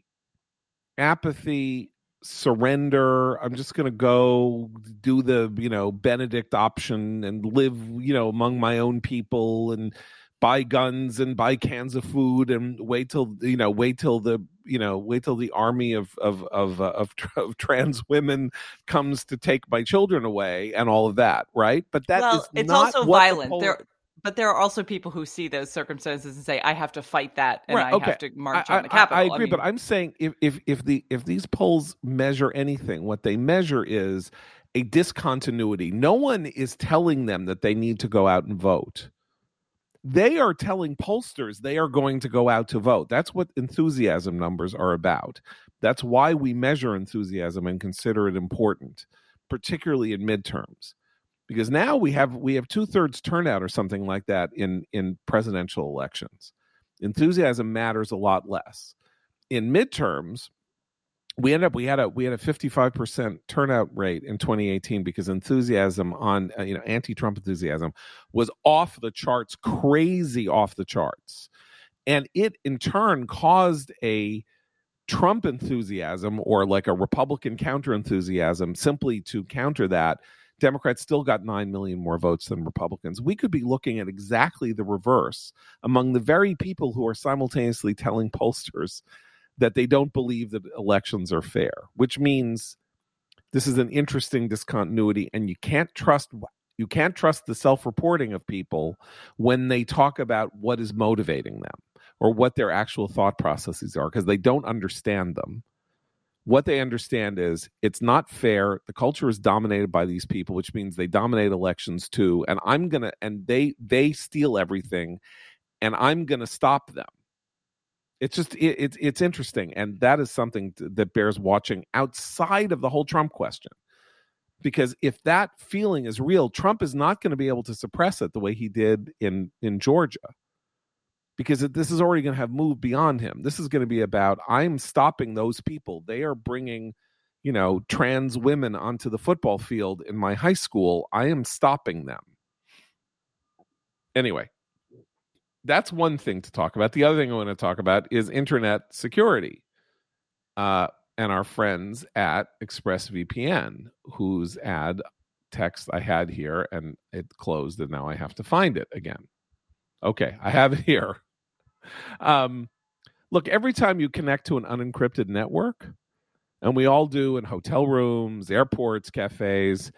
Apathy, 0.97 1.91
surrender. 2.23 3.35
I'm 3.35 3.55
just 3.55 3.73
going 3.73 3.85
to 3.85 3.91
go 3.91 4.69
do 5.01 5.21
the, 5.21 5.53
you 5.57 5.69
know, 5.69 5.91
Benedict 5.91 6.53
option 6.53 7.23
and 7.23 7.45
live, 7.45 7.77
you 7.99 8.13
know, 8.13 8.29
among 8.29 8.59
my 8.59 8.79
own 8.79 9.01
people 9.01 9.71
and 9.71 9.95
buy 10.39 10.63
guns 10.63 11.19
and 11.19 11.35
buy 11.35 11.55
cans 11.55 11.95
of 11.95 12.03
food 12.03 12.49
and 12.49 12.79
wait 12.79 13.09
till 13.09 13.35
you 13.41 13.57
know 13.57 13.69
wait 13.69 13.97
till 13.97 14.19
the 14.19 14.39
you 14.65 14.79
know 14.79 14.97
wait 14.97 15.23
till 15.23 15.35
the 15.35 15.51
army 15.51 15.93
of 15.93 16.17
of 16.19 16.43
of, 16.45 16.79
uh, 16.79 16.91
of, 16.95 17.13
of, 17.35 17.57
trans 17.57 18.01
women 18.07 18.51
comes 18.87 19.25
to 19.25 19.37
take 19.37 19.69
my 19.69 19.83
children 19.83 20.23
away 20.23 20.73
and 20.73 20.87
all 20.89 21.07
of 21.07 21.15
that 21.15 21.47
right 21.53 21.85
but 21.91 22.07
that 22.07 22.21
well, 22.21 22.47
it's 22.53 22.71
also 22.71 23.03
violent 23.03 23.51
there 23.59 23.79
but 24.23 24.35
there 24.35 24.49
are 24.49 24.57
also 24.57 24.83
people 24.83 25.11
who 25.11 25.25
see 25.25 25.47
those 25.47 25.71
circumstances 25.71 26.35
and 26.35 26.45
say, 26.45 26.59
"I 26.61 26.73
have 26.73 26.91
to 26.93 27.01
fight 27.01 27.35
that, 27.35 27.63
and 27.67 27.77
Right, 27.77 27.93
I 27.93 27.95
okay. 27.95 28.05
have 28.05 28.17
to 28.19 28.31
march 28.35 28.69
I, 28.69 28.77
on 28.77 28.83
the 28.83 28.89
Capitol." 28.89 29.17
I 29.17 29.23
agree, 29.23 29.45
but 29.45 29.59
mean, 29.59 29.67
I'm 29.67 29.77
saying 29.77 30.13
if 30.19 30.33
if 30.41 30.59
if 30.65 30.83
the 30.83 31.05
if 31.09 31.25
these 31.25 31.45
polls 31.45 31.95
measure 32.03 32.51
anything, 32.53 33.03
what 33.03 33.23
they 33.23 33.37
measure 33.37 33.83
is 33.83 34.31
a 34.75 34.83
discontinuity. 34.83 35.91
No 35.91 36.13
one 36.13 36.45
is 36.45 36.75
telling 36.75 37.25
them 37.25 37.45
that 37.45 37.61
they 37.61 37.73
need 37.73 37.99
to 38.01 38.07
go 38.07 38.27
out 38.27 38.45
and 38.45 38.55
vote. 38.55 39.09
They 40.03 40.37
are 40.37 40.53
telling 40.53 40.95
pollsters 40.95 41.59
they 41.59 41.77
are 41.77 41.89
going 41.89 42.21
to 42.21 42.29
go 42.29 42.47
out 42.49 42.69
to 42.69 42.79
vote. 42.79 43.09
That's 43.09 43.33
what 43.33 43.49
enthusiasm 43.57 44.39
numbers 44.39 44.73
are 44.73 44.93
about. 44.93 45.41
That's 45.81 46.03
why 46.03 46.33
we 46.33 46.53
measure 46.53 46.95
enthusiasm 46.95 47.67
and 47.67 47.81
consider 47.81 48.27
it 48.27 48.35
important, 48.35 49.05
particularly 49.49 50.13
in 50.13 50.21
midterms. 50.21 50.93
Because 51.47 51.69
now 51.69 51.97
we 51.97 52.11
have 52.11 52.35
we 52.35 52.55
have 52.55 52.67
two 52.67 52.85
thirds 52.85 53.19
turnout 53.21 53.63
or 53.63 53.69
something 53.69 54.05
like 54.05 54.25
that 54.27 54.51
in 54.55 54.83
in 54.93 55.17
presidential 55.25 55.87
elections 55.87 56.53
enthusiasm 57.01 57.71
matters 57.73 58.11
a 58.11 58.17
lot 58.17 58.49
less. 58.49 58.95
In 59.49 59.71
midterms, 59.71 60.49
we 61.39 61.53
ended 61.53 61.67
up 61.67 61.75
we 61.75 61.85
had 61.85 61.99
a 61.99 62.09
we 62.09 62.25
had 62.25 62.33
a 62.33 62.37
55% 62.37 63.39
turnout 63.47 63.89
rate 63.95 64.23
in 64.23 64.37
2018 64.37 65.03
because 65.03 65.29
enthusiasm 65.29 66.13
on 66.13 66.51
uh, 66.57 66.63
you 66.63 66.73
know 66.73 66.81
anti-Trump 66.81 67.37
enthusiasm 67.37 67.93
was 68.33 68.51
off 68.63 68.99
the 69.01 69.11
charts, 69.11 69.55
crazy 69.55 70.47
off 70.47 70.75
the 70.75 70.85
charts. 70.85 71.49
And 72.05 72.27
it 72.33 72.57
in 72.65 72.77
turn 72.77 73.27
caused 73.27 73.91
a 74.03 74.43
Trump 75.07 75.45
enthusiasm 75.45 76.39
or 76.43 76.65
like 76.65 76.87
a 76.87 76.93
Republican 76.93 77.57
counter 77.57 77.93
enthusiasm 77.93 78.75
simply 78.75 79.21
to 79.21 79.43
counter 79.45 79.87
that. 79.87 80.19
Democrats 80.59 81.01
still 81.01 81.23
got 81.23 81.45
9 81.45 81.71
million 81.71 81.97
more 81.97 82.17
votes 82.17 82.49
than 82.49 82.65
Republicans. 82.65 83.21
We 83.21 83.33
could 83.33 83.49
be 83.49 83.63
looking 83.63 83.99
at 83.99 84.09
exactly 84.09 84.73
the 84.73 84.83
reverse 84.83 85.53
among 85.83 86.11
the 86.11 86.19
very 86.19 86.53
people 86.53 86.91
who 86.91 87.07
are 87.07 87.15
simultaneously 87.15 87.95
telling 87.95 88.29
pollsters 88.29 89.01
that 89.59 89.75
they 89.75 89.85
don't 89.85 90.13
believe 90.13 90.51
that 90.51 90.63
elections 90.77 91.31
are 91.31 91.41
fair, 91.41 91.71
which 91.95 92.17
means 92.17 92.77
this 93.51 93.67
is 93.67 93.77
an 93.77 93.89
interesting 93.89 94.47
discontinuity 94.47 95.29
and 95.33 95.49
you 95.49 95.55
can't 95.61 95.93
trust 95.95 96.31
you 96.77 96.87
can't 96.87 97.15
trust 97.15 97.45
the 97.45 97.55
self-reporting 97.55 98.31
of 98.31 98.47
people 98.47 98.95
when 99.35 99.67
they 99.67 99.83
talk 99.83 100.17
about 100.17 100.55
what 100.55 100.79
is 100.79 100.93
motivating 100.93 101.59
them 101.59 101.99
or 102.21 102.33
what 102.33 102.55
their 102.55 102.71
actual 102.71 103.09
thought 103.09 103.37
processes 103.37 103.97
are 103.97 104.09
because 104.09 104.23
they 104.23 104.37
don't 104.37 104.63
understand 104.63 105.35
them. 105.35 105.61
What 106.45 106.63
they 106.63 106.79
understand 106.79 107.37
is 107.37 107.69
it's 107.81 108.01
not 108.01 108.29
fair 108.29 108.79
the 108.87 108.93
culture 108.93 109.27
is 109.27 109.37
dominated 109.37 109.91
by 109.91 110.05
these 110.05 110.25
people 110.25 110.55
which 110.55 110.73
means 110.73 110.95
they 110.95 111.05
dominate 111.05 111.51
elections 111.51 112.09
too 112.09 112.45
and 112.47 112.59
i'm 112.65 112.89
gonna 112.89 113.11
and 113.21 113.45
they 113.45 113.75
they 113.77 114.13
steal 114.13 114.57
everything 114.57 115.19
and 115.81 115.95
i'm 115.95 116.25
gonna 116.25 116.47
stop 116.47 116.91
them 116.93 117.05
it's 118.19 118.35
just 118.35 118.55
it, 118.55 118.75
it's 118.77 118.97
it's 118.99 119.21
interesting 119.21 119.73
and 119.75 119.99
that 119.99 120.19
is 120.19 120.31
something 120.31 120.73
that 120.77 121.13
bears 121.13 121.39
watching 121.39 121.85
outside 121.93 122.71
of 122.71 122.81
the 122.81 122.89
whole 122.89 123.05
trump 123.05 123.31
question 123.31 123.71
because 124.61 124.93
if 125.01 125.21
that 125.23 125.51
feeling 125.57 126.05
is 126.05 126.19
real 126.19 126.49
trump 126.49 126.83
is 126.83 126.93
not 126.93 127.21
going 127.21 127.31
to 127.31 127.37
be 127.37 127.47
able 127.47 127.63
to 127.63 127.73
suppress 127.73 128.21
it 128.21 128.33
the 128.33 128.39
way 128.39 128.53
he 128.53 128.69
did 128.69 129.11
in 129.19 129.51
in 129.61 129.79
georgia 129.79 130.19
because 131.39 131.63
it, 131.63 131.73
this 131.73 131.89
is 131.89 132.01
already 132.01 132.21
going 132.21 132.33
to 132.33 132.39
have 132.39 132.51
moved 132.51 132.81
beyond 132.81 133.21
him. 133.21 133.43
This 133.43 133.61
is 133.61 133.69
going 133.69 133.79
to 133.79 133.87
be 133.87 134.01
about 134.01 134.39
i'm 134.49 134.77
stopping 134.77 135.33
those 135.33 135.61
people. 135.61 136.03
They 136.05 136.23
are 136.23 136.35
bringing 136.35 136.93
you 137.43 137.53
know 137.53 137.79
trans 137.87 138.37
women 138.37 138.75
onto 138.75 139.09
the 139.09 139.17
football 139.17 139.57
field 139.57 140.03
in 140.05 140.17
my 140.17 140.33
high 140.33 140.53
school. 140.53 141.07
I 141.13 141.27
am 141.27 141.45
stopping 141.45 142.05
them. 142.05 142.19
Anyway 144.15 144.49
that's 145.65 145.91
one 145.91 146.17
thing 146.17 146.41
to 146.41 146.51
talk 146.51 146.75
about. 146.75 146.93
The 146.93 147.03
other 147.03 147.17
thing 147.17 147.31
I 147.31 147.35
want 147.35 147.49
to 147.49 147.55
talk 147.55 147.79
about 147.79 148.07
is 148.11 148.29
internet 148.29 148.81
security. 148.91 149.63
Uh, 150.57 150.87
and 151.17 151.31
our 151.33 151.43
friends 151.43 152.05
at 152.15 152.47
ExpressVPN, 152.63 153.87
whose 154.05 154.57
ad 154.57 155.01
text 155.51 155.89
I 155.91 155.99
had 155.99 156.29
here 156.29 156.67
and 156.71 156.95
it 157.11 157.27
closed, 157.37 157.79
and 157.81 157.91
now 157.91 158.07
I 158.07 158.15
have 158.15 158.33
to 158.35 158.43
find 158.43 158.77
it 158.77 158.87
again. 158.93 159.27
Okay, 160.01 160.37
I 160.41 160.49
have 160.49 160.73
it 160.73 160.79
here. 160.79 161.17
Um, 162.19 162.69
look, 163.31 163.47
every 163.47 163.73
time 163.73 163.99
you 163.99 164.09
connect 164.09 164.47
to 164.47 164.57
an 164.57 164.63
unencrypted 164.63 165.27
network, 165.27 165.87
and 166.61 166.75
we 166.75 166.85
all 166.85 167.05
do 167.05 167.37
in 167.37 167.43
hotel 167.43 167.87
rooms, 167.87 168.51
airports, 168.51 169.09
cafes, 169.09 169.91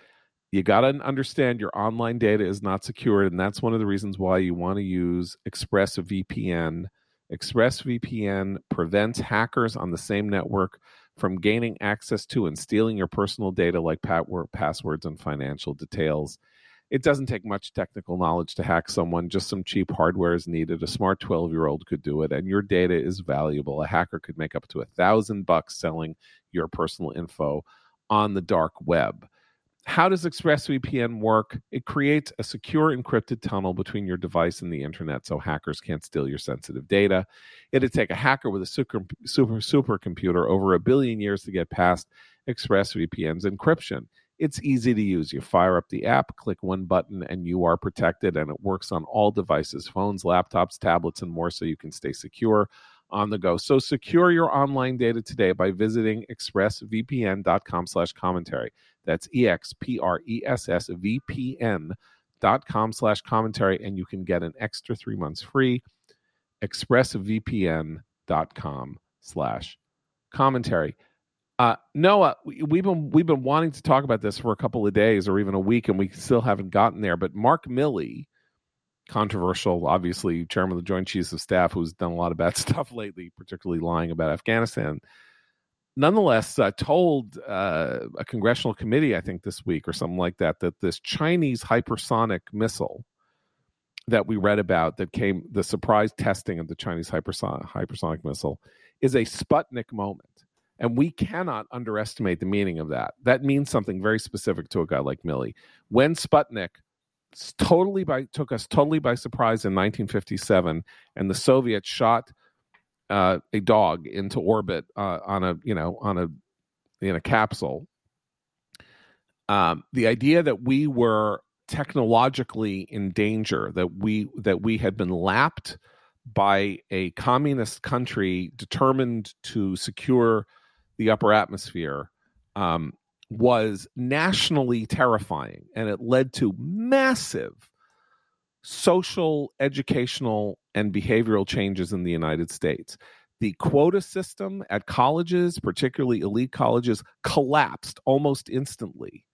you 0.51 0.63
got 0.63 0.81
to 0.81 0.87
understand 0.87 1.61
your 1.61 1.71
online 1.73 2.17
data 2.17 2.45
is 2.45 2.61
not 2.61 2.83
secured 2.83 3.31
and 3.31 3.39
that's 3.39 3.61
one 3.61 3.73
of 3.73 3.79
the 3.79 3.85
reasons 3.85 4.19
why 4.19 4.37
you 4.37 4.53
want 4.53 4.77
to 4.77 4.83
use 4.83 5.37
expressvpn. 5.49 6.85
Expressvpn 7.31 8.57
prevents 8.69 9.19
hackers 9.19 9.77
on 9.77 9.91
the 9.91 9.97
same 9.97 10.27
network 10.27 10.79
from 11.17 11.39
gaining 11.39 11.77
access 11.79 12.25
to 12.25 12.47
and 12.47 12.59
stealing 12.59 12.97
your 12.97 13.07
personal 13.07 13.51
data 13.51 13.79
like 13.79 13.99
passwords 14.51 15.05
and 15.05 15.19
financial 15.19 15.73
details. 15.73 16.37
It 16.89 17.03
doesn't 17.03 17.27
take 17.27 17.45
much 17.45 17.71
technical 17.71 18.17
knowledge 18.17 18.55
to 18.55 18.63
hack 18.63 18.89
someone 18.89 19.29
just 19.29 19.47
some 19.47 19.63
cheap 19.63 19.89
hardware 19.91 20.33
is 20.33 20.49
needed 20.49 20.83
a 20.83 20.87
smart 20.87 21.21
12 21.21 21.51
year 21.51 21.67
old 21.67 21.85
could 21.85 22.03
do 22.03 22.23
it 22.23 22.33
and 22.33 22.45
your 22.45 22.61
data 22.61 22.93
is 22.93 23.21
valuable. 23.21 23.81
A 23.81 23.87
hacker 23.87 24.19
could 24.19 24.37
make 24.37 24.55
up 24.55 24.67
to 24.69 24.81
a 24.81 24.85
thousand 24.97 25.45
bucks 25.45 25.79
selling 25.79 26.17
your 26.51 26.67
personal 26.67 27.11
info 27.15 27.63
on 28.09 28.33
the 28.33 28.41
dark 28.41 28.73
web 28.83 29.25
how 29.85 30.07
does 30.07 30.25
ExpressVPN 30.25 31.19
work? 31.19 31.59
It 31.71 31.85
creates 31.85 32.31
a 32.37 32.43
secure 32.43 32.95
encrypted 32.95 33.41
tunnel 33.41 33.73
between 33.73 34.05
your 34.05 34.17
device 34.17 34.61
and 34.61 34.71
the 34.71 34.83
internet 34.83 35.25
so 35.25 35.39
hackers 35.39 35.81
can't 35.81 36.05
steal 36.05 36.27
your 36.27 36.37
sensitive 36.37 36.87
data. 36.87 37.25
It'd 37.71 37.91
take 37.91 38.11
a 38.11 38.15
hacker 38.15 38.49
with 38.49 38.61
a 38.61 38.67
super, 38.67 39.01
super 39.25 39.55
supercomputer 39.55 40.47
over 40.47 40.75
a 40.75 40.79
billion 40.79 41.19
years 41.19 41.43
to 41.43 41.51
get 41.51 41.69
past 41.71 42.07
ExpressVPN's 42.47 43.45
encryption. 43.45 44.05
It's 44.37 44.61
easy 44.61 44.93
to 44.93 45.01
use. 45.01 45.33
You 45.33 45.41
fire 45.41 45.77
up 45.77 45.89
the 45.89 46.05
app, 46.05 46.35
click 46.35 46.63
one 46.63 46.85
button, 46.85 47.23
and 47.23 47.45
you 47.45 47.63
are 47.63 47.77
protected. 47.77 48.37
And 48.37 48.49
it 48.49 48.61
works 48.61 48.91
on 48.91 49.03
all 49.05 49.31
devices 49.31 49.87
phones, 49.87 50.23
laptops, 50.23 50.77
tablets, 50.77 51.21
and 51.21 51.31
more 51.31 51.51
so 51.51 51.65
you 51.65 51.77
can 51.77 51.91
stay 51.91 52.11
secure 52.11 52.69
on 53.11 53.29
the 53.29 53.37
go. 53.37 53.57
So 53.57 53.77
secure 53.77 54.31
your 54.31 54.55
online 54.55 54.97
data 54.97 55.21
today 55.21 55.51
by 55.51 55.71
visiting 55.71 56.25
expressvpn.com 56.31 57.87
slash 57.87 58.13
commentary. 58.13 58.71
That's 59.05 59.27
E-X-P-R-E-S-S-V-P-N 59.33 61.91
dot 62.39 62.67
com 62.67 62.91
slash 62.91 63.21
commentary, 63.21 63.83
and 63.83 63.97
you 63.97 64.05
can 64.05 64.23
get 64.23 64.43
an 64.43 64.53
extra 64.59 64.95
three 64.95 65.15
months 65.15 65.41
free. 65.41 65.81
expressvpn.com 66.63 68.97
slash 69.21 69.77
commentary. 70.33 70.95
Uh, 71.59 71.75
Noah, 71.93 72.37
we, 72.43 72.63
we've 72.63 72.83
been 72.83 73.11
we've 73.11 73.27
been 73.27 73.43
wanting 73.43 73.71
to 73.71 73.83
talk 73.83 74.03
about 74.03 74.21
this 74.21 74.39
for 74.39 74.51
a 74.51 74.55
couple 74.55 74.87
of 74.87 74.93
days 74.93 75.27
or 75.27 75.39
even 75.39 75.53
a 75.53 75.59
week, 75.59 75.89
and 75.89 75.99
we 75.99 76.09
still 76.09 76.41
haven't 76.41 76.71
gotten 76.71 77.01
there. 77.01 77.17
But 77.17 77.35
Mark 77.35 77.65
Milley, 77.67 78.25
controversial, 79.09 79.85
obviously 79.85 80.47
chairman 80.47 80.71
of 80.71 80.77
the 80.83 80.87
Joint 80.87 81.07
Chiefs 81.07 81.33
of 81.33 81.41
Staff, 81.41 81.73
who's 81.73 81.93
done 81.93 82.11
a 82.11 82.15
lot 82.15 82.31
of 82.31 82.37
bad 82.39 82.57
stuff 82.57 82.91
lately, 82.91 83.31
particularly 83.37 83.79
lying 83.79 84.09
about 84.09 84.31
Afghanistan. 84.31 84.99
Nonetheless, 85.97 86.57
uh, 86.57 86.71
told 86.71 87.37
uh, 87.45 87.99
a 88.17 88.23
congressional 88.23 88.73
committee, 88.73 89.15
I 89.15 89.21
think 89.21 89.43
this 89.43 89.65
week 89.65 89.87
or 89.87 89.93
something 89.93 90.17
like 90.17 90.37
that, 90.37 90.59
that 90.61 90.79
this 90.79 90.99
Chinese 90.99 91.63
hypersonic 91.63 92.41
missile 92.53 93.03
that 94.07 94.25
we 94.25 94.37
read 94.37 94.59
about, 94.59 94.97
that 94.97 95.11
came 95.11 95.43
the 95.51 95.63
surprise 95.63 96.11
testing 96.17 96.59
of 96.59 96.67
the 96.67 96.75
Chinese 96.75 97.09
hypersonic, 97.09 97.67
hypersonic 97.67 98.23
missile, 98.23 98.59
is 99.01 99.15
a 99.15 99.25
Sputnik 99.25 99.91
moment. 99.91 100.27
And 100.79 100.97
we 100.97 101.11
cannot 101.11 101.67
underestimate 101.71 102.39
the 102.39 102.45
meaning 102.45 102.79
of 102.79 102.89
that. 102.89 103.13
That 103.23 103.43
means 103.43 103.69
something 103.69 104.01
very 104.01 104.19
specific 104.19 104.69
to 104.69 104.81
a 104.81 104.87
guy 104.87 104.99
like 104.99 105.21
Milley. 105.23 105.53
When 105.89 106.15
Sputnik 106.15 106.69
totally 107.57 108.03
by 108.03 108.23
took 108.33 108.51
us 108.51 108.67
totally 108.67 108.99
by 108.99 109.15
surprise 109.15 109.63
in 109.65 109.73
1957 109.73 110.83
and 111.15 111.29
the 111.29 111.35
soviets 111.35 111.87
shot 111.87 112.31
uh, 113.11 113.39
a 113.53 113.59
dog 113.59 114.07
into 114.07 114.39
orbit 114.39 114.85
uh, 114.95 115.19
on 115.25 115.43
a 115.43 115.55
you 115.63 115.75
know 115.75 115.97
on 116.01 116.17
a 116.17 116.27
in 117.05 117.15
a 117.15 117.21
capsule. 117.21 117.87
Um, 119.49 119.83
the 119.91 120.07
idea 120.07 120.41
that 120.41 120.61
we 120.61 120.87
were 120.87 121.41
technologically 121.67 122.81
in 122.81 123.11
danger 123.11 123.71
that 123.75 123.95
we 123.95 124.27
that 124.35 124.61
we 124.61 124.77
had 124.77 124.97
been 124.97 125.09
lapped 125.09 125.77
by 126.33 126.77
a 126.91 127.11
communist 127.11 127.81
country 127.81 128.51
determined 128.57 129.33
to 129.41 129.75
secure 129.77 130.45
the 130.97 131.09
upper 131.09 131.31
atmosphere 131.31 132.11
um, 132.57 132.91
was 133.29 133.87
nationally 133.95 134.85
terrifying 134.85 135.65
and 135.73 135.87
it 135.87 136.01
led 136.01 136.33
to 136.33 136.53
massive 136.57 137.70
social, 138.63 139.53
educational, 139.59 140.57
and 140.75 140.93
behavioral 140.93 141.47
changes 141.47 141.93
in 141.93 142.03
the 142.03 142.11
United 142.11 142.51
States. 142.51 142.97
The 143.39 143.53
quota 143.53 144.01
system 144.01 144.63
at 144.69 144.85
colleges, 144.85 145.59
particularly 145.59 146.19
elite 146.19 146.51
colleges, 146.51 147.03
collapsed 147.23 147.99
almost 148.05 148.49
instantly. 148.49 149.25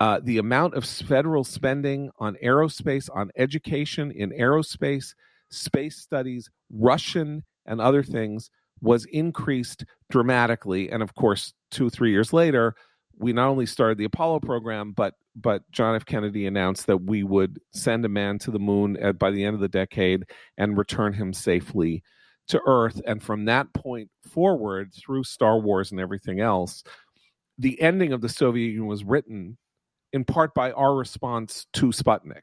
Uh, 0.00 0.20
the 0.22 0.38
amount 0.38 0.74
of 0.74 0.84
federal 0.84 1.44
spending 1.44 2.10
on 2.18 2.36
aerospace, 2.44 3.08
on 3.14 3.30
education 3.36 4.12
in 4.12 4.30
aerospace, 4.30 5.14
space 5.50 5.96
studies, 5.96 6.50
Russian 6.70 7.42
and 7.66 7.80
other 7.80 8.02
things 8.02 8.50
was 8.80 9.06
increased 9.06 9.84
dramatically. 10.10 10.90
And 10.90 11.02
of 11.02 11.14
course, 11.14 11.52
two 11.70 11.90
three 11.90 12.10
years 12.10 12.32
later, 12.32 12.74
we 13.18 13.32
not 13.32 13.48
only 13.48 13.66
started 13.66 13.98
the 13.98 14.04
Apollo 14.04 14.40
program, 14.40 14.92
but 14.92 15.14
but 15.34 15.62
John 15.70 15.94
F. 15.94 16.04
Kennedy 16.04 16.46
announced 16.46 16.86
that 16.86 17.02
we 17.02 17.22
would 17.22 17.60
send 17.72 18.04
a 18.04 18.08
man 18.08 18.38
to 18.40 18.50
the 18.50 18.58
moon 18.58 18.96
at, 18.96 19.18
by 19.18 19.30
the 19.30 19.44
end 19.44 19.54
of 19.54 19.60
the 19.60 19.68
decade 19.68 20.24
and 20.56 20.76
return 20.76 21.12
him 21.12 21.32
safely 21.32 22.02
to 22.48 22.60
Earth. 22.66 23.00
And 23.06 23.22
from 23.22 23.44
that 23.44 23.72
point 23.72 24.10
forward, 24.28 24.92
through 24.94 25.24
Star 25.24 25.60
Wars 25.60 25.92
and 25.92 26.00
everything 26.00 26.40
else, 26.40 26.82
the 27.56 27.80
ending 27.80 28.12
of 28.12 28.20
the 28.20 28.28
Soviet 28.28 28.68
Union 28.68 28.86
was 28.86 29.04
written 29.04 29.58
in 30.12 30.24
part 30.24 30.54
by 30.54 30.72
our 30.72 30.94
response 30.94 31.66
to 31.74 31.86
Sputnik. 31.86 32.42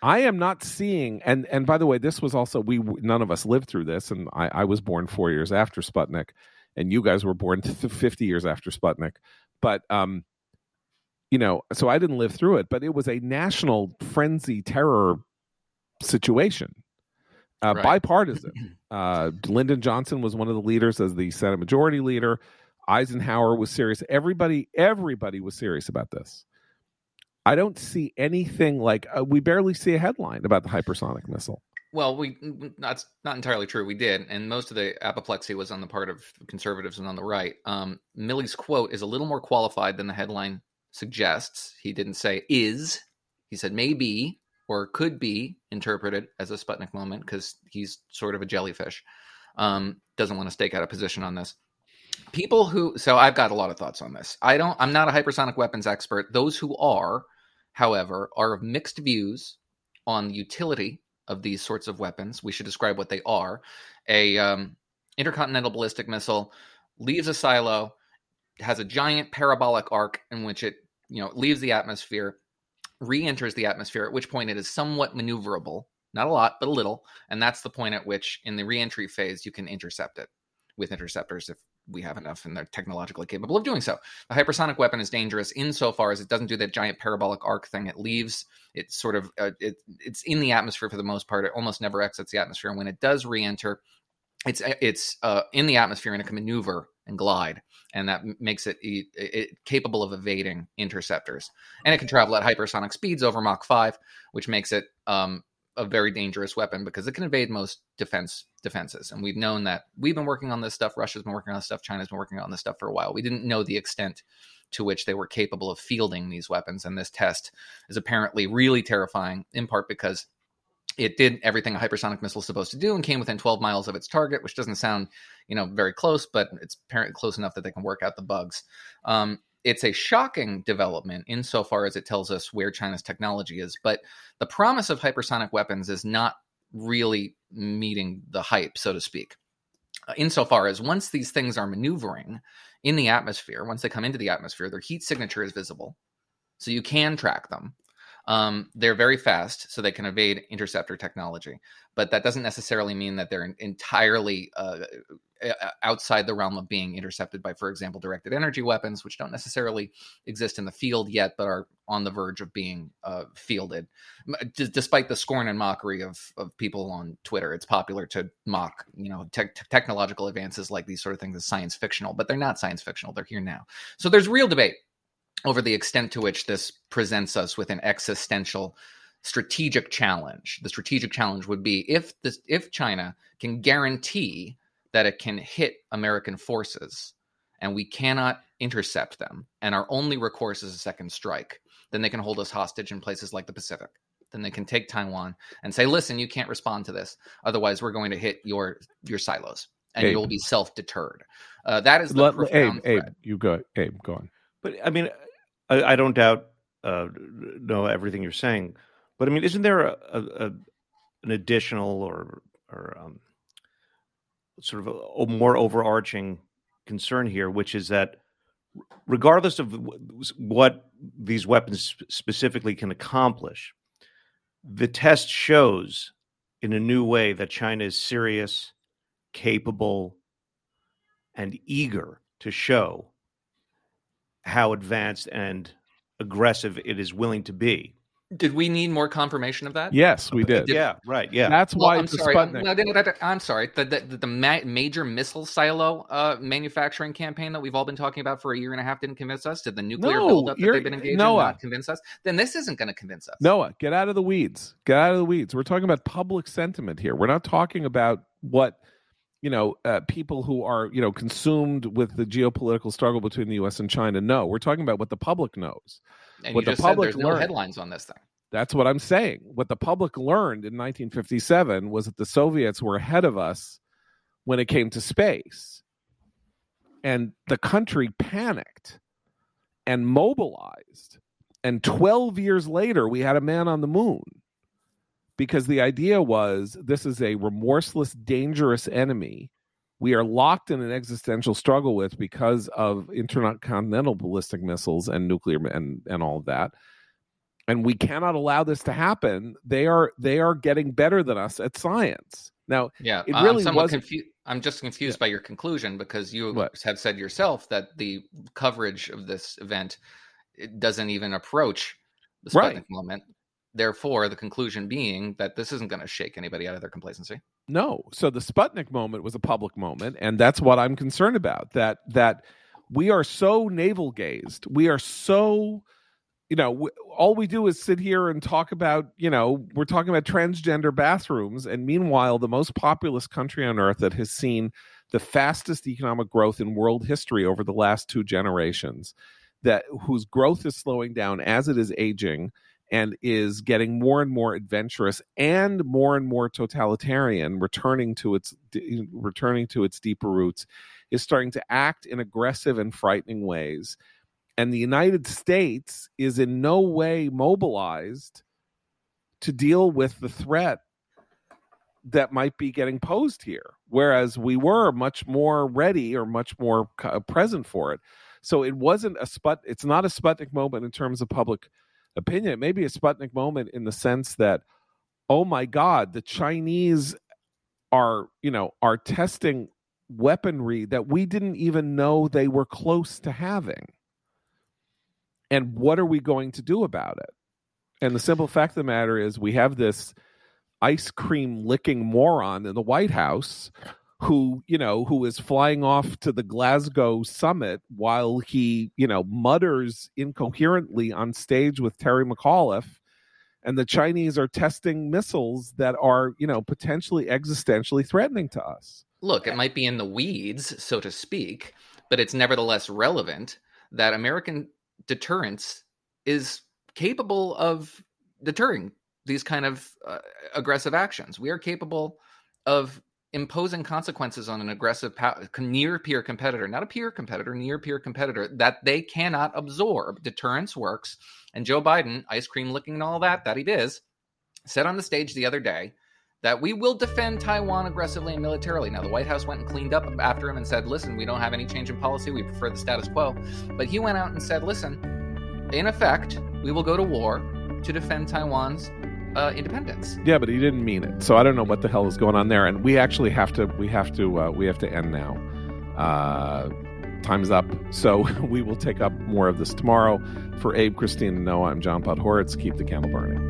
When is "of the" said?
20.48-20.62, 34.70-34.94, 254.10-254.22, 255.12-255.24, 388.72-388.84